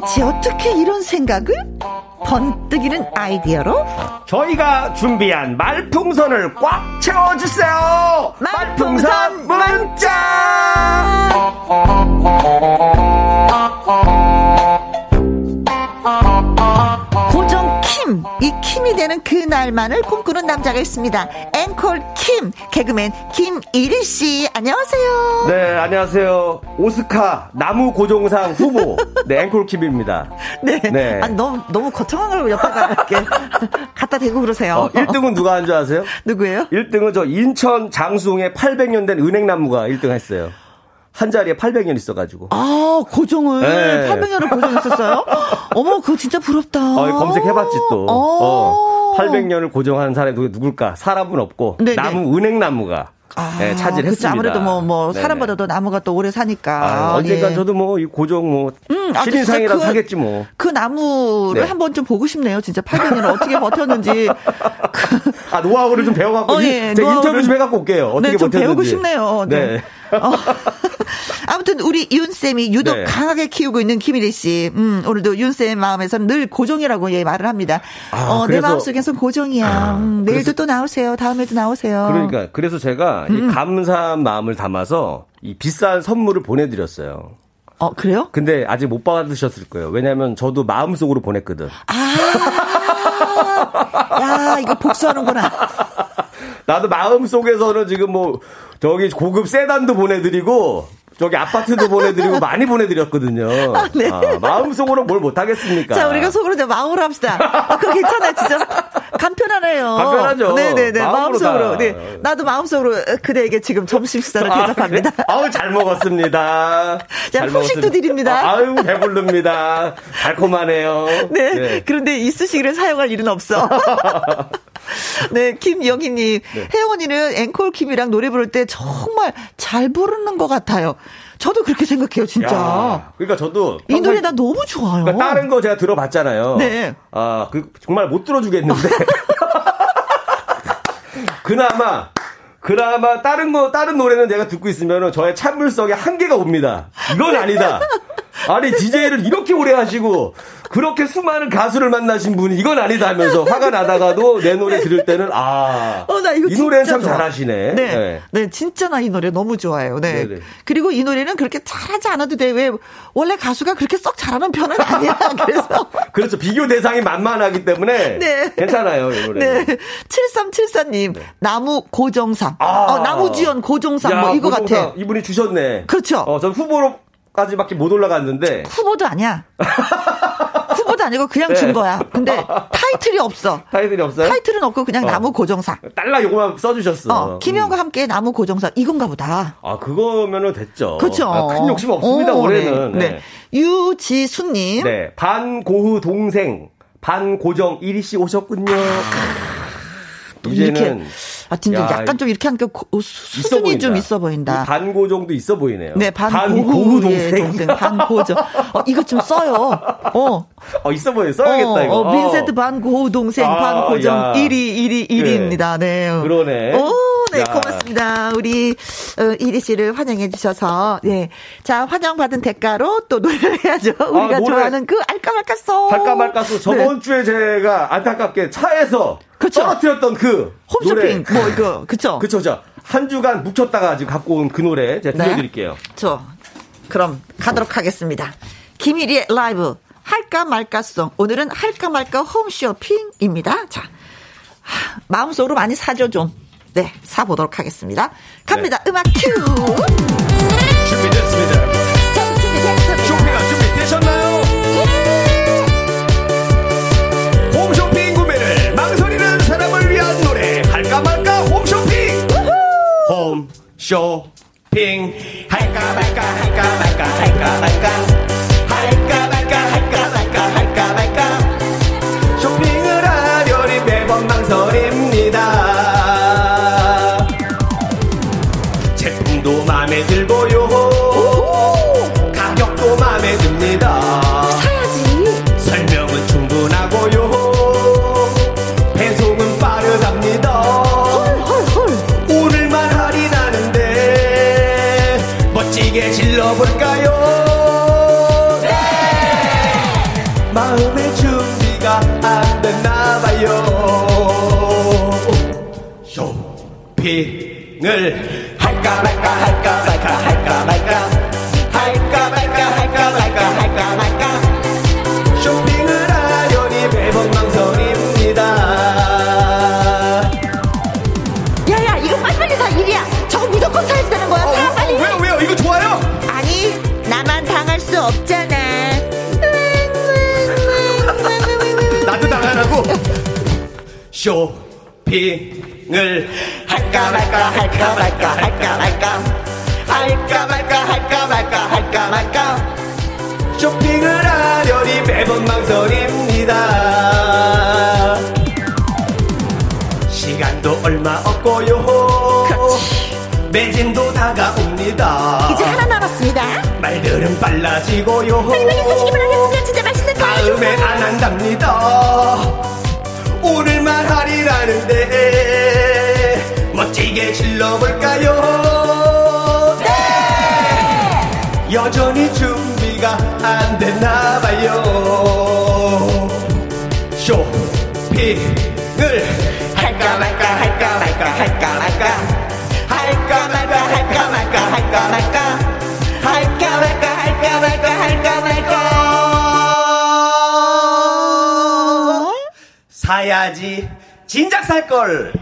대체 0.00 0.22
어떻게 0.22 0.70
이런 0.80 1.02
생각을? 1.02 1.52
번뜩이는 2.24 3.06
아이디어로? 3.16 3.84
저희가 4.26 4.94
준비한 4.94 5.56
말풍선을 5.56 6.54
꽉 6.54 7.00
채워주세요! 7.00 8.34
말풍선 8.38 9.46
문자! 9.48 10.08
킴, 18.04 18.22
이 18.40 18.52
킴이 18.62 18.94
되는 18.96 19.22
그날만을 19.22 20.02
꿈꾸는 20.02 20.46
남자가 20.46 20.78
있습니다. 20.78 21.28
앵콜 21.54 22.00
킴, 22.16 22.52
개그맨 22.70 23.12
김일희 23.34 24.04
씨, 24.04 24.48
안녕하세요. 24.54 25.46
네, 25.48 25.76
안녕하세요. 25.76 26.60
오스카 26.78 27.50
나무 27.54 27.92
고종상 27.92 28.52
후보, 28.52 28.96
네, 29.26 29.42
앵콜 29.42 29.66
킴입니다. 29.66 30.30
네. 30.62 30.80
네. 30.80 31.20
아 31.22 31.28
너무, 31.28 31.60
너무 31.72 31.90
거창한 31.90 32.30
걸 32.30 32.50
옆에다 32.50 32.86
이렇게 32.92 33.16
갖다 33.94 34.18
대고 34.18 34.40
그러세요. 34.42 34.74
어, 34.76 34.88
1등은 34.90 35.34
누가 35.34 35.54
한 35.54 35.66
줄 35.66 35.74
아세요? 35.74 36.04
누구예요? 36.24 36.66
1등은 36.72 37.12
저 37.12 37.24
인천 37.24 37.90
장수홍에 37.90 38.52
800년 38.52 39.06
된 39.06 39.18
은행나무가 39.18 39.82
1등 39.88 40.10
했어요. 40.10 40.50
한 41.12 41.30
자리에 41.30 41.56
800년 41.56 41.96
있어가지고. 41.96 42.48
아, 42.50 43.02
고정을. 43.10 43.60
네. 43.60 44.08
800년을 44.08 44.50
고정했었어요? 44.50 45.24
어머, 45.74 46.00
그거 46.00 46.16
진짜 46.16 46.38
부럽다. 46.38 46.80
어, 46.80 47.18
검색해봤지 47.18 47.76
또. 47.90 48.06
어. 48.08 49.14
800년을 49.16 49.66
어, 49.66 49.70
고정하는 49.70 50.14
사람이 50.14 50.48
누굴까? 50.50 50.94
사람은 50.96 51.40
없고, 51.40 51.78
네네. 51.80 51.96
나무, 51.96 52.36
은행나무가. 52.36 53.10
아, 53.34 53.56
네, 53.58 53.74
차지했습니다. 53.76 54.30
아무래도 54.32 54.60
뭐, 54.60 54.80
뭐, 54.80 55.12
사람보다도 55.12 55.66
나무가 55.66 55.98
또 56.00 56.14
오래 56.14 56.30
사니까. 56.30 56.72
아, 56.72 57.14
언젠간 57.16 57.52
예. 57.52 57.54
저도 57.54 57.74
뭐, 57.74 57.98
이 57.98 58.06
고정 58.06 58.50
뭐, 58.50 58.72
음, 58.90 59.12
아, 59.14 59.22
신인상이라도 59.22 59.78
그, 59.80 59.86
사겠지 59.86 60.16
뭐. 60.16 60.46
그 60.56 60.68
나무를 60.68 61.62
네. 61.62 61.68
한번 61.68 61.92
좀 61.94 62.04
보고 62.04 62.26
싶네요. 62.26 62.60
진짜 62.60 62.80
800년을 62.80 63.34
어떻게 63.34 63.58
버텼는지. 63.60 64.28
아, 65.52 65.60
노하우를 65.60 66.04
좀 66.04 66.14
배워갖고. 66.14 66.52
어, 66.52 66.62
예, 66.62 66.94
제가 66.94 67.14
인터뷰 67.14 67.42
좀 67.42 67.54
해갖고 67.54 67.78
올게요. 67.78 68.08
어떻게 68.08 68.32
네, 68.32 68.38
좀 68.38 68.50
버텼는지. 68.50 68.66
배우고 68.66 68.82
싶네요. 68.84 69.46
네. 69.48 69.66
네. 69.66 69.84
어. 70.12 70.32
아무튼 71.46 71.80
우리 71.80 72.06
윤쌤이 72.10 72.74
유독 72.74 72.94
네. 72.94 73.04
강하게 73.04 73.46
키우고 73.48 73.80
있는 73.80 73.98
김일희 73.98 74.30
씨. 74.32 74.70
음, 74.74 75.02
오늘도 75.06 75.38
윤쌤 75.38 75.78
마음에서는 75.78 76.26
늘 76.26 76.46
고정이라고 76.46 77.10
예, 77.12 77.24
말을 77.24 77.46
합니다. 77.46 77.80
아, 78.10 78.30
어, 78.30 78.46
내 78.46 78.60
마음속에서 78.60 79.12
고정이야. 79.12 79.66
아, 79.66 79.96
음, 79.96 80.24
내일도 80.24 80.32
그래서, 80.32 80.52
또 80.52 80.66
나오세요. 80.66 81.16
다음에도 81.16 81.54
나오세요. 81.54 82.08
그러니까 82.12 82.48
그래서 82.52 82.78
제가 82.78 83.26
음. 83.30 83.36
이 83.36 83.52
감사한 83.52 84.22
마음을 84.22 84.54
담아서 84.54 85.26
이 85.40 85.54
비싼 85.54 86.02
선물을 86.02 86.42
보내드렸어요. 86.42 87.36
어, 87.78 87.90
그래요? 87.94 88.28
근데 88.32 88.64
아직 88.66 88.86
못 88.86 89.04
받으셨을 89.04 89.68
거예요. 89.68 89.88
왜냐면 89.88 90.34
저도 90.36 90.64
마음속으로 90.64 91.20
보냈거든. 91.20 91.68
아. 91.86 91.94
야, 94.20 94.58
이거 94.60 94.74
복수하는구나. 94.74 95.50
나도 96.68 96.88
마음속에서는 96.88 97.86
지금 97.88 98.12
뭐, 98.12 98.40
저기 98.78 99.08
고급 99.08 99.48
세단도 99.48 99.94
보내드리고, 99.94 100.86
저기 101.18 101.34
아파트도 101.34 101.88
보내드리고 101.88 102.38
많이 102.38 102.66
보내드렸거든요. 102.66 103.74
아, 103.74 103.88
네. 103.94 104.08
아, 104.08 104.20
마음속으로 104.38 105.04
뭘 105.04 105.18
못하겠습니까? 105.18 105.94
자, 105.94 106.08
우리가 106.08 106.30
속으로 106.30 106.52
이제 106.54 106.66
마음으로 106.66 107.02
합시다. 107.02 107.38
아, 107.40 107.76
그거 107.78 107.92
괜찮아요, 107.94 108.32
진짜. 108.34 108.58
간편하네요. 109.18 109.94
간편하죠. 109.96 110.52
네네네. 110.52 111.00
마음속으로. 111.00 111.76
네. 111.78 112.18
나도 112.20 112.44
마음속으로 112.44 112.92
그대에게 113.22 113.60
지금 113.60 113.86
점심 113.86 114.20
식사를 114.20 114.48
아, 114.52 114.66
대접합니다. 114.66 115.10
네. 115.10 115.24
아우, 115.26 115.50
잘 115.50 115.70
먹었습니다. 115.70 116.98
자, 117.32 117.46
후식도 117.46 117.90
드립니다. 117.90 118.40
아, 118.46 118.56
아유, 118.58 118.74
배부릅니다. 118.74 119.94
달콤하네요. 120.22 121.06
네. 121.30 121.54
네. 121.54 121.82
그런데 121.84 122.18
이쑤시개를 122.18 122.74
사용할 122.74 123.10
일은 123.10 123.26
없어. 123.26 123.68
네, 125.32 125.54
김영희님. 125.54 126.40
네. 126.54 126.68
혜원이는 126.74 127.34
앵콜 127.34 127.72
킴이랑 127.72 128.10
노래 128.10 128.30
부를 128.30 128.50
때 128.50 128.64
정말 128.66 129.32
잘 129.56 129.90
부르는 129.90 130.38
것 130.38 130.48
같아요. 130.48 130.94
저도 131.38 131.62
그렇게 131.62 131.84
생각해요, 131.84 132.26
진짜. 132.26 132.56
야, 132.56 133.12
그러니까 133.16 133.36
저도 133.36 133.78
이 133.88 134.00
노래 134.00 134.20
나 134.20 134.32
너무 134.32 134.64
좋아요. 134.66 135.04
그러니까 135.04 135.28
다른 135.28 135.48
거 135.48 135.60
제가 135.60 135.76
들어봤잖아요. 135.76 136.56
네. 136.56 136.94
아, 137.12 137.48
그 137.52 137.70
정말 137.80 138.08
못 138.08 138.24
들어주겠는데. 138.24 138.88
그나마 141.42 142.10
그나마 142.60 143.22
다른 143.22 143.52
거 143.52 143.70
다른 143.70 143.96
노래는 143.96 144.28
내가 144.28 144.48
듣고 144.48 144.68
있으면 144.68 145.10
저의 145.12 145.34
찬물성에 145.34 145.92
한계가 145.92 146.36
옵니다. 146.36 146.90
이건 147.14 147.34
아니다. 147.36 147.80
아니 148.48 148.70
DJ를 148.72 149.26
이렇게 149.26 149.52
오래 149.52 149.72
하시고 149.72 150.34
그렇게 150.70 151.06
수많은 151.06 151.48
가수를 151.48 151.88
만나신 151.88 152.36
분이 152.36 152.56
이건 152.58 152.78
아니다 152.78 153.08
하면서 153.08 153.42
화가 153.42 153.70
나다가도 153.70 154.40
내 154.42 154.54
노래 154.54 154.80
들을 154.80 155.04
때는 155.06 155.30
아, 155.32 156.04
어, 156.06 156.20
나 156.20 156.32
이거 156.32 156.46
이 156.50 156.54
노래는 156.56 156.84
참 156.84 157.00
좋아. 157.00 157.12
잘하시네. 157.12 157.72
네. 157.74 157.96
네. 157.96 158.20
네, 158.32 158.50
진짜 158.50 158.88
나 158.88 158.98
이 159.00 159.08
노래 159.10 159.30
너무 159.30 159.56
좋아요. 159.56 159.98
네. 160.00 160.26
네네. 160.26 160.40
그리고 160.64 160.90
이 160.90 161.04
노래는 161.04 161.36
그렇게 161.36 161.60
잘하지 161.64 162.08
않아도 162.08 162.36
돼. 162.36 162.50
왜 162.50 162.70
원래 163.14 163.36
가수가 163.36 163.74
그렇게 163.74 163.96
썩 163.96 164.16
잘하는 164.18 164.50
편은 164.52 164.76
아니야. 164.80 165.16
그래서 165.46 165.88
그렇죠. 166.12 166.36
비교 166.38 166.66
대상이 166.68 167.00
만만하기 167.00 167.64
때문에 167.64 168.18
네. 168.18 168.52
괜찮아요, 168.56 169.10
이 169.12 169.24
노래. 169.26 169.64
네. 169.64 169.76
7374님. 170.08 171.14
네. 171.14 171.20
나무 171.38 171.82
고정상. 171.90 172.56
아. 172.58 172.86
어, 172.88 172.98
나무지연 173.00 173.60
고정상 173.62 174.12
야, 174.12 174.20
뭐 174.20 174.34
이거 174.34 174.50
고정상. 174.50 174.84
같아. 174.88 174.94
이분이 174.96 175.22
주셨네. 175.22 175.84
그렇죠. 175.86 176.18
어, 176.20 176.40
전 176.40 176.52
후보로 176.52 176.96
까지밖에 177.38 177.76
못 177.76 177.92
올라갔는데 177.92 178.64
후보도 178.66 179.06
아니야. 179.06 179.44
후보도 180.76 181.04
아니고 181.04 181.28
그냥 181.28 181.50
네. 181.50 181.54
준 181.54 181.72
거야. 181.72 182.00
근데 182.12 182.44
타이틀이 182.72 183.18
없어. 183.20 183.62
타이틀이 183.70 184.02
없어요? 184.02 184.28
타이틀은 184.28 184.64
없고 184.64 184.84
그냥 184.84 185.04
어. 185.04 185.06
나무 185.06 185.30
고정상. 185.30 185.76
딸라 185.94 186.20
요거만 186.22 186.58
써주셨어. 186.58 187.14
어, 187.14 187.38
김영과 187.38 187.76
음. 187.76 187.78
함께 187.80 188.06
나무 188.08 188.32
고정상 188.32 188.72
이건가 188.74 189.06
보다. 189.06 189.56
아 189.62 189.78
그거면은 189.78 190.52
됐죠. 190.52 190.98
그렇죠. 190.98 191.28
아, 191.28 191.46
큰 191.46 191.68
욕심 191.68 191.90
없습니다 191.90 192.34
오, 192.34 192.42
올해는. 192.42 192.92
네. 192.92 192.98
네. 192.98 193.20
유지수님. 193.52 194.82
네. 194.82 195.12
반고흐 195.14 196.00
동생 196.00 196.70
반고정 197.00 197.78
이리 197.82 198.02
씨 198.02 198.16
오셨군요. 198.16 198.72
이제는 200.44 201.06
아 201.48 201.56
진짜 201.56 201.80
야, 201.80 201.88
약간 201.90 202.18
좀 202.18 202.28
이렇게 202.28 202.48
하니까 202.48 202.66
고, 202.66 203.00
수준이 203.00 203.78
좀 203.78 203.96
있어 203.96 204.18
보인다. 204.18 204.64
반고 204.64 205.08
정도 205.08 205.32
있어 205.32 205.56
보이네요. 205.56 205.94
네, 205.96 206.10
반고고 206.10 207.00
동생. 207.00 207.36
동생. 207.36 207.66
반고죠. 207.66 208.34
어, 208.74 208.82
이거 208.86 209.02
좀 209.02 209.20
써요. 209.20 209.54
어. 210.14 210.48
어 210.84 210.92
있어 210.92 211.12
보여. 211.12 211.32
써야겠다 211.32 211.70
어, 211.70 211.84
이거. 211.84 211.96
어, 211.96 212.12
빈센트 212.12 212.52
반고 212.52 213.10
동생 213.10 213.46
아, 213.46 213.56
반고정 213.56 214.34
1위 214.34 214.50
1위 214.50 215.10
1위입니다. 215.10 215.78
네. 215.78 216.10
그러네. 216.22 216.74
오, 216.74 216.92
네, 217.32 217.40
야. 217.40 217.44
고맙습니다. 217.44 218.32
우리 218.36 218.74
어, 219.18 219.36
이리 219.38 219.60
씨를 219.60 219.98
환영해 219.98 220.30
주셔서 220.30 221.00
네. 221.02 221.30
자, 221.62 221.84
환영받은 221.84 222.40
대가로 222.40 223.02
또 223.08 223.18
노래를 223.20 223.64
해야죠. 223.64 223.92
아, 223.98 224.04
우리가 224.04 224.36
아, 224.36 224.40
좋아하는 224.40 224.86
그 224.86 224.98
알까 225.06 225.32
말까 225.32 225.56
송. 225.56 225.92
알까 225.92 226.14
말까 226.14 226.42
송. 226.44 226.58
저번 226.60 226.96
네. 226.96 227.00
주에 227.00 227.24
제가 227.24 227.94
안타깝게 227.94 228.50
차에서 228.50 229.18
그쵸. 229.38 229.62
떨어뜨렸던 229.62 230.14
그 230.14 230.58
홈쇼핑 230.72 231.24
노래. 231.24 231.40
뭐 231.40 231.48
이거 231.48 231.84
그쵸 231.88 232.18
그쵸 232.18 232.62
한 232.82 233.08
주간 233.08 233.42
묵혔다가 233.44 233.96
지금 233.96 234.12
갖고 234.12 234.36
온 234.36 234.48
그 234.48 234.60
노래 234.62 235.00
제가 235.00 235.16
네. 235.18 235.24
들려드릴게요. 235.24 235.76
저 235.96 236.22
그럼 236.88 237.22
가도록 237.38 237.76
하겠습니다. 237.76 238.32
김일희의 238.78 239.26
라이브 239.30 239.76
할까 240.02 240.44
말까송 240.44 241.10
오늘은 241.16 241.50
할까 241.50 241.88
말까 241.90 242.20
홈쇼핑입니다. 242.22 243.68
자 243.68 243.82
마음속으로 245.08 245.54
많이 245.54 245.74
사줘 245.74 246.08
좀. 246.08 246.32
네 246.74 246.92
사보도록 247.02 247.58
하겠습니다. 247.58 248.10
갑니다. 248.46 248.78
네. 248.84 248.90
음악 248.90 249.04
큐. 249.14 250.27
빨리 357.78 358.04
빨리 358.04 358.28
진짜 359.64 359.82
맛있는 359.84 360.12
거 360.14 360.20
다음에 360.20 360.66
안 360.82 361.00
한답니다. 361.02 362.36
오늘만 363.40 364.04
하리라는데 364.04 364.96
멋지게 366.74 367.32
질러볼까요? 367.32 369.78
네! 369.78 369.86
여전히 371.72 372.34
준비가 372.34 373.16
안 373.42 373.78
됐나봐요. 373.78 374.82
쇼핑을 377.16 379.24
할까 379.76 380.18
말까 380.18 380.44
할까 380.56 380.98
말까 380.98 381.24
할까 381.38 381.78
말까 381.78 382.04
할까 382.88 383.48
말까 383.48 383.48
할까 383.48 383.48
말까 383.48 383.74
할까 384.28 384.68
말까 384.68 385.00
할까 385.12 385.27
사야지. 393.08 393.88
진작 394.26 394.66
살 394.66 394.86
걸. 394.86 395.32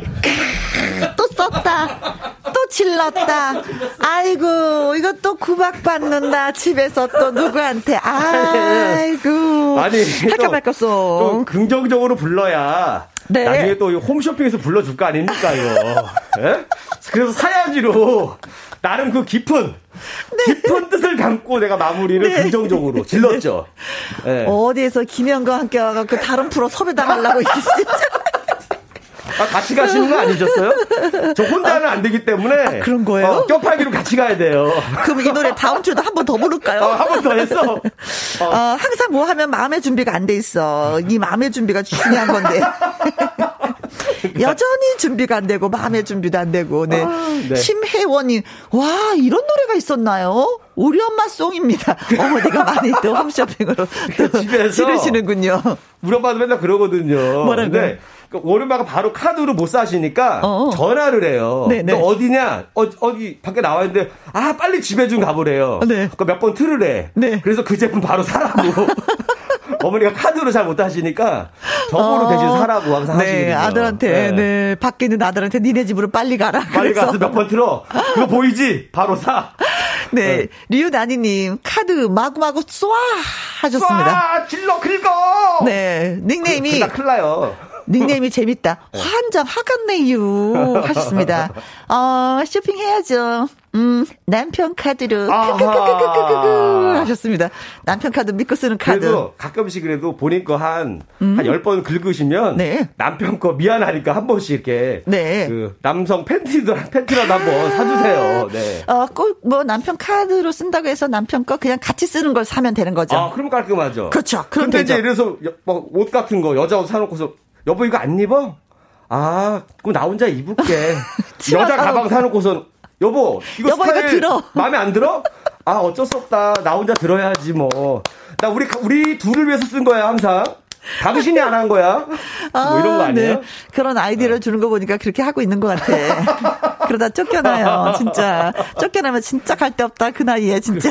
또 1.17 1.27
썼다. 1.27 1.99
또 2.45 2.69
질렀다. 2.71 3.55
아이고 3.99 4.95
이거 4.95 5.13
또 5.21 5.35
구박받는다. 5.35 6.53
집에서 6.53 7.09
또 7.09 7.33
누구한테. 7.33 7.97
아이고. 7.97 9.81
아니 9.81 10.05
할까 10.29 10.49
말까 10.49 10.73
써 10.73 11.43
긍정적으로 11.45 12.15
불러야 12.15 13.09
네. 13.27 13.43
나중에 13.43 13.79
또 13.79 13.99
홈쇼핑에서 13.99 14.59
불러줄 14.59 14.97
거 14.97 15.07
아닙니까, 15.07 15.53
이거. 15.53 16.09
예? 16.39 16.65
그래서 17.11 17.33
사야 17.33 17.56
지로 17.77 18.39
나름 18.81 19.13
그 19.13 19.23
깊은 19.27 19.75
네. 20.39 20.55
깊은 20.55 20.89
뜻을 20.89 21.17
담고 21.19 21.59
내가 21.59 21.77
마무리를 21.77 22.27
네. 22.27 22.43
긍정적으로 22.45 23.05
질렀죠. 23.05 23.67
네. 24.25 24.47
어디에서 24.49 25.03
김현과 25.05 25.59
함께 25.59 25.79
와갖고 25.79 26.17
다른 26.21 26.49
프로 26.49 26.71
섭외당하려고 26.71 27.43
진짜. 27.43 27.91
아, 29.39 29.45
같이 29.49 29.75
가시는 29.75 30.09
거 30.09 30.19
아니셨어요? 30.21 30.73
저 31.37 31.43
혼자는 31.45 31.87
안 31.87 32.01
되기 32.01 32.25
때문에. 32.25 32.55
아, 32.79 32.81
그런 32.83 33.05
거예요? 33.05 33.27
어, 33.29 33.47
껴팔기로 33.47 33.91
같이 33.91 34.17
가야 34.17 34.39
돼요. 34.39 34.73
그럼 35.05 35.21
이 35.21 35.25
노래 35.31 35.55
다음 35.55 35.83
주도 35.83 36.01
한 36.01 36.15
번 36.15 36.25
더 36.25 36.37
부를까요? 36.39 36.81
어, 36.81 36.93
한번 36.95 37.23
더 37.23 37.33
했어. 37.35 37.61
어. 37.75 37.75
어. 38.41 38.55
항상 38.79 39.09
뭐 39.11 39.27
하면 39.27 39.51
마음의 39.51 39.83
준비가 39.83 40.15
안 40.15 40.25
돼 40.25 40.35
있어. 40.37 41.01
이 41.07 41.19
마음의 41.19 41.53
준비가 41.53 41.83
중요한 41.83 42.29
건데. 42.29 42.63
여전히 44.41 44.97
준비가 44.99 45.37
안 45.37 45.47
되고 45.47 45.69
마음의 45.69 46.05
준비도 46.05 46.39
안 46.39 46.53
되고. 46.53 46.87
네. 46.87 47.03
아, 47.03 47.29
네. 47.49 47.55
심혜원이 47.55 48.43
와 48.71 49.15
이런 49.17 49.41
노래가 49.47 49.75
있었나요? 49.77 50.59
우리 50.75 51.01
엄마 51.01 51.27
송입니다. 51.29 51.97
어머니가 52.19 52.65
많이 52.65 52.93
또 53.03 53.15
홈쇼핑으로 53.15 53.75
또 54.17 54.41
집에서 54.41 54.71
지르시는군요. 54.71 55.63
우리 56.03 56.15
엄마도 56.17 56.39
맨날 56.39 56.59
그러거든요. 56.59 57.45
뭐라고? 57.45 57.71
네. 57.71 57.99
오른마가 58.33 58.85
바로 58.85 59.13
카드로 59.13 59.55
못 59.55 59.67
사시니까 59.69 60.41
어어. 60.43 60.71
전화를 60.71 61.25
해요. 61.25 61.67
네네. 61.69 61.93
너 61.93 61.99
어디냐? 62.01 62.67
어, 62.75 62.83
어디 63.01 63.39
밖에 63.41 63.61
나와 63.61 63.85
있는데 63.85 64.11
아 64.33 64.55
빨리 64.57 64.83
집에 64.83 65.09
좀 65.09 65.21
가보래요. 65.21 65.81
네. 65.87 66.11
몇번 66.19 66.55
틀으래. 66.55 67.11
네. 67.15 67.41
그래서 67.43 67.65
그 67.65 67.79
제품 67.79 68.01
바로 68.01 68.23
사라고. 68.23 68.63
어머니가 69.83 70.13
카드로 70.13 70.51
잘 70.53 70.65
못 70.67 70.79
하시니까 70.81 71.51
정보로 71.91 72.27
어, 72.27 72.29
대신 72.31 72.49
사라고 72.59 72.95
항상 72.97 73.19
네, 73.19 73.25
하시거든요. 73.53 73.57
아들한테 73.59 74.11
네. 74.11 74.31
네. 74.33 74.75
밖에 74.77 75.07
있는 75.07 75.23
아들한테 75.23 75.61
니네 75.61 75.85
집으로 75.85 76.11
빨리 76.11 76.37
가라. 76.39 76.61
빨리 76.73 76.93
그래서. 76.93 77.07
가서 77.07 77.19
몇 77.19 77.33
번 77.33 77.47
틀어. 77.49 77.85
그거 78.15 78.27
보이지? 78.27 78.89
바로 78.93 79.15
사. 79.17 79.51
네, 80.13 80.37
네. 80.37 80.47
리우나니님 80.69 81.59
카드 81.63 81.93
마구마구 81.93 82.61
쏴 82.63 82.89
하셨습니다. 83.63 84.45
쏴 84.47 84.49
질러 84.49 84.79
긁어. 84.81 85.65
네, 85.65 86.19
닉네임이 86.23 86.81
그, 86.81 86.89
큰일 86.89 87.07
나요. 87.07 87.57
닉네임이 87.89 88.31
재밌다. 88.31 88.79
네. 88.93 89.01
환장 89.01 89.45
화갔네요. 89.47 90.83
하셨습니다. 90.83 91.51
어, 91.89 92.43
쇼핑해야죠. 92.47 93.49
음, 93.75 94.07
남편 94.25 94.75
카드로 94.75 95.27
크크크크크크크 95.27 96.93
하셨습니다. 96.99 97.51
남편 97.85 98.11
카드 98.11 98.31
믿고 98.33 98.55
쓰는 98.55 98.79
카드. 98.79 99.01
그래도 99.01 99.35
가끔씩 99.37 99.83
그래도 99.83 100.17
본인 100.17 100.45
거 100.45 100.57
한한 100.57 101.03
10번 101.21 101.67
음. 101.79 101.83
긁으시면 101.83 102.57
네. 102.57 102.89
남편 102.97 103.39
거 103.39 103.53
미안하니까 103.53 104.17
한 104.17 104.27
번씩 104.27 104.55
이렇게 104.67 105.03
네. 105.07 105.47
그 105.49 105.77
남성 105.83 106.25
팬티도 106.25 106.75
팬티라도 106.91 107.33
한번 107.35 107.71
사 107.77 107.85
주세요. 107.87 108.49
네. 108.51 108.83
어, 108.87 109.07
꼭 109.15 109.37
뭐 109.47 109.63
남편 109.63 109.97
카드로 109.97 110.51
쓴다고 110.51 110.89
해서 110.89 111.07
남편 111.07 111.45
거 111.45 111.57
그냥 111.57 111.79
같이 111.81 112.07
쓰는 112.07 112.33
걸 112.35 112.45
사면 112.45 112.75
되는 112.75 112.95
거죠. 112.95 113.17
아, 113.17 113.31
그럼 113.33 113.49
깔끔하죠. 113.51 114.11
그렇죠. 114.11 114.45
그럼 114.51 114.71
근데 114.71 114.79
되죠. 114.79 114.95
이제 114.95 115.03
이래서 115.03 115.37
뭐 115.65 115.87
옷 115.93 116.11
같은 116.11 116.41
거 116.41 116.57
여자 116.57 116.79
옷 116.79 116.87
사놓고서 116.87 117.35
여보 117.67 117.85
이거 117.85 117.97
안 117.99 118.19
입어? 118.19 118.57
아, 119.09 119.63
그럼 119.83 119.93
나 119.93 120.03
혼자 120.03 120.27
입을게. 120.27 120.95
여자 121.53 121.77
가방 121.77 122.09
사놓고선 122.09 122.67
여보 123.01 123.41
이거 123.59 123.71
여보, 123.71 123.85
스타일 123.85 124.01
이거 124.07 124.11
들어. 124.15 124.43
마음에 124.55 124.79
안 124.79 124.93
들어? 124.93 125.23
아 125.65 125.73
어쩔 125.79 126.07
수 126.07 126.17
없다. 126.17 126.55
나 126.65 126.73
혼자 126.73 126.95
들어야지 126.95 127.53
뭐. 127.53 128.03
나 128.39 128.49
우리 128.49 128.67
우리 128.83 129.19
둘을 129.19 129.47
위해서 129.47 129.67
쓴 129.67 129.85
거야 129.85 130.09
항상. 130.09 130.45
당신이 131.03 131.41
안 131.41 131.55
한 131.55 131.69
거야? 131.69 132.07
아, 132.53 132.71
뭐 132.71 132.81
이런 132.81 132.99
거 132.99 133.05
아. 133.05 133.07
아니에요? 133.07 133.35
네. 133.37 133.41
그런 133.73 133.97
아이디어를 133.97 134.37
네. 134.37 134.41
주는 134.41 134.61
거 134.61 134.69
보니까 134.69 134.97
그렇게 134.99 135.23
하고 135.23 135.41
있는 135.43 135.59
것 135.61 135.69
같아. 135.69 136.77
그러다 136.87 137.09
쫓겨나요, 137.09 137.95
진짜. 137.99 138.53
쫓겨나면 138.81 139.21
진짜 139.23 139.55
갈 139.55 139.71
데 139.77 139.83
없다, 139.85 140.11
그 140.13 140.23
나이에, 140.23 140.61
진짜. 140.61 140.91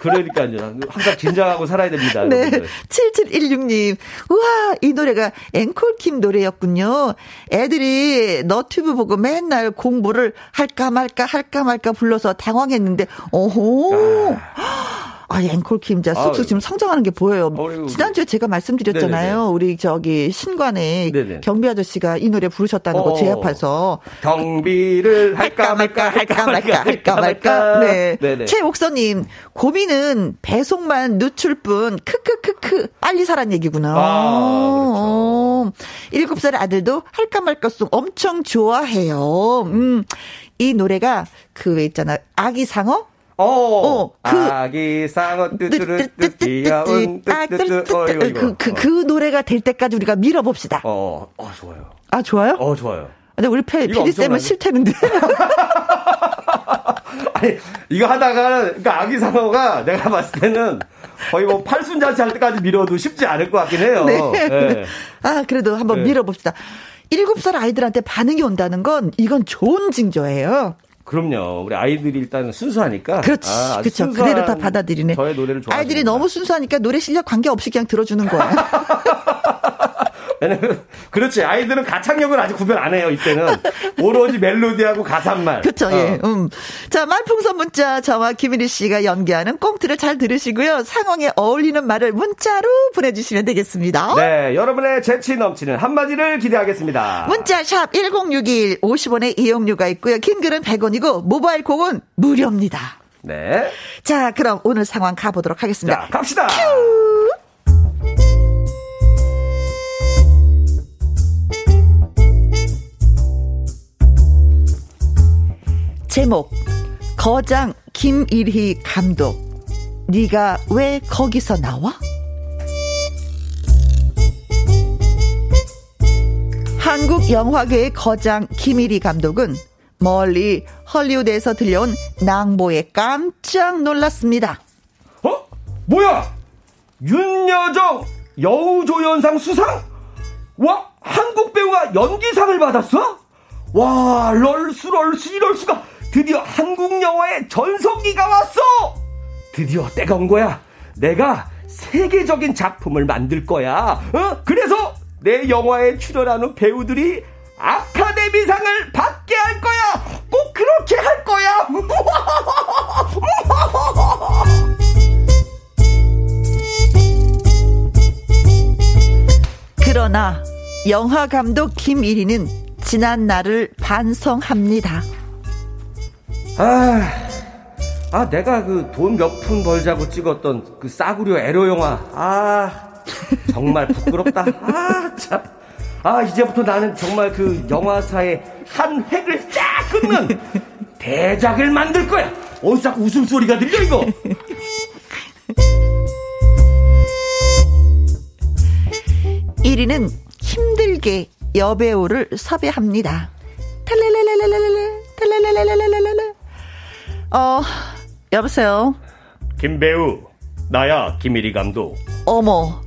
그, 0.00 0.08
그러니까요. 0.08 0.74
항상 0.88 1.16
긴장하고 1.18 1.66
살아야 1.66 1.90
됩니다. 1.90 2.24
네. 2.24 2.38
여러분들. 2.38 2.66
7716님. 2.88 3.96
우와, 4.30 4.74
이 4.80 4.92
노래가 4.92 5.30
앵콜킴 5.52 6.20
노래였군요. 6.20 7.14
애들이 7.52 8.42
너튜브 8.44 8.94
보고 8.94 9.16
맨날 9.16 9.70
공부를 9.70 10.32
할까 10.52 10.90
말까 10.90 11.24
할까 11.26 11.64
말까 11.64 11.92
불러서 11.92 12.32
당황했는데, 12.32 13.06
오호. 13.32 14.36
아. 14.56 15.23
아, 15.34 15.42
앵콜 15.42 15.80
김자 15.80 16.14
쑥쑥 16.14 16.40
아, 16.40 16.46
지금 16.46 16.60
성장하는 16.60 17.02
게 17.02 17.10
보여요. 17.10 17.52
어, 17.56 17.86
지난주에 17.86 18.24
제가 18.24 18.46
말씀드렸잖아요. 18.46 19.30
네네네. 19.34 19.50
우리 19.50 19.76
저기 19.76 20.30
신관에 20.30 21.10
네네. 21.10 21.40
경비 21.40 21.68
아저씨가 21.68 22.18
이 22.18 22.28
노래 22.28 22.48
부르셨다는 22.48 23.00
어, 23.00 23.02
거제 23.02 23.32
앞에서. 23.32 23.98
경비를 24.22 25.36
할까 25.36 25.74
말까 25.74 26.10
할까 26.10 26.46
말까 26.46 26.84
할까 26.84 27.14
말까. 27.16 27.78
네. 27.80 28.16
네네. 28.20 28.44
최옥선님 28.44 29.24
고민은 29.54 30.36
배송만 30.40 31.18
늦출 31.18 31.56
뿐 31.56 31.98
크크크크 32.04 32.88
빨리 33.00 33.24
사란 33.24 33.52
얘기구나. 33.52 33.92
아, 33.96 35.70
그렇죠. 36.10 36.34
7살 36.34 36.54
아들도 36.54 37.02
할까 37.10 37.40
말까 37.40 37.68
송 37.70 37.88
엄청 37.90 38.44
좋아해요. 38.44 39.62
음. 39.66 40.04
이 40.58 40.72
노래가 40.74 41.26
그 41.52 41.80
있잖아 41.80 42.16
아기 42.36 42.64
상어 42.64 43.06
어, 43.36 43.44
어 43.46 44.12
그, 44.22 44.36
아기 44.36 45.08
상어 45.08 45.50
뚜뚜뚜뚜 45.50 46.36
귀여운 46.38 47.22
뚜뚜뚜 47.22 47.84
그, 48.34 48.54
그, 48.56 48.72
그 48.74 48.88
노래가 49.06 49.42
될 49.42 49.60
때까지 49.60 49.96
우리가 49.96 50.16
밀어봅시다. 50.16 50.82
어, 50.84 51.28
어, 51.36 51.50
좋아요. 51.56 51.90
아, 52.10 52.22
좋아요? 52.22 52.52
어, 52.60 52.76
좋아요. 52.76 53.08
근데 53.34 53.48
우리 53.48 53.62
패, 53.62 53.88
피디쌤은 53.88 54.38
싫다는데. 54.38 54.92
아니, 57.34 57.56
이거 57.88 58.06
하다가, 58.06 58.60
그러니까 58.60 59.02
아기 59.02 59.18
상어가 59.18 59.84
내가 59.84 60.08
봤을 60.08 60.40
때는 60.40 60.78
거의 61.30 61.46
뭐 61.46 61.62
팔순잔치 61.64 62.22
할 62.22 62.32
때까지 62.32 62.62
밀어도 62.62 62.96
쉽지 62.96 63.26
않을 63.26 63.50
것 63.50 63.58
같긴 63.58 63.80
해요. 63.80 64.04
네. 64.04 64.48
네. 64.48 64.84
아, 65.22 65.44
그래도 65.46 65.74
한번 65.74 65.98
네. 65.98 66.04
밀어봅시다. 66.04 66.52
7살 67.10 67.56
아이들한테 67.56 68.00
반응이 68.00 68.42
온다는 68.42 68.82
건 68.82 69.10
이건 69.16 69.44
좋은 69.44 69.90
징조예요. 69.90 70.76
그럼요. 71.04 71.64
우리 71.66 71.74
아이들이 71.74 72.18
일단 72.18 72.50
순수하니까. 72.50 73.20
그렇지. 73.20 73.50
아, 73.50 73.80
그렇죠. 73.80 74.10
그대로 74.10 74.44
다 74.46 74.54
받아들이네. 74.56 75.14
저의 75.14 75.34
노래를 75.34 75.60
좋아. 75.62 75.76
아이들이 75.76 76.02
너무 76.02 76.28
순수하니까 76.28 76.78
노래 76.78 76.98
실력 76.98 77.26
관계 77.26 77.50
없이 77.50 77.70
그냥 77.70 77.86
들어주는 77.86 78.26
거야. 78.26 78.54
그렇지. 81.10 81.42
아이들은 81.44 81.84
가창력을 81.84 82.38
아직 82.38 82.56
구별 82.56 82.78
안 82.78 82.94
해요, 82.94 83.10
이때는. 83.10 83.46
오로지 84.02 84.38
멜로디하고 84.38 85.02
가사말. 85.02 85.60
그렇죠. 85.62 85.86
어. 85.86 85.92
예. 85.92 86.18
음. 86.24 86.48
자, 86.90 87.06
말풍선 87.06 87.56
문자 87.56 88.00
저와 88.00 88.32
김일희 88.32 88.66
씨가 88.66 89.04
연기하는 89.04 89.58
꽁트를 89.58 89.96
잘 89.96 90.18
들으시고요. 90.18 90.82
상황에 90.84 91.30
어울리는 91.36 91.86
말을 91.86 92.12
문자로 92.12 92.68
보내주시면 92.94 93.44
되겠습니다. 93.44 94.14
네. 94.16 94.54
여러분의 94.54 95.02
재치 95.02 95.36
넘치는 95.36 95.76
한마디를 95.76 96.38
기대하겠습니다. 96.40 97.26
문자 97.28 97.62
샵 97.62 97.92
1061, 97.92 98.80
50원의 98.80 99.38
이용료가 99.38 99.86
있고요. 99.88 100.18
긴 100.18 100.40
글은 100.40 100.62
100원이 100.62 100.93
고, 101.00 101.20
모바일 101.22 101.64
콩은 101.64 102.00
무료입니다. 102.16 103.00
네. 103.22 103.70
자, 104.02 104.30
그럼 104.32 104.60
오늘 104.64 104.84
상황 104.84 105.14
가보도록 105.14 105.62
하겠습니다. 105.62 106.02
자, 106.02 106.08
갑시다. 106.10 106.46
큐! 106.46 107.04
제목 116.08 116.52
거장 117.16 117.72
김일희 117.92 118.82
감독 118.84 119.34
네가 120.06 120.58
왜 120.70 121.00
거기서 121.00 121.56
나와? 121.56 121.92
한국 126.78 127.30
영화계의 127.30 127.92
거장 127.94 128.46
김일희 128.56 129.00
감독은 129.00 129.56
멀리 129.98 130.64
헐리우드에서 130.92 131.54
들려온 131.54 131.94
낭보에 132.24 132.90
깜짝 132.92 133.82
놀랐습니다. 133.82 134.60
어? 135.22 135.46
뭐야? 135.86 136.34
윤여정 137.02 138.04
여우조연상 138.40 139.38
수상? 139.38 139.82
와, 140.56 140.88
한국 141.00 141.52
배우가 141.52 141.94
연기상을 141.94 142.58
받았어? 142.58 143.18
와, 143.72 144.32
럴수, 144.32 144.90
럴수, 144.90 145.34
이럴 145.34 145.56
수가. 145.56 145.82
드디어 146.12 146.40
한국 146.40 147.02
영화의 147.02 147.48
전성기가 147.48 148.28
왔어! 148.28 148.60
드디어 149.52 149.88
때가 149.90 150.14
온 150.14 150.28
거야. 150.28 150.60
내가 150.96 151.50
세계적인 151.66 152.54
작품을 152.54 153.04
만들 153.04 153.44
거야. 153.44 154.00
어? 154.12 154.36
그래서 154.44 154.94
내 155.20 155.48
영화에 155.48 155.98
출연하는 155.98 156.54
배우들이 156.54 157.24
아카데미상을 157.64 158.92
받게 158.92 159.34
할 159.34 159.60
거야. 159.60 160.20
꼭 160.30 160.52
그렇게 160.52 160.96
할 160.96 161.24
거야. 161.24 161.66
그러나 169.84 170.42
영화 170.88 171.26
감독 171.26 171.72
김일희는 171.76 172.46
지난 172.82 173.26
날을 173.26 173.70
반성합니다. 173.80 175.02
아, 176.58 177.10
아 178.12 178.30
내가 178.30 178.64
그 178.64 178.90
돈 178.92 179.16
몇 179.16 179.40
푼 179.42 179.64
벌자고 179.64 180.08
찍었던 180.08 180.78
그 180.80 180.88
싸구려 180.88 181.38
에로 181.38 181.68
영화. 181.68 181.98
아, 182.12 182.70
정말 183.52 183.88
부끄럽다. 183.88 184.44
아, 184.62 185.14
참. 185.16 185.42
아, 186.04 186.20
이제부터 186.20 186.62
나는 186.62 186.94
정말 186.94 187.32
그 187.32 187.66
영화사의 187.68 188.42
한 188.68 189.02
획을 189.10 189.50
쫙 189.50 189.88
끊는 189.90 190.38
대작을 191.00 191.70
만들 191.70 192.06
거야. 192.06 192.30
어디서 192.62 192.82
자꾸 192.82 193.04
웃음소리가 193.04 193.58
들려, 193.58 193.82
이거? 193.82 194.04
이리는 199.62 200.08
힘들게 200.42 201.28
여배우를 201.54 202.28
섭외합니다. 202.36 203.30
탈레레레레레레레. 205.18 206.34
어, 207.30 207.62
여보세요? 208.32 208.94
김배우, 209.58 210.20
나야, 210.68 211.16
김일희 211.20 211.52
감독. 211.54 211.96
어머, 212.26 212.82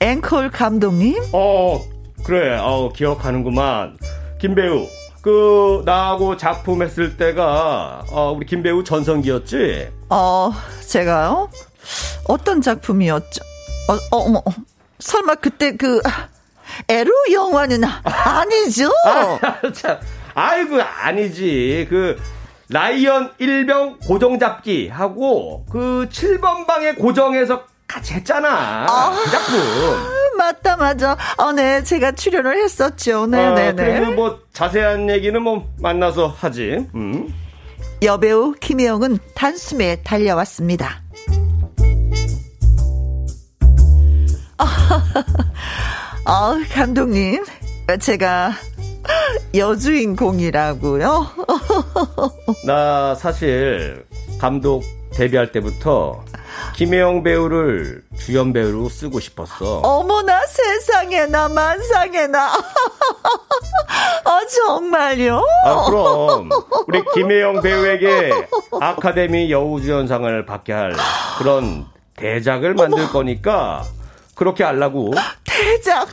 앵콜 0.00 0.50
감독님? 0.50 1.16
어, 1.32 1.78
그래, 2.24 2.56
어, 2.58 2.90
기억하는구만. 2.94 3.98
김배우, 4.40 4.88
그, 5.20 5.82
나하고 5.84 6.36
작품 6.38 6.82
했을 6.82 7.16
때가, 7.18 8.04
어, 8.10 8.32
우리 8.34 8.46
김배우 8.46 8.82
전성기였지? 8.82 9.88
어, 10.08 10.50
제가요? 10.88 11.50
어떤 12.26 12.62
작품이었죠? 12.62 13.42
어, 13.88 14.16
어, 14.16 14.20
어머, 14.22 14.42
설마 15.00 15.34
그때 15.34 15.76
그, 15.76 16.00
에로 16.88 17.12
영화는 17.30 17.82
아니죠? 18.04 18.90
아, 19.04 19.38
참. 19.72 19.98
아이고, 20.34 20.80
아니지. 20.80 21.86
그, 21.90 22.18
라이언 22.70 23.32
일병 23.36 23.98
고정 23.98 24.38
잡기 24.38 24.88
하고, 24.88 25.66
그 25.70 26.08
7번 26.10 26.66
방에 26.66 26.94
고정해서 26.94 27.64
같이 27.94 28.14
했잖아. 28.14 28.86
아, 28.88 29.10
그 29.10 29.30
작품. 29.30 29.56
맞다, 30.36 30.76
맞아. 30.76 31.16
어, 31.36 31.52
네. 31.52 31.84
제가 31.84 32.10
출연을 32.12 32.60
했었죠. 32.60 33.26
네네네. 33.26 33.68
어, 33.68 33.72
네, 33.72 33.84
그리고 33.94 34.10
네. 34.10 34.16
뭐, 34.16 34.40
자세한 34.52 35.08
얘기는 35.10 35.40
뭐, 35.40 35.70
만나서 35.78 36.26
하지. 36.26 36.88
음. 36.94 37.32
여배우 38.02 38.54
김혜영은 38.58 39.18
단숨에 39.34 40.02
달려왔습니다. 40.02 41.02
아, 44.58 46.56
감독님. 46.74 47.44
제가 48.00 48.54
여주인공이라고요? 49.54 51.26
나 52.66 53.14
사실 53.14 54.04
감독 54.40 54.82
데뷔할 55.12 55.52
때부터 55.52 56.24
김혜영 56.74 57.22
배우를 57.22 58.02
주연 58.18 58.52
배우로 58.52 58.88
쓰고 58.88 59.20
싶었어. 59.20 59.78
어머나 59.78 60.44
세상에 60.46 61.26
나 61.26 61.48
만상에 61.48 62.26
나. 62.26 62.52
아 64.24 64.40
정말요? 64.46 65.44
아 65.66 65.84
그럼 65.86 66.48
우리 66.86 67.02
김혜영 67.14 67.60
배우에게 67.62 68.32
아카데미 68.80 69.50
여우주연상을 69.52 70.46
받게 70.46 70.72
할 70.72 70.94
그런 71.38 71.86
대작을 72.16 72.74
만들 72.74 73.04
어머. 73.04 73.12
거니까 73.12 73.84
그렇게 74.34 74.64
하려고. 74.64 75.12
대작. 75.44 76.08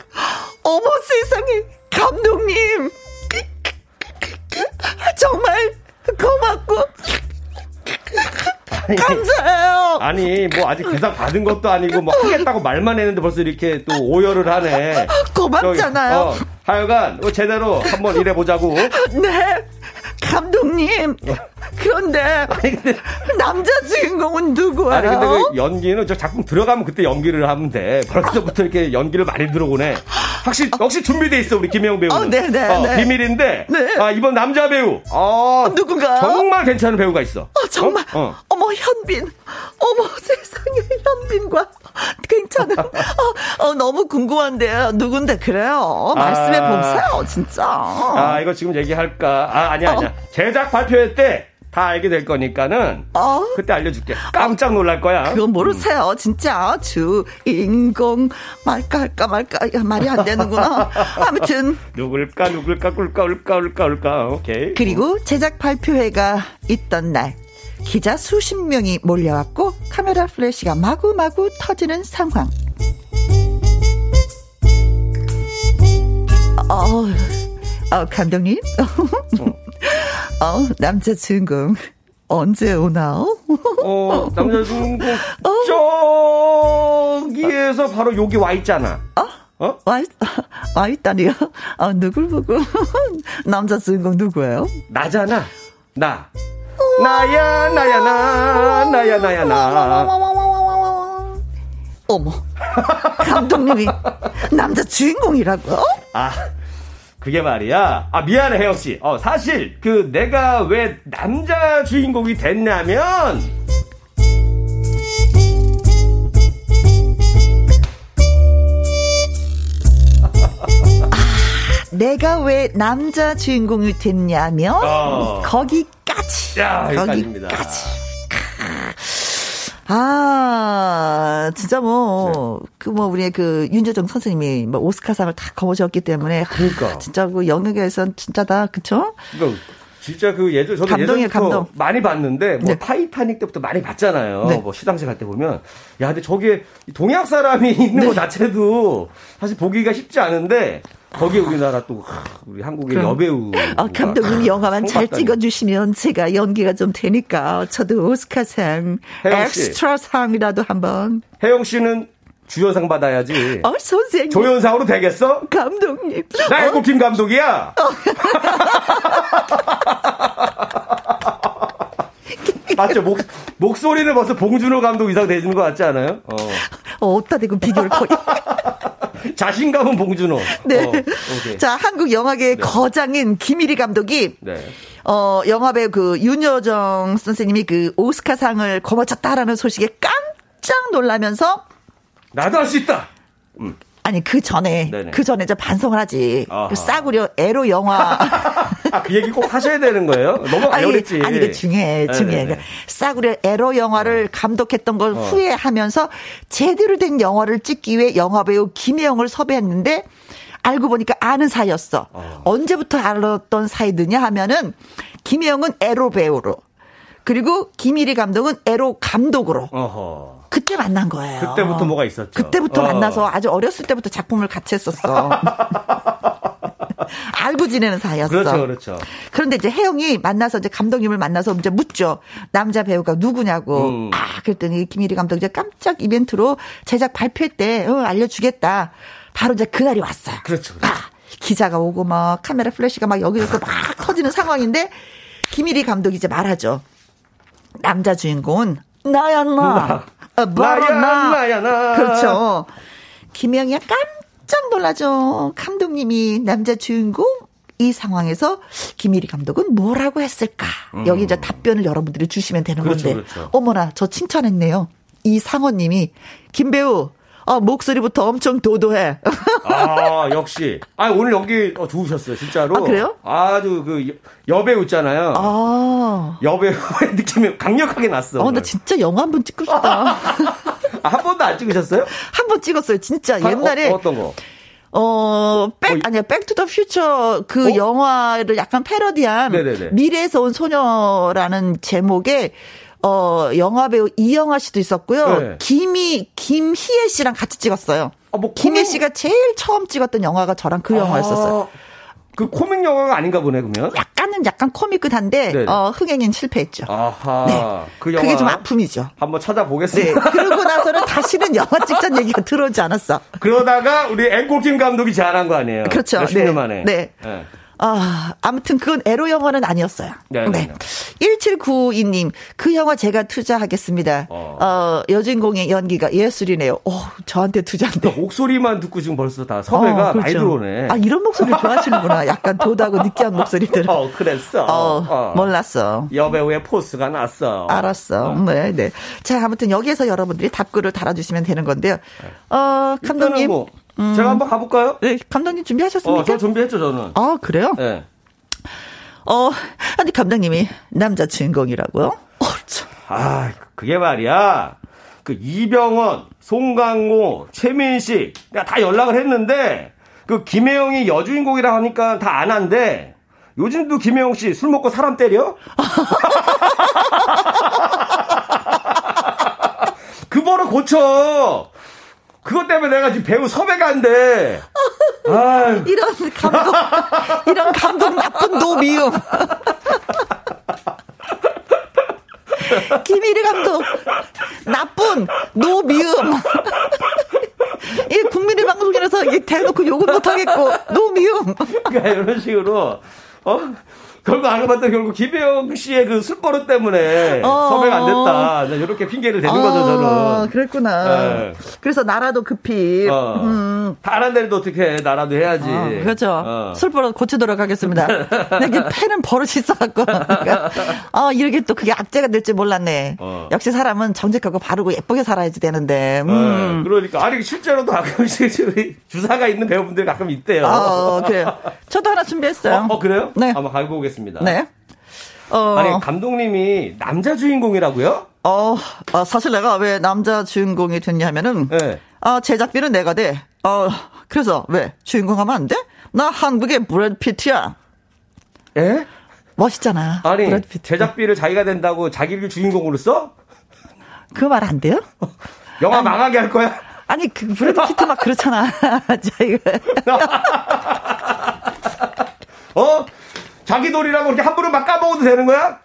어머 0.62 0.82
세상에 1.02 1.62
감독님. 1.90 2.90
정말 5.18 5.74
고맙고 6.18 6.76
아니, 8.88 8.96
감사해요. 8.96 9.98
아니 10.00 10.48
뭐 10.48 10.68
아직 10.68 10.90
대상 10.90 11.14
받은 11.14 11.44
것도 11.44 11.70
아니고 11.70 12.00
뭐 12.02 12.14
하겠다고 12.22 12.60
말만 12.60 12.98
했는데 12.98 13.20
벌써 13.20 13.40
이렇게 13.40 13.84
또 13.84 13.94
오열을 14.00 14.48
하네. 14.48 15.06
고맙잖아요. 15.34 16.18
어, 16.18 16.34
하여간 16.64 17.18
뭐 17.20 17.32
제대로 17.32 17.80
한번 17.80 18.16
일해 18.16 18.34
보자고. 18.34 18.74
네. 18.74 19.64
감독님. 20.32 21.16
그런데 21.78 22.20
아니, 22.20 22.82
근데, 22.82 22.96
남자 23.38 23.70
주인공은 23.86 24.54
누구예요? 24.54 24.92
아니 24.92 25.08
근데 25.08 25.26
그 25.26 25.56
연기는 25.56 26.06
저 26.06 26.16
작품 26.16 26.44
들어가면 26.44 26.84
그때 26.84 27.02
연기를 27.04 27.48
하면 27.48 27.70
돼. 27.70 28.00
벌써부터 28.08 28.62
이렇게 28.64 28.92
연기를 28.92 29.24
많이 29.24 29.50
들어오네. 29.52 29.96
확실히 30.44 30.70
역시 30.80 31.02
준비돼 31.02 31.38
있어 31.40 31.56
우리 31.56 31.68
김혜영 31.68 32.00
배우는. 32.00 32.16
어, 32.16 32.28
네네. 32.28 32.48
네, 32.48 32.68
어, 32.68 32.80
네. 32.82 32.96
비밀인데. 32.96 33.66
네. 33.68 33.96
아 34.00 34.10
이번 34.10 34.34
남자 34.34 34.68
배우. 34.68 35.00
어, 35.10 35.66
누군가? 35.74 36.20
정말 36.20 36.64
괜찮은 36.64 36.98
배우가 36.98 37.20
있어. 37.22 37.42
어, 37.42 37.66
정말. 37.70 38.04
어? 38.12 38.34
어. 38.48 38.56
머 38.56 38.72
현빈. 38.72 39.30
어머 39.78 40.08
세상에 40.18 40.80
현빈과 41.04 41.66
괜찮은. 42.28 42.78
어, 42.78 42.90
어, 43.58 43.74
너무 43.74 44.06
궁금한데요. 44.06 44.92
누군데 44.94 45.38
그래요? 45.38 46.14
말씀해 46.16 46.58
아. 46.58 46.76
보세요, 46.76 47.24
진짜. 47.28 47.64
아 47.64 48.40
이거 48.40 48.52
지금 48.52 48.74
얘기할까? 48.74 49.50
아 49.52 49.72
아니야 49.72 49.90
아니야. 49.92 50.12
어. 50.22 50.30
제작 50.32 50.70
발표회 50.70 51.14
때. 51.14 51.52
다 51.72 51.86
알게 51.86 52.10
될 52.10 52.26
거니까는 52.26 53.06
어? 53.14 53.46
그때 53.56 53.72
알려줄게. 53.72 54.14
깜짝 54.34 54.74
놀랄 54.74 55.00
거야. 55.00 55.24
그건 55.32 55.52
모르세요. 55.52 56.10
음. 56.10 56.16
진짜 56.18 56.78
주인공 56.82 58.28
말까 58.66 59.00
할까 59.00 59.26
말까 59.26 59.58
말이 59.82 60.06
안 60.06 60.22
되는구나. 60.22 60.90
아무튼 61.26 61.78
누굴까 61.96 62.50
누굴까 62.50 62.90
꿀까 62.92 63.24
울까 63.24 63.56
울까 63.56 63.86
울까 63.86 64.26
오케이. 64.28 64.74
그리고 64.74 65.18
제작 65.24 65.58
발표회가 65.58 66.44
있던 66.68 67.10
날 67.10 67.34
기자 67.84 68.18
수십 68.18 68.54
명이 68.62 68.98
몰려왔고 69.02 69.72
카메라 69.90 70.26
플래시가 70.26 70.74
마구마구 70.74 71.48
터지는 71.58 72.04
상황. 72.04 72.50
어, 76.68 77.96
어 77.96 78.04
감독님. 78.10 78.58
어. 79.40 79.61
어, 80.40 80.66
남자 80.78 81.14
주인공 81.14 81.74
언제 82.28 82.72
오나요? 82.74 83.36
어, 83.84 84.28
남자 84.34 84.64
주인공 84.64 85.08
어? 85.08 85.50
저기에서 87.28 87.88
바로 87.90 88.16
여기 88.16 88.36
와 88.36 88.52
있잖아. 88.52 89.00
어? 89.16 89.26
어? 89.64 89.78
와, 89.84 90.00
있, 90.00 90.08
와 90.74 90.88
있다니요? 90.88 91.32
아, 91.78 91.92
누굴 91.92 92.28
보고? 92.28 92.54
남자 93.46 93.78
주인공 93.78 94.16
누구예요? 94.16 94.66
나잖아. 94.88 95.44
나. 95.94 96.26
나야, 97.02 97.68
나야, 97.68 98.00
나. 98.00 98.84
나야, 98.86 99.18
나야, 99.18 99.44
나. 99.44 100.02
어머. 102.08 102.32
감독님이 103.18 103.86
남자 104.50 104.82
주인공이라고? 104.82 105.76
아. 106.14 106.30
그게 107.22 107.40
말이야. 107.40 108.08
아, 108.10 108.22
미안해, 108.22 108.58
혜영씨. 108.58 108.98
어, 109.00 109.16
사실, 109.16 109.76
그, 109.80 110.08
내가 110.10 110.62
왜 110.62 110.98
남자 111.04 111.84
주인공이 111.84 112.34
됐냐면, 112.34 113.00
아, 113.00 113.40
내가 121.92 122.40
왜 122.40 122.68
남자 122.74 123.36
주인공이 123.36 123.92
됐냐면, 123.98 124.74
어. 124.82 125.42
거기까지. 125.44 126.58
야, 126.60 126.90
거기까지. 126.92 128.01
아, 129.94 131.50
진짜 131.54 131.80
뭐, 131.80 132.60
네. 132.62 132.68
그 132.78 132.88
뭐, 132.88 133.06
우리의 133.06 133.30
그 133.30 133.68
윤여정 133.72 134.06
선생님이 134.06 134.66
뭐 134.66 134.80
오스카상을 134.80 135.32
다 135.34 135.52
거머쥐었기 135.54 136.00
때문에. 136.00 136.44
그러니까. 136.44 136.98
진짜 136.98 137.26
그 137.26 137.46
연예계에선 137.46 138.14
진짜 138.16 138.44
다, 138.44 138.66
그쵸? 138.66 139.14
그러니까 139.32 139.60
진짜 140.02 140.34
그 140.34 140.52
예전 140.52 140.76
저도 140.76 140.88
감동이에요, 140.90 141.28
감동. 141.28 141.66
많이 141.74 142.02
봤는데 142.02 142.56
뭐 142.56 142.72
네. 142.72 142.78
타이타닉 142.78 143.38
때부터 143.38 143.60
많이 143.60 143.80
봤잖아요. 143.80 144.46
네. 144.48 144.56
뭐 144.58 144.72
시상식 144.72 145.06
할 145.08 145.16
때 145.16 145.24
보면 145.24 145.60
야 146.00 146.08
근데 146.08 146.20
저게 146.20 146.64
동양 146.92 147.24
사람이 147.24 147.70
있는 147.72 148.00
네. 148.00 148.06
것 148.06 148.14
자체도 148.14 149.08
사실 149.38 149.56
보기가 149.56 149.92
쉽지 149.92 150.18
않은데 150.18 150.82
거기에 151.12 151.40
우리나라 151.40 151.84
또 151.86 152.02
우리 152.46 152.62
한국의 152.62 152.96
그럼, 152.96 153.10
여배우 153.10 153.52
아, 153.76 153.86
감독님 153.94 154.46
영화만 154.46 154.86
잘 154.86 155.06
찍어주시면 155.06 155.92
제가 155.94 156.34
연기가 156.34 156.72
좀 156.72 156.90
되니까 156.92 157.66
저도 157.68 158.06
오스카상 158.08 158.98
엑스트라상이라도 159.24 160.64
한번 160.66 161.22
혜영 161.42 161.64
씨는 161.64 162.08
주연상 162.52 162.86
받아야지. 162.86 163.60
어, 163.64 163.72
선생님. 163.78 164.30
조연상으로 164.30 164.84
되겠어? 164.84 165.40
감독님. 165.48 166.22
나 166.50 166.66
이거 166.66 166.80
어? 166.80 166.82
김 166.82 166.98
감독이야. 166.98 167.74
어. 167.80 167.88
맞죠? 172.76 173.00
목, 173.00 173.18
목소리는 173.56 174.12
벌써 174.14 174.36
봉준호 174.36 174.82
감독 174.82 175.08
이상 175.10 175.26
되는 175.26 175.54
것 175.54 175.62
같지 175.62 175.82
않아요? 175.82 176.20
어. 176.24 176.36
어, 177.00 177.14
어따 177.14 177.38
대고 177.38 177.58
비교를 177.58 177.88
거의. 177.88 178.08
자신감은 179.34 179.96
봉준호. 179.96 180.38
네. 180.64 180.84
어, 180.84 180.92
자, 181.56 181.76
한국 181.76 182.12
영화계의 182.12 182.56
네. 182.56 182.62
거장인 182.62 183.38
김일희 183.38 183.76
감독이 183.76 184.36
네. 184.40 184.62
어, 185.04 185.40
영화배우 185.46 185.88
그 185.90 186.18
윤여정 186.18 187.16
선생님이 187.16 187.62
그 187.64 187.94
오스카상을 187.96 188.80
거머쳤다라는 188.80 189.56
소식에 189.56 189.88
깜짝 190.00 190.90
놀라면서 190.92 191.64
나도 192.32 192.58
할 192.58 192.66
수 192.66 192.78
있다. 192.78 193.08
음. 193.60 193.76
아니 194.04 194.22
그 194.24 194.40
전에 194.40 194.90
네네. 194.90 195.10
그 195.12 195.22
전에 195.22 195.46
저 195.46 195.54
반성을 195.54 195.96
하지. 195.96 196.44
그 196.68 196.74
싸구려 196.74 197.28
에로 197.36 197.68
영화. 197.68 198.18
아, 198.90 199.02
그 199.06 199.14
얘기 199.14 199.30
꼭 199.30 199.52
하셔야 199.54 199.78
되는 199.78 200.06
거예요? 200.06 200.38
너무 200.50 200.66
알려랬지. 200.66 201.16
아니, 201.22 201.36
아니 201.36 201.40
그 201.40 201.52
중에 201.52 202.08
중에 202.12 202.46
그 202.46 202.56
싸구려 202.88 203.36
에로 203.44 203.76
영화를 203.76 204.24
어. 204.24 204.28
감독했던 204.32 204.98
걸 204.98 205.12
어. 205.12 205.14
후회하면서 205.14 206.08
제대로 206.48 206.98
된 206.98 207.20
영화를 207.20 207.60
찍기 207.60 207.96
위해 207.96 208.16
영화배우 208.16 208.70
김혜영을 208.74 209.28
섭외했는데 209.28 210.04
알고 210.64 210.88
보니까 210.88 211.14
아는 211.20 211.46
사이였어. 211.48 212.08
어. 212.12 212.42
언제부터 212.44 212.98
알았던 212.98 213.68
사이더냐 213.68 214.20
하면은 214.20 214.74
김혜영은 215.22 215.74
에로 215.80 216.10
배우로 216.10 216.56
그리고 217.22 217.70
김일희 217.76 218.14
감독은 218.14 218.54
에로 218.66 218.96
감독으로. 218.98 219.68
어허. 219.70 220.31
그때 220.52 220.76
만난 220.76 221.08
거예요. 221.08 221.40
그때부터 221.40 221.86
뭐가 221.86 222.04
있었죠. 222.04 222.30
그때부터 222.34 222.82
어. 222.82 222.84
만나서 222.84 223.26
아주 223.26 223.48
어렸을 223.48 223.86
때부터 223.86 224.10
작품을 224.10 224.48
같이 224.48 224.74
했었어. 224.74 225.30
알고 227.42 227.68
지내는 227.68 227.98
사이였어. 227.98 228.28
그렇죠, 228.28 228.60
그렇죠. 228.60 228.98
그런데 229.32 229.56
이제 229.56 229.70
혜영이 229.70 230.18
만나서 230.18 230.58
이제 230.58 230.68
감독님을 230.68 231.16
만나서 231.16 231.54
이제 231.54 231.70
묻죠. 231.70 232.18
남자 232.50 232.82
배우가 232.82 233.14
누구냐고. 233.14 233.88
음. 233.88 234.10
아, 234.12 234.42
그랬더니 234.42 234.86
김일희 234.86 235.14
감독 235.14 235.36
이제 235.36 235.48
깜짝 235.48 236.02
이벤트로 236.02 236.58
제작 236.84 237.14
발표 237.14 237.48
때 237.48 237.86
어, 237.86 238.00
알려주겠다. 238.00 238.92
바로 239.32 239.54
이제 239.54 239.64
그날이 239.64 240.00
왔어요. 240.00 240.36
그렇죠. 240.44 240.74
그렇죠. 240.74 240.94
아, 240.94 241.08
기자가 241.40 241.78
오고 241.78 242.04
막 242.04 242.42
카메라 242.42 242.70
플래시가 242.70 243.06
막 243.06 243.22
여기저기서 243.22 243.58
막 243.58 243.96
터지는 243.96 244.30
상황인데 244.30 244.90
김일희 245.50 245.84
감독이 245.84 246.16
이제 246.16 246.28
말하죠. 246.28 246.82
남자 247.80 248.14
주인공은 248.14 248.78
나야 249.04 249.44
나. 249.44 250.04
아, 250.36 250.46
바로 250.46 250.80
나야, 250.84 251.00
나. 251.00 251.30
나야 251.30 251.60
나. 251.60 251.96
그렇죠. 251.96 252.66
김영이가 253.32 253.78
깜짝 253.78 254.70
놀라죠. 254.70 255.52
감독님이 255.56 256.40
남자 256.40 256.74
주인공 256.74 257.26
이 257.78 257.92
상황에서 257.92 258.60
김일희 258.96 259.26
감독은 259.26 259.74
뭐라고 259.74 260.20
했을까? 260.20 260.66
음. 260.94 261.06
여기 261.06 261.24
이제 261.24 261.36
답변을 261.40 261.84
여러분들이 261.84 262.28
주시면 262.28 262.64
되는 262.64 262.82
그렇죠, 262.82 263.08
건데. 263.08 263.22
그렇죠. 263.24 263.48
어머나, 263.52 263.90
저 263.94 264.06
칭찬했네요. 264.06 264.88
이 265.24 265.38
상원님이 265.38 266.12
김배우 266.52 267.10
아, 267.44 267.60
목소리부터 267.60 268.28
엄청 268.28 268.60
도도해. 268.60 269.18
아, 269.64 270.28
역시. 270.30 270.80
아, 270.96 271.10
오늘 271.10 271.32
연기 271.32 271.74
어, 271.76 271.86
좋으셨어요, 271.88 272.36
진짜로. 272.36 272.76
아, 272.76 272.80
그래요? 272.80 273.16
아주 273.24 273.82
그 273.84 274.18
여배우 274.48 274.82
있잖아요. 274.82 275.34
아. 275.36 276.38
여배우의 276.42 277.14
느낌이 277.16 277.58
강력하게 277.58 278.08
났어. 278.08 278.40
어, 278.42 278.50
나 278.50 278.60
진짜 278.60 278.98
영화 279.00 279.22
한 279.22 279.30
번 279.30 279.42
찍고 279.44 279.64
싶다. 279.64 280.16
아, 281.02 281.08
한 281.08 281.22
번도 281.22 281.44
안 281.44 281.58
찍으셨어요? 281.58 282.04
한 282.32 282.46
번 282.48 282.60
찍었어요, 282.60 282.98
진짜. 282.98 283.36
아, 283.42 283.50
옛날에. 283.50 283.90
어, 283.90 284.00
떤 284.00 284.14
거? 284.16 284.34
어, 284.94 285.68
Back, 285.80 285.96
어, 285.96 286.00
아니야, 286.04 286.20
Back 286.22 286.43
to 286.43 286.54
the 286.54 286.66
Future 286.66 287.44
그 287.48 287.72
어? 287.72 287.74
영화를 287.74 288.56
약간 288.58 288.84
패러디한 288.84 289.50
네네네. 289.50 289.88
미래에서 289.92 290.42
온 290.42 290.52
소녀라는 290.52 291.78
제목의 291.80 292.52
어, 293.02 293.50
영화 293.56 293.88
배우 293.88 294.08
이영아 294.16 294.58
씨도 294.58 294.80
있었고요. 294.80 295.38
네. 295.40 295.56
김희, 295.58 296.30
김희애 296.36 297.08
씨랑 297.08 297.34
같이 297.34 297.58
찍었어요. 297.58 298.12
아, 298.32 298.38
뭐 298.38 298.54
김희애 298.54 298.84
씨가 298.84 299.10
제일 299.10 299.54
처음 299.56 299.86
찍었던 299.86 300.22
영화가 300.22 300.54
저랑 300.54 300.82
그 300.82 300.94
아, 300.94 300.98
영화였었어요. 300.98 301.68
그 302.34 302.48
코믹 302.48 302.82
영화가 302.82 303.14
아닌가 303.14 303.40
보네, 303.42 303.60
그러면? 303.60 303.92
약간은 303.94 304.46
약간 304.46 304.70
코믹한데, 304.70 305.52
네 305.52 305.66
어, 305.68 305.90
흥행엔 305.94 306.32
실패했죠. 306.32 306.86
아하. 306.88 307.44
네. 307.46 307.92
그 307.98 308.14
영화. 308.14 308.22
그게 308.22 308.36
좀 308.38 308.48
아픔이죠. 308.48 309.10
한번 309.18 309.38
찾아보겠습니다. 309.38 310.18
네. 310.18 310.30
그러고 310.30 310.64
나서는 310.64 311.04
다시는 311.04 311.54
영화 311.56 311.84
찍자는 311.86 312.22
얘기가 312.22 312.40
들어오지 312.42 312.80
않았어. 312.80 313.20
그러다가 313.38 314.06
우리 314.06 314.32
앵콜킴 314.32 314.78
감독이 314.78 315.12
제안한 315.12 315.48
거 315.48 315.56
아니에요? 315.56 315.84
그렇죠. 315.90 316.20
몇십 316.20 316.38
네. 316.38 316.44
년 316.44 316.54
만에. 316.54 316.84
네. 316.84 317.12
네. 317.22 317.44
아, 317.84 318.34
아무튼 318.42 318.78
그건 318.78 319.02
에로 319.04 319.28
영화는 319.28 319.64
아니었어요. 319.64 320.12
네. 320.28 320.48
네. 320.48 320.72
1792님, 321.20 322.30
그 322.54 322.76
영화 322.76 322.94
제가 322.94 323.24
투자하겠습니다. 323.24 324.28
어, 324.30 324.56
어 324.60 325.02
여주인공의 325.08 325.68
연기가 325.68 326.12
예술이네요. 326.12 326.78
어, 326.84 327.02
저한테 327.26 327.62
투자인데. 327.62 328.10
목소리만 328.10 328.78
듣고 328.78 329.00
지금 329.00 329.16
벌써 329.16 329.44
다 329.46 329.62
섭외가 329.62 330.10
어, 330.10 330.12
그렇죠. 330.12 330.18
많이 330.20 330.32
들어오네. 330.32 330.88
아, 330.90 330.96
이런 330.96 331.24
목소리 331.24 331.50
좋아하시는구나. 331.50 332.28
약간 332.28 332.56
도다고 332.56 333.02
느끼한 333.02 333.34
목소리들. 333.34 333.90
어, 333.90 334.08
그랬어. 334.14 334.64
어, 334.64 335.04
어. 335.08 335.32
몰랐어. 335.34 336.08
여배우의 336.12 336.62
포스가 336.62 337.08
났어. 337.08 337.66
알았어. 337.66 338.30
어. 338.30 338.34
네, 338.42 338.70
네. 338.70 338.92
자, 339.24 339.44
아무튼 339.44 339.72
여기에서 339.72 340.06
여러분들이 340.06 340.50
답글을 340.50 340.92
달아주시면 340.92 341.42
되는 341.42 341.64
건데요. 341.64 341.96
어, 342.48 342.96
감독님. 343.04 343.48
뭐 343.48 343.66
음. 343.98 344.14
제가 344.16 344.30
한번 344.30 344.48
가볼까요? 344.48 344.98
네, 345.00 345.18
감독님 345.28 345.64
준비하셨습니까? 345.64 346.22
어, 346.22 346.24
저 346.24 346.38
준비했죠, 346.38 346.78
저는. 346.78 347.12
아, 347.14 347.36
그래요? 347.40 347.72
네. 347.76 348.04
어, 349.26 349.50
아니, 349.98 350.12
감독님이 350.12 350.68
남자 350.90 351.26
주인공이라고요? 351.26 352.06
어, 352.06 352.44
참. 352.66 352.88
아, 353.08 353.50
그게 353.74 353.98
말이야. 353.98 354.76
그 355.22 355.36
이병헌, 355.40 356.24
송강호, 356.40 357.48
최민식, 357.52 358.32
내가 358.50 358.64
다 358.64 358.80
연락을 358.80 359.14
했는데, 359.14 359.92
그 360.26 360.42
김혜영이 360.44 361.06
여주인공이라 361.06 361.74
하니까 361.74 362.18
다 362.18 362.40
안 362.40 362.50
한대. 362.50 363.14
요즘도 363.58 363.98
김혜영 363.98 364.32
씨 364.34 364.54
술 364.54 364.70
먹고 364.70 364.88
사람 364.88 365.16
때려? 365.18 365.56
그 370.28 370.42
버릇 370.42 370.70
고쳐! 370.70 371.70
그것 372.42 372.66
때문에 372.66 372.96
내가 372.96 373.10
지금 373.12 373.24
배우 373.24 373.48
섭외가 373.48 373.88
안 373.88 374.02
돼. 374.02 374.60
아 375.28 375.82
이런 375.86 376.14
감동, 376.34 376.72
이런 377.46 377.72
감동 377.72 378.16
나쁜 378.16 378.58
노미움. 378.58 379.12
김일희 383.04 383.42
감독, 383.42 383.82
나쁜 384.64 385.26
노미움. 385.52 386.32
이 388.10 388.22
국민의 388.30 388.66
방송이라서 388.66 389.22
대놓고 389.46 389.86
욕은 389.86 390.06
못하겠고, 390.12 390.72
노미움. 390.92 391.54
그러니까 391.54 392.08
이런 392.08 392.40
식으로, 392.40 393.00
어? 393.44 393.60
결국 394.24 394.46
알고 394.46 394.68
봤더니 394.68 394.92
결국 394.92 395.14
김혜영 395.14 395.74
씨의 395.74 396.06
그 396.06 396.20
술버릇 396.22 396.68
때문에 396.68 397.40
어. 397.42 397.68
섭외가 397.70 397.96
안 397.96 398.06
됐다. 398.06 398.64
이렇게 398.76 399.06
핑계를 399.08 399.40
대는 399.40 399.58
어. 399.58 399.62
거죠, 399.62 399.84
저는. 399.84 400.50
그랬구나. 400.50 401.04
네. 401.34 401.52
그래서 401.80 402.04
나라도 402.04 402.42
급히. 402.42 403.08
어. 403.10 403.40
음. 403.42 403.96
다른 404.00 404.32
데도 404.32 404.56
어떻게 404.56 404.96
나라도 405.02 405.34
해야지. 405.34 405.68
어, 405.68 405.88
그렇죠. 406.04 406.42
어. 406.46 406.72
술버릇 406.76 407.14
고치도록 407.16 407.58
하겠습니다. 407.58 408.06
이게 408.64 408.80
폐는 408.92 409.22
버릇이 409.22 409.50
있어갖고. 409.56 410.04
그러니까, 410.04 410.70
어, 411.10 411.32
이렇게 411.32 411.60
또 411.62 411.74
그게 411.74 411.90
악재가 411.92 412.28
될지 412.28 412.52
몰랐네. 412.52 413.16
어. 413.18 413.48
역시 413.50 413.72
사람은 413.72 414.14
정직하고 414.14 414.60
바르고 414.60 414.92
예쁘게 414.92 415.24
살아야지 415.24 415.58
되는데. 415.58 416.22
음. 416.28 416.84
그러니까. 416.84 417.24
아니, 417.24 417.42
실제로도 417.42 417.90
가끔씩 417.90 418.52
주사가 419.08 419.48
있는 419.48 419.66
배우분들 419.66 420.04
가끔 420.04 420.30
있대요. 420.30 420.64
어, 420.64 421.22
그래요. 421.26 421.58
저도 421.88 422.10
하나 422.10 422.22
준비했어요. 422.22 422.86
어, 422.88 422.98
그래요? 423.00 423.32
네. 423.34 423.50
한번 423.50 423.72
가고 423.72 423.96
오겠습니다. 423.98 424.11
알겠습니다. 424.12 424.44
네. 424.44 424.68
어, 425.50 425.74
아니 425.78 426.00
감독님이 426.00 426.96
남자 426.98 427.36
주인공이라고요? 427.36 428.26
어, 428.44 428.76
어, 429.12 429.24
사실 429.24 429.52
내가 429.52 429.76
왜 429.76 429.98
남자 429.98 430.44
주인공이 430.44 431.00
됐냐 431.00 431.26
하면은 431.28 431.68
네. 431.68 432.00
아 432.20 432.40
제작비는 432.40 432.92
내가 432.92 433.14
대. 433.14 433.40
어 433.64 433.88
그래서 434.28 434.64
왜 434.68 434.94
주인공 435.04 435.38
하면 435.40 435.54
안 435.54 435.66
돼? 435.66 435.76
나 436.12 436.28
한국의 436.30 436.86
브래드 436.86 437.16
피트야. 437.18 437.74
예? 438.78 439.06
멋있잖아. 439.56 440.20
아니 440.24 440.46
브래드 440.46 440.68
피트. 440.68 440.82
제작비를 440.88 441.34
자기가 441.34 441.64
댄다고 441.64 442.10
자기를 442.10 442.48
주인공으로 442.48 442.96
써? 442.96 443.34
그 444.34 444.46
말 444.46 444.64
안 444.64 444.80
돼요? 444.80 444.98
영화 445.82 445.98
아니, 445.98 446.04
망하게 446.04 446.38
할 446.38 446.48
거야? 446.50 446.74
아니 447.06 447.28
그 447.28 447.46
브래드 447.48 447.78
피트 447.86 448.04
막 448.04 448.18
그렇잖아. 448.18 448.70
자기가. 449.20 449.70
어? 452.74 453.04
자기 453.72 453.90
돌이라고 453.90 454.26
이렇게 454.28 454.42
함부로 454.42 454.68
막 454.70 454.84
까먹어도 454.84 455.24
되는 455.24 455.46
거야? 455.46 455.78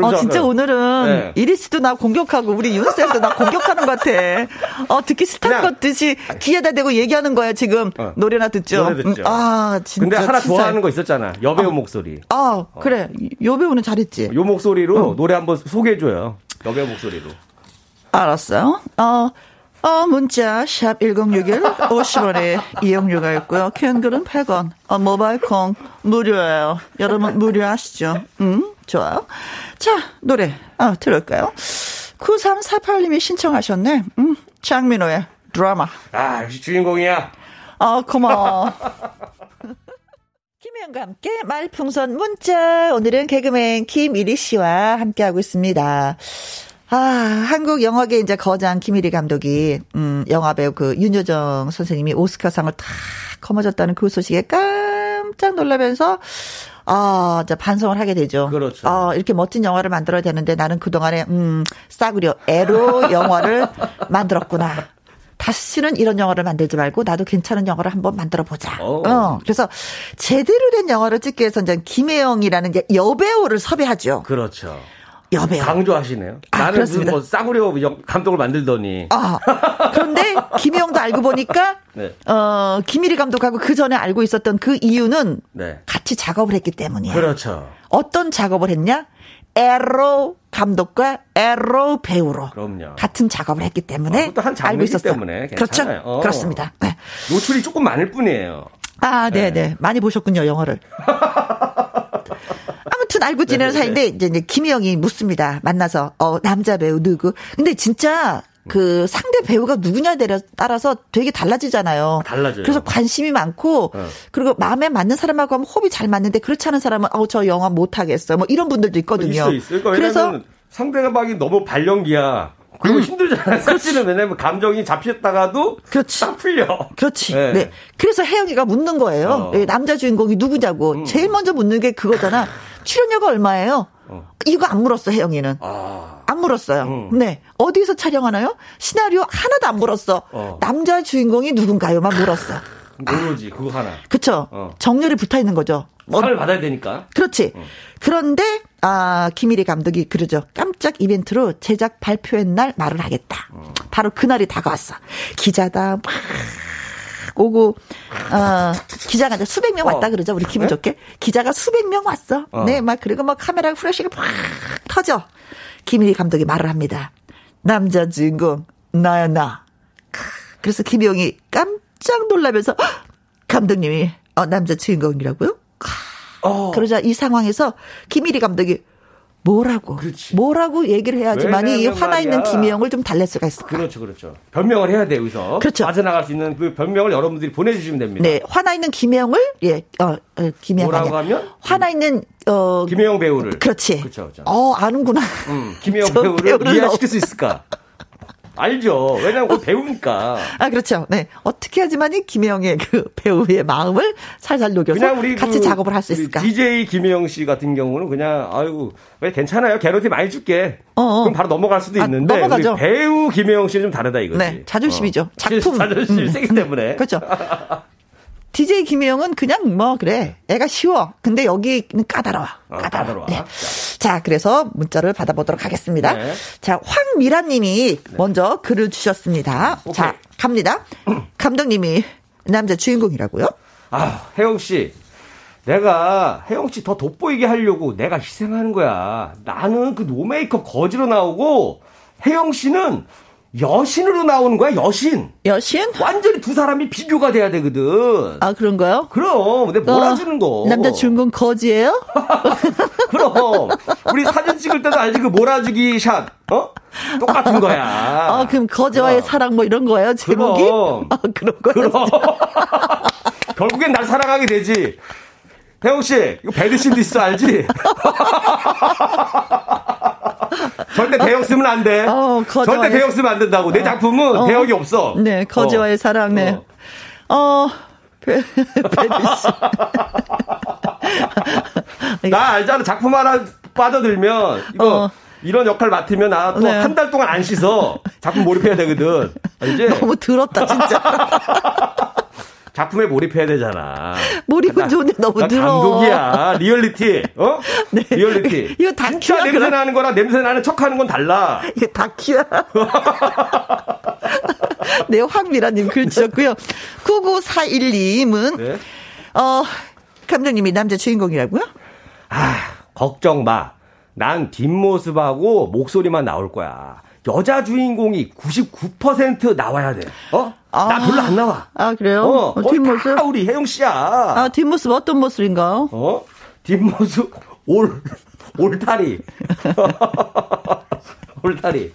어, 0.00 0.14
진짜 0.16 0.42
오늘은 0.42 1.04
네. 1.06 1.32
이리 1.34 1.54
씨도 1.54 1.80
나 1.80 1.92
공격하고 1.92 2.52
우리 2.52 2.74
윤쌤도 2.74 3.18
나 3.20 3.34
공격하는 3.34 3.84
것 3.84 3.98
같아. 3.98 4.10
어, 4.88 5.04
듣기 5.04 5.26
싫다는 5.26 5.60
것 5.60 5.80
듯이 5.80 6.16
귀에다 6.38 6.72
대고 6.72 6.94
얘기하는 6.94 7.34
거야, 7.34 7.52
지금. 7.52 7.90
어. 7.98 8.12
노래나 8.16 8.48
듣죠. 8.48 8.84
노래 8.84 9.02
듣죠. 9.02 9.20
음, 9.20 9.26
아, 9.26 9.80
진짜. 9.84 10.00
근데 10.00 10.16
하나 10.16 10.40
진짜. 10.40 10.56
좋아하는 10.56 10.80
거 10.80 10.88
있었잖아. 10.88 11.34
여배우 11.42 11.68
아, 11.68 11.72
목소리. 11.72 12.20
아, 12.30 12.64
그래. 12.80 13.10
여배우는 13.42 13.82
잘했지. 13.82 14.30
요 14.32 14.44
목소리로 14.44 15.10
어. 15.10 15.14
노래 15.16 15.34
한번 15.34 15.56
소개해줘요. 15.58 16.38
여배우 16.64 16.86
목소리로. 16.86 17.28
알았어요. 18.12 18.80
어, 18.96 19.28
어, 19.82 20.06
문자, 20.06 20.66
샵 20.66 21.00
1061, 21.00 21.62
50원에 21.62 22.60
이용료가 22.82 23.32
있고요. 23.34 23.70
캔글은 23.74 24.24
100원, 24.24 24.70
어, 24.88 24.98
모바일 24.98 25.40
콩, 25.40 25.74
무료예요. 26.02 26.78
여러분, 26.98 27.38
무료하시죠? 27.38 28.22
음, 28.40 28.74
좋아요. 28.86 29.26
자, 29.78 29.96
노래, 30.20 30.54
아, 30.76 30.94
들을까요? 30.94 31.52
9348님이 32.18 33.20
신청하셨네. 33.20 34.04
음, 34.18 34.36
장민호의 34.60 35.24
드라마. 35.52 35.86
아, 36.12 36.44
역시 36.44 36.60
주인공이야. 36.60 37.32
아, 37.78 38.02
고마워. 38.06 38.72
김혜영과 40.60 41.00
함께 41.00 41.42
말풍선 41.44 42.16
문자. 42.18 42.94
오늘은 42.94 43.26
개그맨 43.28 43.86
김일희 43.86 44.36
씨와 44.36 45.00
함께하고 45.00 45.38
있습니다. 45.40 46.18
아, 46.92 46.96
한국 46.96 47.82
영화계 47.82 48.18
이제 48.18 48.34
거장 48.34 48.80
김일희 48.80 49.10
감독이, 49.10 49.78
음, 49.94 50.24
영화배우 50.28 50.72
그 50.72 50.96
윤여정 50.96 51.70
선생님이 51.70 52.14
오스카상을 52.14 52.72
탁 52.72 52.86
거머졌다는 53.40 53.94
그 53.94 54.08
소식에 54.08 54.42
깜짝 54.42 55.54
놀라면서, 55.54 56.18
아, 56.86 57.42
이제 57.44 57.54
반성을 57.54 57.98
하게 57.98 58.14
되죠. 58.14 58.50
그렇죠. 58.50 58.88
아, 58.88 59.14
이렇게 59.14 59.32
멋진 59.32 59.62
영화를 59.62 59.88
만들어야 59.88 60.20
되는데 60.20 60.56
나는 60.56 60.80
그동안에, 60.80 61.26
음, 61.28 61.62
싸구려, 61.88 62.34
에로 62.48 63.12
영화를 63.12 63.68
만들었구나. 64.08 64.88
다시는 65.36 65.96
이런 65.96 66.18
영화를 66.18 66.44
만들지 66.44 66.76
말고 66.76 67.02
나도 67.04 67.24
괜찮은 67.24 67.66
영화를 67.66 67.92
한번 67.92 68.14
만들어 68.14 68.44
보자. 68.44 68.76
어. 68.80 69.38
그래서 69.42 69.68
제대로 70.16 70.70
된 70.70 70.90
영화를 70.90 71.20
찍기 71.20 71.42
위해서 71.42 71.60
이제 71.60 71.80
김혜영이라는 71.82 72.74
여배우를 72.92 73.58
섭외하죠. 73.58 74.22
그렇죠. 74.24 74.78
여배우. 75.32 75.62
강조하시네요. 75.62 76.40
아, 76.50 76.58
나는 76.58 76.72
그렇습니다. 76.74 77.12
뭐 77.12 77.20
싸구려 77.20 77.72
감독을 78.06 78.36
만들더니. 78.38 79.06
아, 79.10 79.38
그런데 79.92 80.34
김혜영도 80.58 80.98
알고 80.98 81.22
보니까 81.22 81.76
네. 81.94 82.14
어, 82.26 82.80
김일희 82.86 83.16
감독하고 83.16 83.58
그 83.58 83.74
전에 83.74 83.94
알고 83.94 84.22
있었던 84.22 84.58
그 84.58 84.76
이유는 84.80 85.40
네. 85.52 85.80
같이 85.86 86.16
작업을 86.16 86.54
했기 86.54 86.70
때문이야. 86.70 87.14
그렇죠. 87.14 87.68
어떤 87.88 88.30
작업을 88.30 88.70
했냐? 88.70 89.06
에로 89.56 90.36
감독과 90.50 91.18
에로 91.34 92.00
배우로 92.02 92.50
그럼요. 92.50 92.94
같은 92.96 93.28
작업을 93.28 93.62
했기 93.64 93.80
때문에 93.80 94.32
어, 94.36 94.42
알고 94.62 94.84
있었어요. 94.84 95.12
때문에 95.12 95.48
그렇죠. 95.48 95.84
어. 96.04 96.20
그렇습니다. 96.20 96.72
네. 96.80 96.96
노출이 97.30 97.62
조금 97.62 97.82
많을 97.84 98.10
뿐이에요. 98.10 98.66
아, 99.00 99.30
네, 99.30 99.50
네. 99.50 99.68
네. 99.68 99.76
많이 99.78 99.98
보셨군요, 100.00 100.46
영화를. 100.46 100.78
아무튼 103.20 103.22
알고 103.22 103.44
지내는 103.44 103.72
네, 103.72 103.72
네, 103.72 103.78
사이인데 103.78 104.06
이제, 104.06 104.26
이제 104.26 104.40
김희영이 104.40 104.96
묻습니다. 104.96 105.60
만나서 105.62 106.12
어 106.18 106.38
남자 106.40 106.76
배우 106.76 107.00
누구? 107.02 107.32
근데 107.56 107.74
진짜 107.74 108.42
그 108.68 109.06
상대 109.06 109.40
배우가 109.44 109.76
누구냐에 109.76 110.16
따라서 110.56 110.96
되게 111.12 111.30
달라지잖아요. 111.30 112.22
달라져요. 112.24 112.62
그래서 112.62 112.82
관심이 112.82 113.32
많고 113.32 113.92
어. 113.94 114.06
그리고 114.32 114.54
마음에 114.58 114.88
맞는 114.88 115.16
사람하고 115.16 115.54
하면 115.54 115.66
호흡이 115.66 115.90
잘 115.90 116.08
맞는데 116.08 116.40
그렇지 116.40 116.68
않은 116.68 116.80
사람은 116.80 117.08
어저 117.12 117.46
영화 117.46 117.68
못 117.68 117.98
하겠어. 117.98 118.36
뭐 118.36 118.46
이런 118.48 118.68
분들도 118.68 118.98
있거든요. 119.00 119.30
있어 119.32 119.52
있어. 119.52 119.68
그러니까 119.68 119.90
그래서 119.92 120.40
상대방이 120.70 121.34
너무 121.34 121.64
발령기야. 121.64 122.54
그리고 122.82 122.98
음. 122.98 123.02
힘들잖아요. 123.02 123.60
사실은 123.60 124.06
왜냐면 124.06 124.38
감정이 124.38 124.86
잡혔다가도 124.86 125.80
그렇지. 125.90 126.20
딱 126.20 126.38
풀려. 126.38 126.88
그렇지. 126.96 127.34
네. 127.34 127.52
네. 127.52 127.70
그래서 127.98 128.24
혜영이가 128.24 128.64
묻는 128.64 128.98
거예요. 128.98 129.28
어. 129.28 129.50
네, 129.52 129.66
남자 129.66 129.98
주인공이 129.98 130.36
누구냐고. 130.36 130.92
음. 130.92 131.04
제일 131.04 131.28
먼저 131.28 131.52
묻는 131.52 131.80
게 131.80 131.92
그거잖아. 131.92 132.46
출연료가 132.84 133.26
얼마예요? 133.28 133.86
어. 134.08 134.30
이거 134.46 134.66
안 134.66 134.82
물었어, 134.82 135.10
혜영이는. 135.10 135.58
아. 135.60 136.22
안 136.26 136.40
물었어요. 136.40 136.82
음. 136.82 137.18
네. 137.18 137.42
어디서 137.58 137.94
촬영하나요? 137.94 138.56
시나리오 138.78 139.20
하나도 139.28 139.66
안 139.66 139.76
물었어. 139.76 140.22
어. 140.32 140.58
남자 140.60 141.02
주인공이 141.02 141.52
누군가요만 141.52 142.16
물었어. 142.16 142.54
모르지, 142.98 143.50
그거 143.50 143.70
하나. 143.70 143.92
그쵸. 144.08 144.48
어. 144.50 144.74
정렬이 144.78 145.14
붙어 145.16 145.38
있는 145.38 145.54
거죠. 145.54 145.86
상을 146.10 146.36
받아야 146.36 146.60
되니까. 146.60 147.06
그렇지. 147.14 147.52
어. 147.54 147.62
그런데, 148.00 148.62
아, 148.82 149.30
김일희 149.34 149.64
감독이 149.64 150.04
그러죠. 150.08 150.42
깜짝 150.54 150.94
이벤트로 151.00 151.60
제작 151.60 152.00
발표의 152.00 152.46
날 152.46 152.74
말을 152.76 152.98
하겠다. 153.00 153.46
어. 153.52 153.72
바로 153.90 154.10
그날이 154.10 154.46
다가왔어. 154.46 154.96
기자다, 155.36 155.96
막 155.96 156.02
오고 157.40 157.76
어 158.32 158.72
기자가 159.08 159.36
이제 159.36 159.44
수백 159.44 159.74
명 159.74 159.86
왔다 159.86 160.06
어. 160.06 160.10
그러죠. 160.10 160.34
우리 160.34 160.44
기분 160.44 160.66
네? 160.66 160.68
좋게 160.68 160.96
기자가 161.18 161.52
수백 161.52 161.88
명 161.88 162.04
왔어. 162.04 162.46
어. 162.50 162.64
네, 162.64 162.80
막 162.80 162.98
그리고 163.00 163.22
막 163.22 163.36
카메라 163.40 163.72
프레시가 163.74 164.08
팍 164.10 164.24
터져. 164.88 165.24
김일희 165.86 166.12
감독이 166.14 166.44
말을 166.44 166.68
합니다. 166.68 167.12
남자 167.62 168.08
주인공 168.08 168.66
나야 168.92 169.28
나. 169.28 169.64
그래서 170.60 170.82
김영이 170.82 171.38
깜짝 171.50 172.28
놀라면서 172.28 172.76
감독님이 173.48 174.10
어 174.34 174.46
남자 174.46 174.74
주인공이라고요? 174.74 175.56
어. 176.42 176.70
그러자 176.72 177.00
이 177.00 177.12
상황에서 177.14 177.74
김일희 178.08 178.40
감독이 178.40 178.82
뭐라고 179.42 179.96
그렇지. 179.96 180.36
뭐라고 180.36 180.86
얘기를 180.86 181.18
해야지만이 181.18 181.86
화나 181.86 182.06
말이야. 182.16 182.20
있는 182.20 182.42
김혜영을 182.42 182.90
좀 182.90 183.02
달랠 183.02 183.26
수가 183.26 183.46
있을까? 183.46 183.76
그렇죠, 183.76 184.00
그렇죠. 184.00 184.34
변명을 184.50 184.90
해야 184.90 185.06
돼 185.06 185.16
여기서. 185.16 185.58
그렇죠. 185.60 185.84
빠져나갈 185.84 186.24
수 186.24 186.32
있는 186.32 186.56
그 186.56 186.74
변명을 186.74 187.12
여러분들이 187.12 187.52
보내주시면 187.52 187.98
됩니다. 187.98 188.22
네, 188.22 188.40
화나 188.46 188.74
있는 188.74 188.90
김혜영을 188.90 189.38
예, 189.62 189.82
어, 189.98 190.16
어 190.36 190.50
김혜영 190.60 190.90
뭐라고 190.90 191.16
아니야. 191.16 191.36
하면 191.36 191.48
화나 191.60 191.88
있는 191.88 192.22
어 192.46 192.84
김혜영 192.86 193.18
배우를. 193.18 193.58
그렇지. 193.58 194.00
그렇죠, 194.00 194.24
그렇죠. 194.24 194.42
어 194.46 194.74
아는구나. 194.74 195.20
음, 195.48 195.74
김혜영 195.80 196.08
배우를 196.42 196.74
이해시킬 196.76 197.08
수 197.08 197.16
있을까? 197.16 197.64
알죠. 198.60 199.18
왜냐면 199.22 199.48
그 199.48 199.60
배우니까. 199.60 200.38
아, 200.58 200.70
그렇죠. 200.70 201.06
네. 201.08 201.26
어떻게 201.42 201.80
하지만 201.80 202.12
이 202.12 202.22
김혜영의 202.26 202.76
그 202.78 203.04
배우의 203.16 203.64
마음을 203.64 204.14
살살 204.38 204.72
녹여서 204.74 204.98
그냥 205.00 205.18
우리 205.18 205.34
같이 205.34 205.58
그 205.58 205.64
작업을 205.64 205.94
할 205.94 206.02
수 206.02 206.12
있을까? 206.12 206.40
DJ 206.40 206.86
김혜영 206.86 207.28
씨 207.28 207.44
같은 207.44 207.74
경우는 207.74 208.08
그냥 208.08 208.48
아이고 208.52 208.92
왜 209.20 209.32
괜찮아요. 209.32 209.78
개런티 209.78 210.08
많이 210.08 210.30
줄게. 210.30 210.78
어어. 210.94 211.20
그럼 211.24 211.32
바로 211.34 211.48
넘어갈 211.48 211.80
수도 211.80 212.00
아, 212.00 212.04
있는데 212.06 212.34
아, 212.34 212.36
넘어가죠. 212.38 212.74
배우 212.76 213.28
김혜영 213.30 213.68
씨는 213.68 213.84
좀 213.84 213.90
다르다 213.90 214.20
이거지. 214.20 214.38
네. 214.38 214.62
자존심이죠. 214.66 215.20
어. 215.22 215.30
작품 215.36 215.76
자존심 215.78 216.18
음. 216.18 216.28
세기 216.28 216.48
때문에. 216.54 216.96
그렇죠. 216.96 217.20
DJ 218.52 218.84
김혜영은 218.84 219.34
그냥 219.34 219.76
뭐 219.76 219.96
그래 219.96 220.36
애가 220.48 220.66
쉬워. 220.66 221.12
근데 221.22 221.44
여기는 221.44 222.04
까다로워. 222.08 222.46
아, 222.70 222.76
까다로워. 222.78 223.26
네. 223.28 223.44
자 223.98 224.20
그래서 224.22 224.68
문자를 224.74 225.12
받아보도록 225.12 225.64
하겠습니다. 225.64 226.12
네. 226.14 226.34
자 226.60 226.80
황미라님이 226.84 227.96
네. 228.02 228.16
먼저 228.16 228.60
글을 228.62 228.90
주셨습니다. 228.90 229.80
오케이. 229.84 229.94
자 229.94 230.16
갑니다. 230.36 230.84
감독님이 231.38 232.02
남자 232.44 232.74
주인공이라고요? 232.74 233.46
아 233.90 234.26
혜영 234.36 234.58
씨. 234.58 234.92
내가 235.64 236.44
혜영 236.50 236.68
씨 236.68 236.82
더 236.82 236.96
돋보이게 236.96 237.46
하려고 237.46 237.94
내가 237.96 238.18
희생하는 238.18 238.72
거야. 238.72 239.34
나는 239.44 239.94
그 239.94 240.02
노메이크업 240.02 240.64
거지로 240.64 241.06
나오고 241.06 241.82
혜영 242.26 242.52
씨는 242.52 243.06
여신으로 243.58 244.22
나오는 244.22 244.56
거야, 244.56 244.74
여신. 244.76 245.32
여신? 245.44 245.90
완전히 246.00 246.40
두 246.40 246.54
사람이 246.54 246.88
비교가 246.88 247.32
돼야 247.32 247.50
되거든. 247.50 248.36
아, 248.38 248.52
그런가요? 248.52 249.08
그럼, 249.10 249.72
내 249.72 249.80
몰아주는 249.80 250.38
거. 250.38 250.66
남자 250.68 250.92
주인공 250.92 251.30
거지예요? 251.32 252.00
그럼. 253.10 253.68
우리 254.12 254.24
사진 254.24 254.56
찍을 254.56 254.82
때도 254.82 254.96
알지, 254.96 255.18
그 255.18 255.26
몰아주기 255.26 255.98
샷. 255.98 256.28
어? 256.52 256.68
똑같은 257.18 257.58
거야. 257.58 257.84
아, 257.84 258.46
그럼 258.48 258.68
거지와의 258.68 259.16
그럼. 259.18 259.28
사랑 259.28 259.56
뭐 259.56 259.64
이런 259.64 259.84
거예요, 259.84 260.14
제목이? 260.14 260.62
그럼. 260.62 261.06
아, 261.10 261.18
그런 261.34 261.54
거야. 261.60 261.74
그럼. 261.74 262.06
결국엔 263.56 263.90
날 263.92 264.04
사랑하게 264.04 264.46
되지. 264.46 264.96
혜영 265.84 266.02
씨, 266.02 266.38
이거 266.44 266.52
배드신도 266.52 267.00
있어, 267.00 267.20
알지? 267.20 267.66
절대 270.94 271.18
대역 271.18 271.44
쓰면 271.44 271.66
안 271.66 271.82
돼. 271.84 272.06
어, 272.06 272.42
절대 272.48 272.90
대역 272.90 273.12
쓰면 273.12 273.32
안 273.32 273.38
된다고. 273.38 273.72
내 273.72 273.80
어. 273.80 273.84
작품은 273.84 274.36
어. 274.36 274.46
대역이 274.46 274.72
없어. 274.72 275.14
네, 275.18 275.44
거지와의 275.44 275.94
어. 275.94 275.96
사랑, 275.96 276.34
네. 276.34 276.58
어, 277.28 277.34
어 277.34 277.68
배드 278.24 278.42
씨. 279.36 279.48
나 282.30 282.50
알잖아. 282.52 282.84
작품 282.84 283.14
하나 283.14 283.40
빠져들면, 283.74 284.62
이거. 284.74 285.04
어. 285.04 285.10
이런 285.42 285.66
역할 285.66 285.88
맡으면 285.88 286.28
나 286.30 286.52
또 286.52 286.68
한달 286.68 287.06
네. 287.06 287.10
동안 287.10 287.28
안 287.28 287.42
씻어. 287.42 287.98
작품 288.20 288.44
몰입해야 288.44 288.76
되거든. 288.76 289.32
알지? 289.58 289.88
너무 289.98 290.14
더럽다, 290.16 290.66
진짜. 290.66 291.00
작품에 292.72 293.06
몰입해야 293.06 293.46
되잖아. 293.46 294.14
몰입은 294.46 294.88
좋은데 294.88 295.12
너무 295.18 295.46
들어. 295.48 295.80
감독이야. 295.80 296.56
리얼리티. 296.58 297.22
어? 297.36 297.58
네. 297.90 298.02
리얼리티. 298.10 298.76
이거 298.78 298.92
다큐야. 298.92 299.44
냄새 299.44 299.58
그럼... 299.58 299.70
나는 299.70 299.94
거랑 299.94 300.14
냄새 300.14 300.40
나는 300.40 300.62
척하는 300.62 300.98
건 300.98 301.06
달라. 301.06 301.60
이게 301.76 301.86
다큐야. 301.88 302.44
네, 305.08 305.20
황미라님 305.20 305.88
글 305.88 306.08
주셨고요. 306.08 306.54
99412님은 307.04 308.56
네? 308.56 308.78
어 309.34 309.62
감독님이 310.26 310.72
남자 310.72 310.96
주인공이라고요? 310.96 311.62
아 312.28 312.56
걱정 312.94 313.44
마. 313.44 313.72
난 314.14 314.50
뒷모습하고 314.50 315.68
목소리만 315.68 316.24
나올 316.24 316.50
거야. 316.52 317.02
여자 317.28 317.62
주인공이 317.62 318.30
99% 318.30 319.54
나와야 319.56 319.94
돼. 319.94 320.00
어? 320.32 320.54
아, 320.72 320.86
나 320.86 321.06
별로 321.06 321.20
안 321.20 321.36
나와. 321.36 321.66
아, 321.74 321.94
그래요? 321.94 322.22
어, 322.22 322.54
어 322.56 322.70
뒷모습? 322.70 323.16
다 323.16 323.22
우리 323.22 323.46
혜영 323.46 323.66
씨야. 323.66 323.90
아, 323.90 324.48
뒷모습 324.48 324.90
어떤 324.92 325.18
모습인가요? 325.18 325.88
어? 325.92 326.24
뒷모습, 326.62 327.32
올, 327.66 328.02
올타리. 328.58 329.18
올타리. 331.42 331.92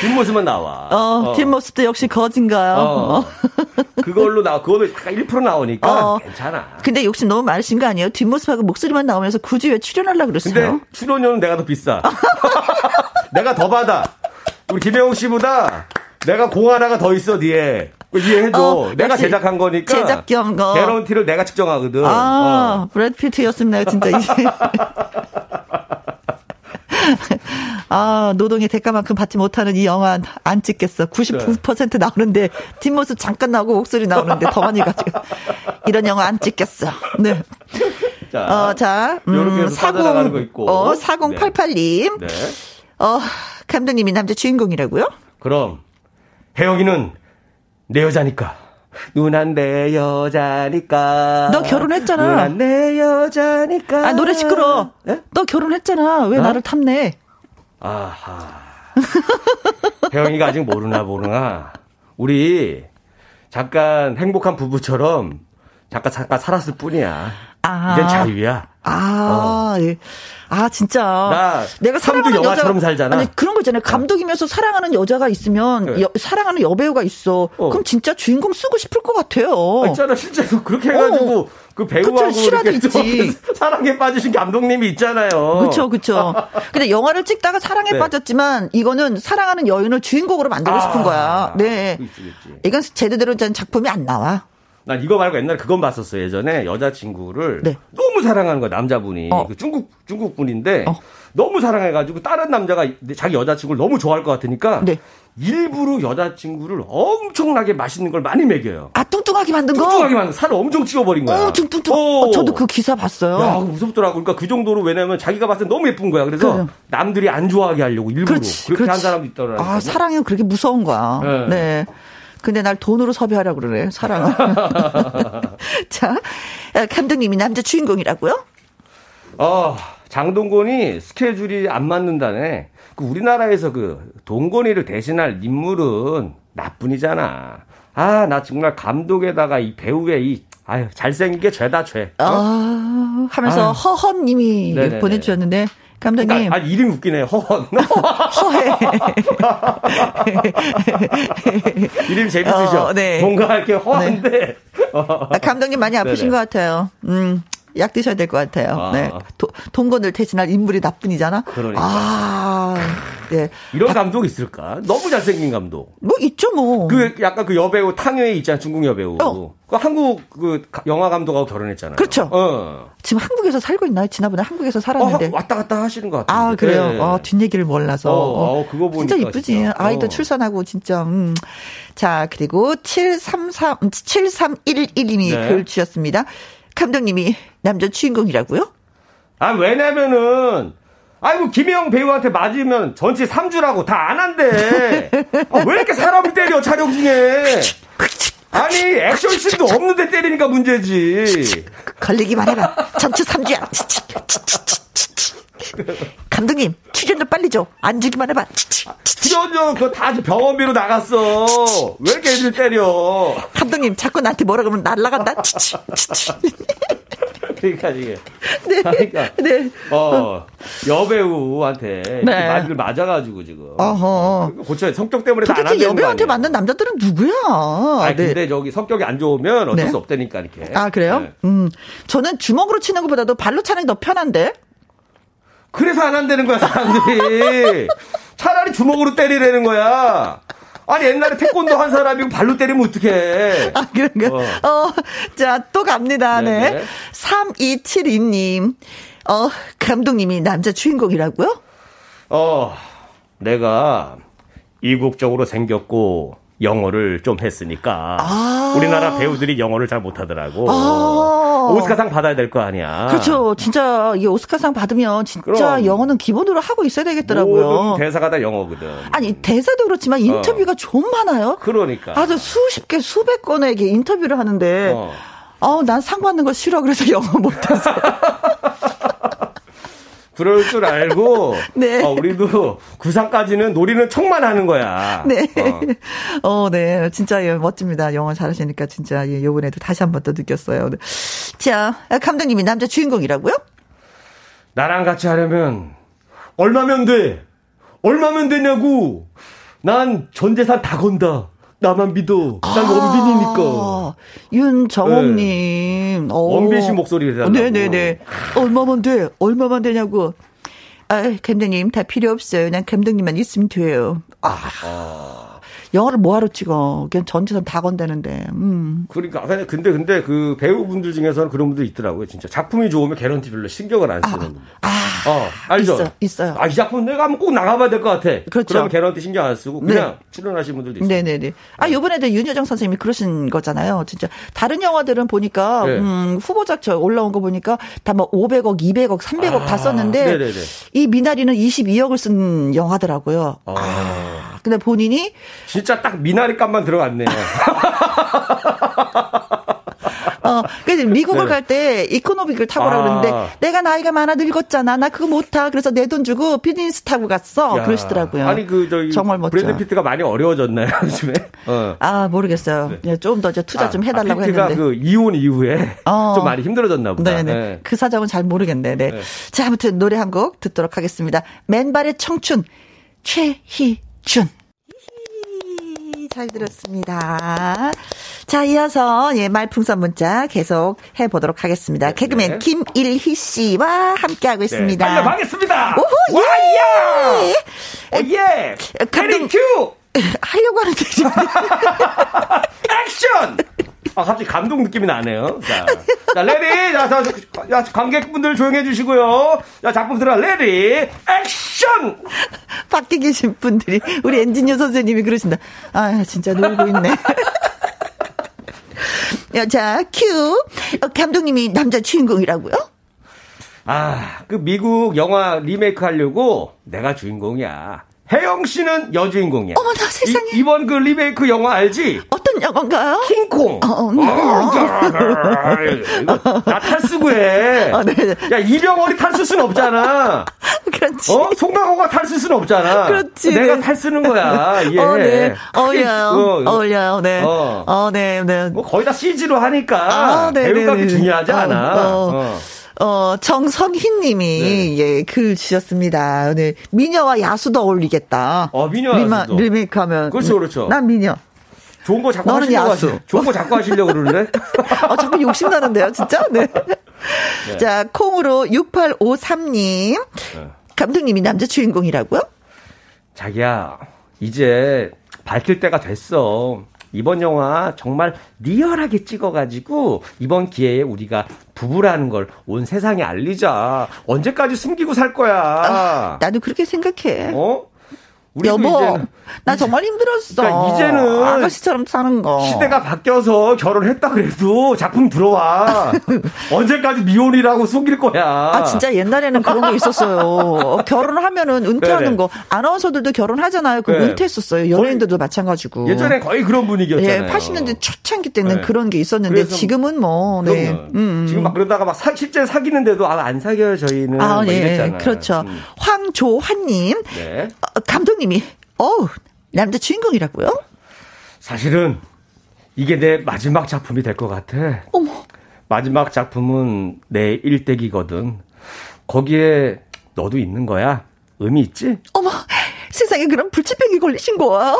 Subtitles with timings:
[0.00, 0.88] 뒷모습만 나와.
[0.90, 1.34] 어, 어.
[1.34, 2.74] 뒷모습도 역시 거진가요?
[2.76, 3.18] 어.
[3.18, 3.24] 어.
[4.02, 6.18] 그걸로 나, 그거도 약간 1% 나오니까 어.
[6.18, 6.78] 괜찮아.
[6.82, 8.08] 근데 욕심 너무 많으신 거 아니에요?
[8.10, 10.54] 뒷모습하고 목소리만 나오면서 굳이 왜 출연하려고 그랬어요?
[10.54, 12.00] 근데 출연료는 내가 더 비싸.
[13.32, 14.04] 내가 더 받아.
[14.72, 15.86] 우리 김영욱 씨보다
[16.26, 17.92] 내가 공 하나가 더 있어 뒤에.
[18.14, 18.60] 이해해줘.
[18.60, 19.94] 어, 내가 제작한 거니까.
[19.94, 20.74] 제작 겸 거.
[20.74, 22.04] 개런티를 내가 측정하거든.
[22.04, 22.88] 아, 어.
[22.92, 24.10] 브래드 피트였습니다, 진짜.
[27.88, 31.06] 아, 노동의 대가만큼 받지 못하는 이 영화 안 찍겠어.
[31.06, 32.48] 99% 나오는데
[32.80, 35.10] 뒷모습 잠깐 나오고 목소리 나오는데 더 많이 가지고.
[35.86, 36.88] 이런 영화 안 찍겠어.
[37.18, 37.42] 네.
[38.30, 42.20] 자, 어, 자, 음, 40, 어, 4088님.
[42.20, 42.26] 네.
[43.00, 43.04] 네.
[43.06, 43.20] 어,
[43.66, 45.08] 감독님이 남자 주인공이라고요?
[45.40, 45.80] 그럼,
[46.58, 47.12] 혜영이는
[47.86, 48.56] 내 여자니까.
[49.14, 51.50] 누난 내 여자니까.
[51.52, 52.26] 너 결혼했잖아.
[52.26, 54.08] 누난 내 여자니까.
[54.08, 54.90] 아, 노래 시끄러.
[55.04, 55.22] 네?
[55.30, 56.26] 너 결혼했잖아.
[56.26, 56.42] 왜 어?
[56.42, 57.14] 나를 탐내?
[57.78, 58.48] 아하.
[60.12, 61.72] 혜영이가 아직 모르나 모르나.
[62.16, 62.84] 우리
[63.48, 65.40] 잠깐 행복한 부부처럼
[65.88, 67.30] 잠깐 잠깐 살았을 뿐이야.
[67.62, 67.94] 아.
[67.94, 68.70] 이젠 자유야.
[68.82, 69.82] 아, 어.
[69.82, 69.98] 예.
[70.48, 71.02] 아, 진짜.
[71.02, 73.16] 나 내가 사랑하는 영화처럼 여자, 살잖아.
[73.16, 73.82] 아니, 그런 거 있잖아요.
[73.82, 74.48] 감독이면서 어.
[74.48, 76.02] 사랑하는 여자가 있으면 네.
[76.02, 77.50] 여, 사랑하는 여배우가 있어.
[77.56, 77.68] 어.
[77.68, 79.82] 그럼 진짜 주인공 쓰고 싶을 것 같아요.
[79.84, 80.14] 아, 있잖아.
[80.14, 81.46] 실제로 그렇게 해가지고 어.
[81.74, 83.38] 그 배우하고 그쵸, 있지.
[83.54, 85.58] 사랑에 빠지신 감독님이 있잖아요.
[85.60, 86.34] 그렇죠, 그렇죠.
[86.72, 87.98] 근데 영화를 찍다가 사랑에 네.
[87.98, 91.54] 빠졌지만 이거는 사랑하는 여인을 주인공으로 만들고 아, 싶은 거야.
[91.56, 91.96] 네.
[91.98, 92.58] 그치, 그치.
[92.64, 94.49] 이건 제대로 된 작품이 안 나와.
[94.84, 96.18] 난 이거 말고 옛날에 그건 봤었어.
[96.18, 97.76] 예전에 여자친구를 네.
[97.90, 99.28] 너무 사랑하는 거야, 남자분이.
[99.32, 99.46] 어.
[99.46, 100.96] 그 중국, 중국 분인데 어.
[101.32, 102.86] 너무 사랑해가지고 다른 남자가
[103.16, 104.98] 자기 여자친구를 너무 좋아할 것 같으니까 네.
[105.38, 108.90] 일부러 여자친구를 엄청나게 맛있는 걸 많이 먹여요.
[108.94, 109.84] 아, 뚱뚱하게 만든 거?
[109.84, 111.46] 뚱뚱하게 만든 살을 엄청 찌워버린 거야.
[111.46, 111.94] 어, 뚱뚱뚱.
[111.94, 113.38] 어, 저도 그 기사 봤어요.
[113.40, 114.14] 야, 무섭더라고.
[114.14, 116.24] 그러니까 그 정도로 왜냐면 자기가 봤을 때 너무 예쁜 거야.
[116.24, 116.66] 그래서 그래.
[116.88, 118.90] 남들이 안 좋아하게 하려고 일부러 그렇지, 그렇게 그렇지.
[118.90, 119.66] 한 사람도 있더라고요.
[119.66, 121.20] 아, 사랑은 그렇게 무서운 거야.
[121.22, 121.46] 네.
[121.48, 121.86] 네.
[122.42, 124.32] 근데 날 돈으로 섭외하라고 그러네, 사랑을.
[125.88, 126.16] 자,
[126.90, 128.44] 감독님이 남자 주인공이라고요?
[129.38, 129.76] 어,
[130.08, 132.68] 장동건이 스케줄이 안 맞는다네.
[132.94, 137.60] 그 우리나라에서 그 동건이를 대신할 인물은 나뿐이잖아.
[137.94, 142.12] 아, 나 정말 감독에다가 이 배우의 이 아유 잘생긴 게 죄다 죄.
[142.18, 142.24] 어?
[142.24, 145.66] 아, 하면서 허헌님이 보내주셨는데
[146.00, 146.28] 감독님.
[146.28, 147.22] 그러니까, 아, 이름 웃기네.
[147.22, 147.66] 허헌.
[148.42, 148.76] 허해.
[152.08, 152.84] 이름 재밌으셔.
[152.86, 153.20] 어, 네.
[153.20, 154.30] 뭔가 이렇게 허한데.
[154.30, 154.56] 네.
[154.94, 156.30] 아, 감독님 많이 아프신 네네.
[156.30, 156.90] 것 같아요.
[157.04, 157.42] 음.
[157.78, 158.76] 약 드셔야 될 것 같아요.
[158.78, 158.92] 아.
[158.92, 159.10] 네.
[159.38, 161.42] 도, 동건을 대신할 인물이 나뿐이잖아.
[161.42, 161.80] 그러니까.
[161.82, 162.76] 아,
[163.30, 163.48] 네.
[163.72, 164.80] 이런 감독 있을까?
[164.86, 165.94] 너무 잘생긴 감독.
[166.00, 166.88] 뭐 있죠, 뭐.
[166.88, 169.18] 그 약간 그 여배우 탕웨이 있잖아, 중국 여배우.
[169.20, 169.54] 어.
[169.66, 171.94] 그 한국 그 영화 감독하고 결혼했잖아요.
[171.96, 172.28] 그렇죠.
[172.32, 172.90] 어.
[173.02, 174.08] 지금 한국에서 살고 있나요?
[174.08, 175.26] 지난번에 한국에서 살았는데.
[175.26, 176.48] 어, 왔다 갔다 하시는 것 같아요.
[176.50, 176.88] 아, 그래요?
[176.92, 176.98] 네.
[176.98, 178.12] 어, 뒷얘기를 몰라서.
[178.12, 179.14] 어, 어, 그거 보니까.
[179.14, 179.68] 진짜 이쁘지.
[179.76, 180.08] 아이도 어.
[180.08, 181.02] 출산하고 진짜.
[181.04, 181.34] 음.
[181.94, 185.48] 자, 그리고 733, 7311님이 네.
[185.48, 186.24] 글 주셨습니다.
[186.74, 188.72] 감독님이 남자 주인공이라고요?
[189.38, 190.72] 아, 왜냐면은,
[191.20, 195.10] 아이고, 김혜영 배우한테 맞으면 전체 3주라고 다 안 한대.
[195.50, 197.60] 아, 왜 이렇게 사람을 때려, 촬영 중에.
[198.52, 201.64] 아니, 액션씬도 없는데 때리니까 문제지.
[202.00, 202.74] 걸리기만 해봐.
[202.98, 203.68] 전체 3주야.
[206.30, 207.66] 감독님, 출연료 빨리 줘.
[207.80, 208.46] 안 주기만 해봐.
[209.04, 211.46] 출연료 그거 다 병원비로 나갔어.
[212.00, 213.36] 왜 이렇게 애들 때려?
[213.54, 215.34] 감독님, 자꾸 나한테 뭐라 그러면 날라간다.
[217.60, 218.16] 그러니까 이게.
[218.66, 218.80] 네.
[218.82, 219.30] 그러니까.
[219.36, 219.70] 네.
[219.90, 220.46] 어,
[220.88, 222.48] 여배우한테 네.
[222.48, 223.74] 말을 맞아가지고 지금.
[223.76, 224.52] 어허.
[224.66, 227.32] 고쳐 성격 때문에 도대체 여배우한테 맞는 남자들은 누구야?
[227.48, 228.26] 아 네.
[228.26, 229.90] 근데 저기 성격이 안 좋으면 어쩔 네.
[229.90, 230.72] 수 없다니까 이렇게.
[230.74, 231.20] 아 그래요?
[231.20, 231.32] 네.
[231.44, 231.68] 음,
[232.06, 234.52] 저는 주먹으로 치는 것보다도 발로 차는 게 더 편한데.
[235.70, 237.88] 그래서 안 한다는 거야 사람들이.
[238.36, 240.40] 차라리 주먹으로 때리라는 거야.
[240.86, 243.72] 아니 옛날에 태권도 한 사람이 발로 때리면 어떡해.
[243.74, 244.34] 아, 그런가?
[244.34, 244.40] 어.
[244.68, 244.92] 어.
[245.36, 246.40] 자, 또 갑니다.
[246.40, 246.70] 네.
[246.70, 246.84] 네.
[247.12, 248.74] 3272님.
[249.28, 249.48] 어,
[249.78, 251.60] 감독님이 남자 주인공이라고요?
[252.30, 252.76] 어,
[253.38, 254.16] 내가
[254.82, 260.66] 이국적으로 생겼고 영어를 좀 했으니까 아~ 우리나라 배우들이 영어를 잘 못하더라고.
[260.70, 263.06] 아~ 오스카상 받아야 될 거 아니야.
[263.08, 263.54] 그렇죠.
[263.54, 265.84] 진짜 이 오스카상 받으면 진짜 그럼.
[265.84, 267.96] 영어는 기본으로 하고 있어야 되겠더라고요.
[267.98, 268.88] 대사가 다 영어거든.
[269.12, 270.74] 아니 대사도 그렇지만 인터뷰가 어.
[270.74, 271.56] 좀 많아요.
[271.60, 272.12] 그러니까.
[272.16, 274.92] 아주 수십 개 수백 건에게 인터뷰를 하는데.
[274.94, 275.10] 어.
[275.62, 276.80] 어, 난 상 받는 거 싫어.
[276.80, 277.90] 그래서 영어 못해서.
[280.40, 282.02] 그럴 줄 알고 네.
[282.02, 285.22] 어, 우리도 구상까지는 놀이는 척만 하는 거야.
[285.26, 285.46] 네.
[286.42, 287.10] 어, 어 네.
[287.10, 288.14] 진짜 예, 멋집니다.
[288.14, 290.88] 영어 잘하시니까 진짜 예, 요번에도 다시 한 번 더 느꼈어요.
[290.90, 290.96] 네.
[291.58, 293.54] 자, 감독님이 남자 주인공이라고요?
[294.72, 295.94] 나랑 같이 하려면
[296.56, 297.42] 얼마면 돼?
[298.02, 299.28] 얼마면 되냐고.
[299.82, 301.48] 난 전 재산 다 건다.
[301.80, 302.60] 나만 믿어.
[302.62, 304.14] 난 아, 원빈이니까.
[304.52, 305.36] 윤정옥님.
[305.36, 306.26] 네.
[306.30, 308.20] 원빈 씨 목소리를 어, 네네네.
[308.56, 309.28] 얼마만 돼?
[309.38, 310.34] 얼마만 되냐고.
[311.08, 312.70] 아, 감독님 다 필요 없어요.
[312.70, 314.22] 난 감독님만 있으면 돼요.
[314.42, 314.56] 아.
[314.84, 315.49] 아.
[315.92, 317.08] 영화를 뭐하러 찍어?
[317.10, 318.46] 그냥 전체선 다 건다는데.
[318.52, 319.06] 음.
[319.08, 322.26] 그러니까 근데 근데 그 배우분들 중에서는 그런 분들 있더라고요.
[322.26, 324.60] 진짜 작품이 좋으면 개런티 별로 신경을 안 쓰는 아, 분들.
[324.82, 324.88] 아,
[325.28, 325.94] 어, 알죠?
[325.94, 326.08] 있어요.
[326.20, 326.54] 있어요.
[326.58, 328.30] 아, 이 작품 내가 한번 꼭 나가봐야 될 것 같아.
[328.50, 328.68] 그렇죠.
[328.68, 330.26] 그러면 개런티 신경 안 쓰고 그냥 네.
[330.30, 331.08] 출연하신 분들도 있어요.
[331.08, 331.52] 네네네.
[331.76, 334.04] 아, 이번에도 윤여정 선생님이 그러신 거잖아요.
[334.06, 335.98] 진짜 다른 영화들은 보니까 네.
[335.98, 340.52] 음, 후보작 저 올라온 거 보니까 다 뭐 500억, 200억, 300억 아, 다 썼는데 네네네.
[340.94, 343.56] 이 미나리는 22억을 쓴 영화더라고요.
[343.64, 343.74] 아.
[343.76, 344.58] 아.
[344.62, 345.32] 근데 본인이
[345.80, 347.26] 진짜 딱 미나리 값만 들어갔네요.
[350.42, 351.48] 어, 그래서 미국을 네.
[351.50, 352.90] 갈때 economic을 타고 아.
[352.90, 354.96] 그러는데 내가 나이가 많아 늙었잖아.
[354.96, 355.70] 나 그거 못 타.
[355.70, 357.78] 그래서 내 돈 주고 비즈니스 타고 갔어.
[357.78, 357.84] 야.
[357.84, 358.48] 그러시더라고요.
[358.48, 359.50] 아니 그 저기 정말 멋져.
[359.58, 361.32] 브래드 피트가 많이 어려워졌나요 요즘에?
[361.66, 361.94] 어.
[362.00, 362.98] 아 모르겠어요.
[363.02, 363.16] 네.
[363.18, 364.74] 좀더 투자 아, 좀 해달라고 아, 했는데.
[364.74, 366.32] 그 이혼 이후에 어.
[366.36, 367.30] 좀 많이 힘들어졌나 보다.
[367.30, 367.54] 네네.
[367.54, 367.80] 네.
[367.84, 368.96] 그 사정은 잘 모르겠네.
[368.96, 369.10] 네.
[369.10, 369.20] 네.
[369.52, 371.42] 자 아무튼 노래 한 곡 듣도록 하겠습니다.
[371.66, 372.64] 맨발의 청춘
[373.24, 374.48] 최희준.
[376.30, 377.90] 잘 들었습니다.
[378.46, 382.06] 자, 이어서 예, 말풍선 문자 계속 해보도록 하겠습니다.
[382.08, 382.58] 네, 개그맨 네.
[382.58, 385.08] 김일희 씨와 함께하고 있습니다.
[385.08, 385.96] 네, 달려가겠습니다.
[385.98, 386.36] 오호, 예!
[386.36, 386.44] 와,
[388.22, 388.30] 예!
[388.30, 388.76] 예!
[389.10, 389.92] 감독, 큐!
[390.40, 391.30] 하려고 하는데 지금.
[393.06, 393.56] 액션!
[394.14, 395.60] 아, 갑자기 감동 느낌이 나네요.
[395.66, 395.86] 자,
[396.34, 396.92] 자 ready!
[396.92, 397.22] 자, 자,
[397.68, 399.62] 자, 관객분들 조용해 주시고요.
[399.82, 401.08] 자, 작품 들어, ready!
[401.28, 402.22] 액션!
[402.88, 405.56] 밖에 계신 분들이, 우리 엔지니어 선생님이 그러신다.
[405.92, 407.10] 아, 진짜 놀고 있네.
[409.68, 410.64] 자, 큐.
[411.02, 412.74] 어, 감독님이 남자 주인공이라고요?
[413.86, 418.09] 아, 그 미국 영화 리메이크 하려고 내가 주인공이야.
[418.32, 419.74] 혜영 씨는 여주인공이야.
[419.76, 420.50] 어머나 세상에.
[420.52, 422.20] 이, 번그 리메이크 영화 알지?
[422.30, 423.20] 어떤 영화인가요?
[423.26, 423.80] 킹콩.
[423.82, 424.22] 어, 네.
[426.26, 427.90] 어, 나 탈수구 해.
[427.90, 428.14] 어, 네.
[428.52, 430.44] 야, 이병헌이 탈수 수는 없잖아.
[430.92, 431.32] 그렇지.
[431.32, 431.50] 어?
[431.56, 433.06] 송강호가 탈수 수는 없잖아.
[433.06, 433.52] 그렇지.
[433.52, 433.80] 내가 네.
[433.80, 434.80] 탈수는 거야.
[434.92, 434.98] 예.
[435.00, 435.54] 어, 네.
[435.76, 436.28] 어울려요.
[436.28, 437.20] 어, 어울려요.
[437.22, 437.42] 네.
[437.44, 437.84] 어.
[437.86, 438.68] 어, 네, 네.
[438.68, 439.96] 뭐 거의 다 CG로 하니까.
[439.98, 441.08] 아, 네, 배우가 네, 네.
[441.08, 442.58] 중요하지 않아.
[443.00, 443.36] 어.
[443.40, 444.98] 정성희 님이, 네.
[444.98, 446.48] 예, 글 주셨습니다.
[446.50, 448.70] 오늘, 미녀와 야수도 어울리겠다.
[448.72, 449.56] 어, 미녀와 리마, 야수도.
[449.58, 450.30] 리메이크 하면.
[450.30, 450.86] 그렇죠, 그렇죠.
[450.88, 451.36] 난 미녀.
[452.04, 453.08] 좋은 거 자꾸 하시려고 야수.
[453.08, 454.50] 하시, 좋은 거 자꾸 하시려고 그러는데?
[455.08, 456.44] 어, 자꾸 욕심나는데요, 진짜?
[456.50, 456.66] 네.
[457.68, 457.76] 네.
[457.78, 460.14] 자, 콩으로 6853님.
[460.56, 460.68] 네.
[460.96, 462.40] 감독님이 남자 주인공이라고요?
[463.34, 463.98] 자기야,
[464.40, 465.10] 이제
[465.44, 466.84] 밝힐 때가 됐어.
[467.12, 474.06] 이번 영화 정말 리얼하게 찍어가지고 이번 기회에 우리가 부부라는 걸 온 세상에 알리자.
[474.26, 475.60] 언제까지 숨기고 살 거야.
[475.60, 477.52] 아, 나도 그렇게 생각해.
[477.54, 477.84] 어?
[478.64, 479.18] 여보,
[479.64, 480.62] 나 정말 힘들었어.
[480.62, 482.60] 그러니까 이제는 아가씨처럼 사는 거.
[482.66, 486.12] 시대가 바뀌어서 결혼했다 그래도 작품 들어와.
[486.72, 488.44] 언제까지 미혼이라고 속일 거야.
[488.44, 490.98] 아 진짜 옛날에는 그런 게 있었어요.
[491.06, 492.36] 결혼하면은 은퇴하는 네네.
[492.36, 492.50] 거.
[492.68, 494.02] 아나운서들도 결혼하잖아요.
[494.02, 494.18] 그 네.
[494.18, 494.90] 은퇴했었어요.
[494.90, 496.08] 연예인들도 마찬가지고.
[496.08, 497.42] 예전에 거의 그런 분위기였잖아요.
[497.42, 498.80] 네, 80년대 초창기 때는 네.
[498.82, 500.62] 그런 게 있었는데 지금은 뭐.
[500.62, 500.90] 네.
[500.90, 501.46] 음, 음.
[501.48, 504.40] 지금 막 그러다가 막 사, 실제 사귀는데도 아, 안 사귀어요 저희는.
[504.40, 504.76] 아, 네.
[504.76, 505.18] 이랬잖아요.
[505.18, 505.64] 그렇죠.
[505.66, 505.80] 음.
[505.98, 507.68] 황조환님, 네.
[507.80, 508.62] 어, 감독님이
[509.00, 509.28] 어우,
[509.72, 510.78] 남자 주인공이라고요?
[511.58, 512.18] 사실은
[512.96, 515.04] 이게 내 마지막 작품이 될 것 같아.
[515.12, 515.42] 어머.
[515.88, 518.58] 마지막 작품은 내 일대기거든.
[519.26, 520.02] 거기에
[520.34, 521.24] 너도 있는 거야.
[521.58, 522.18] 의미 있지?
[522.34, 522.50] 어머,
[523.10, 524.94] 세상에 그럼 불치병이 걸리신 거야?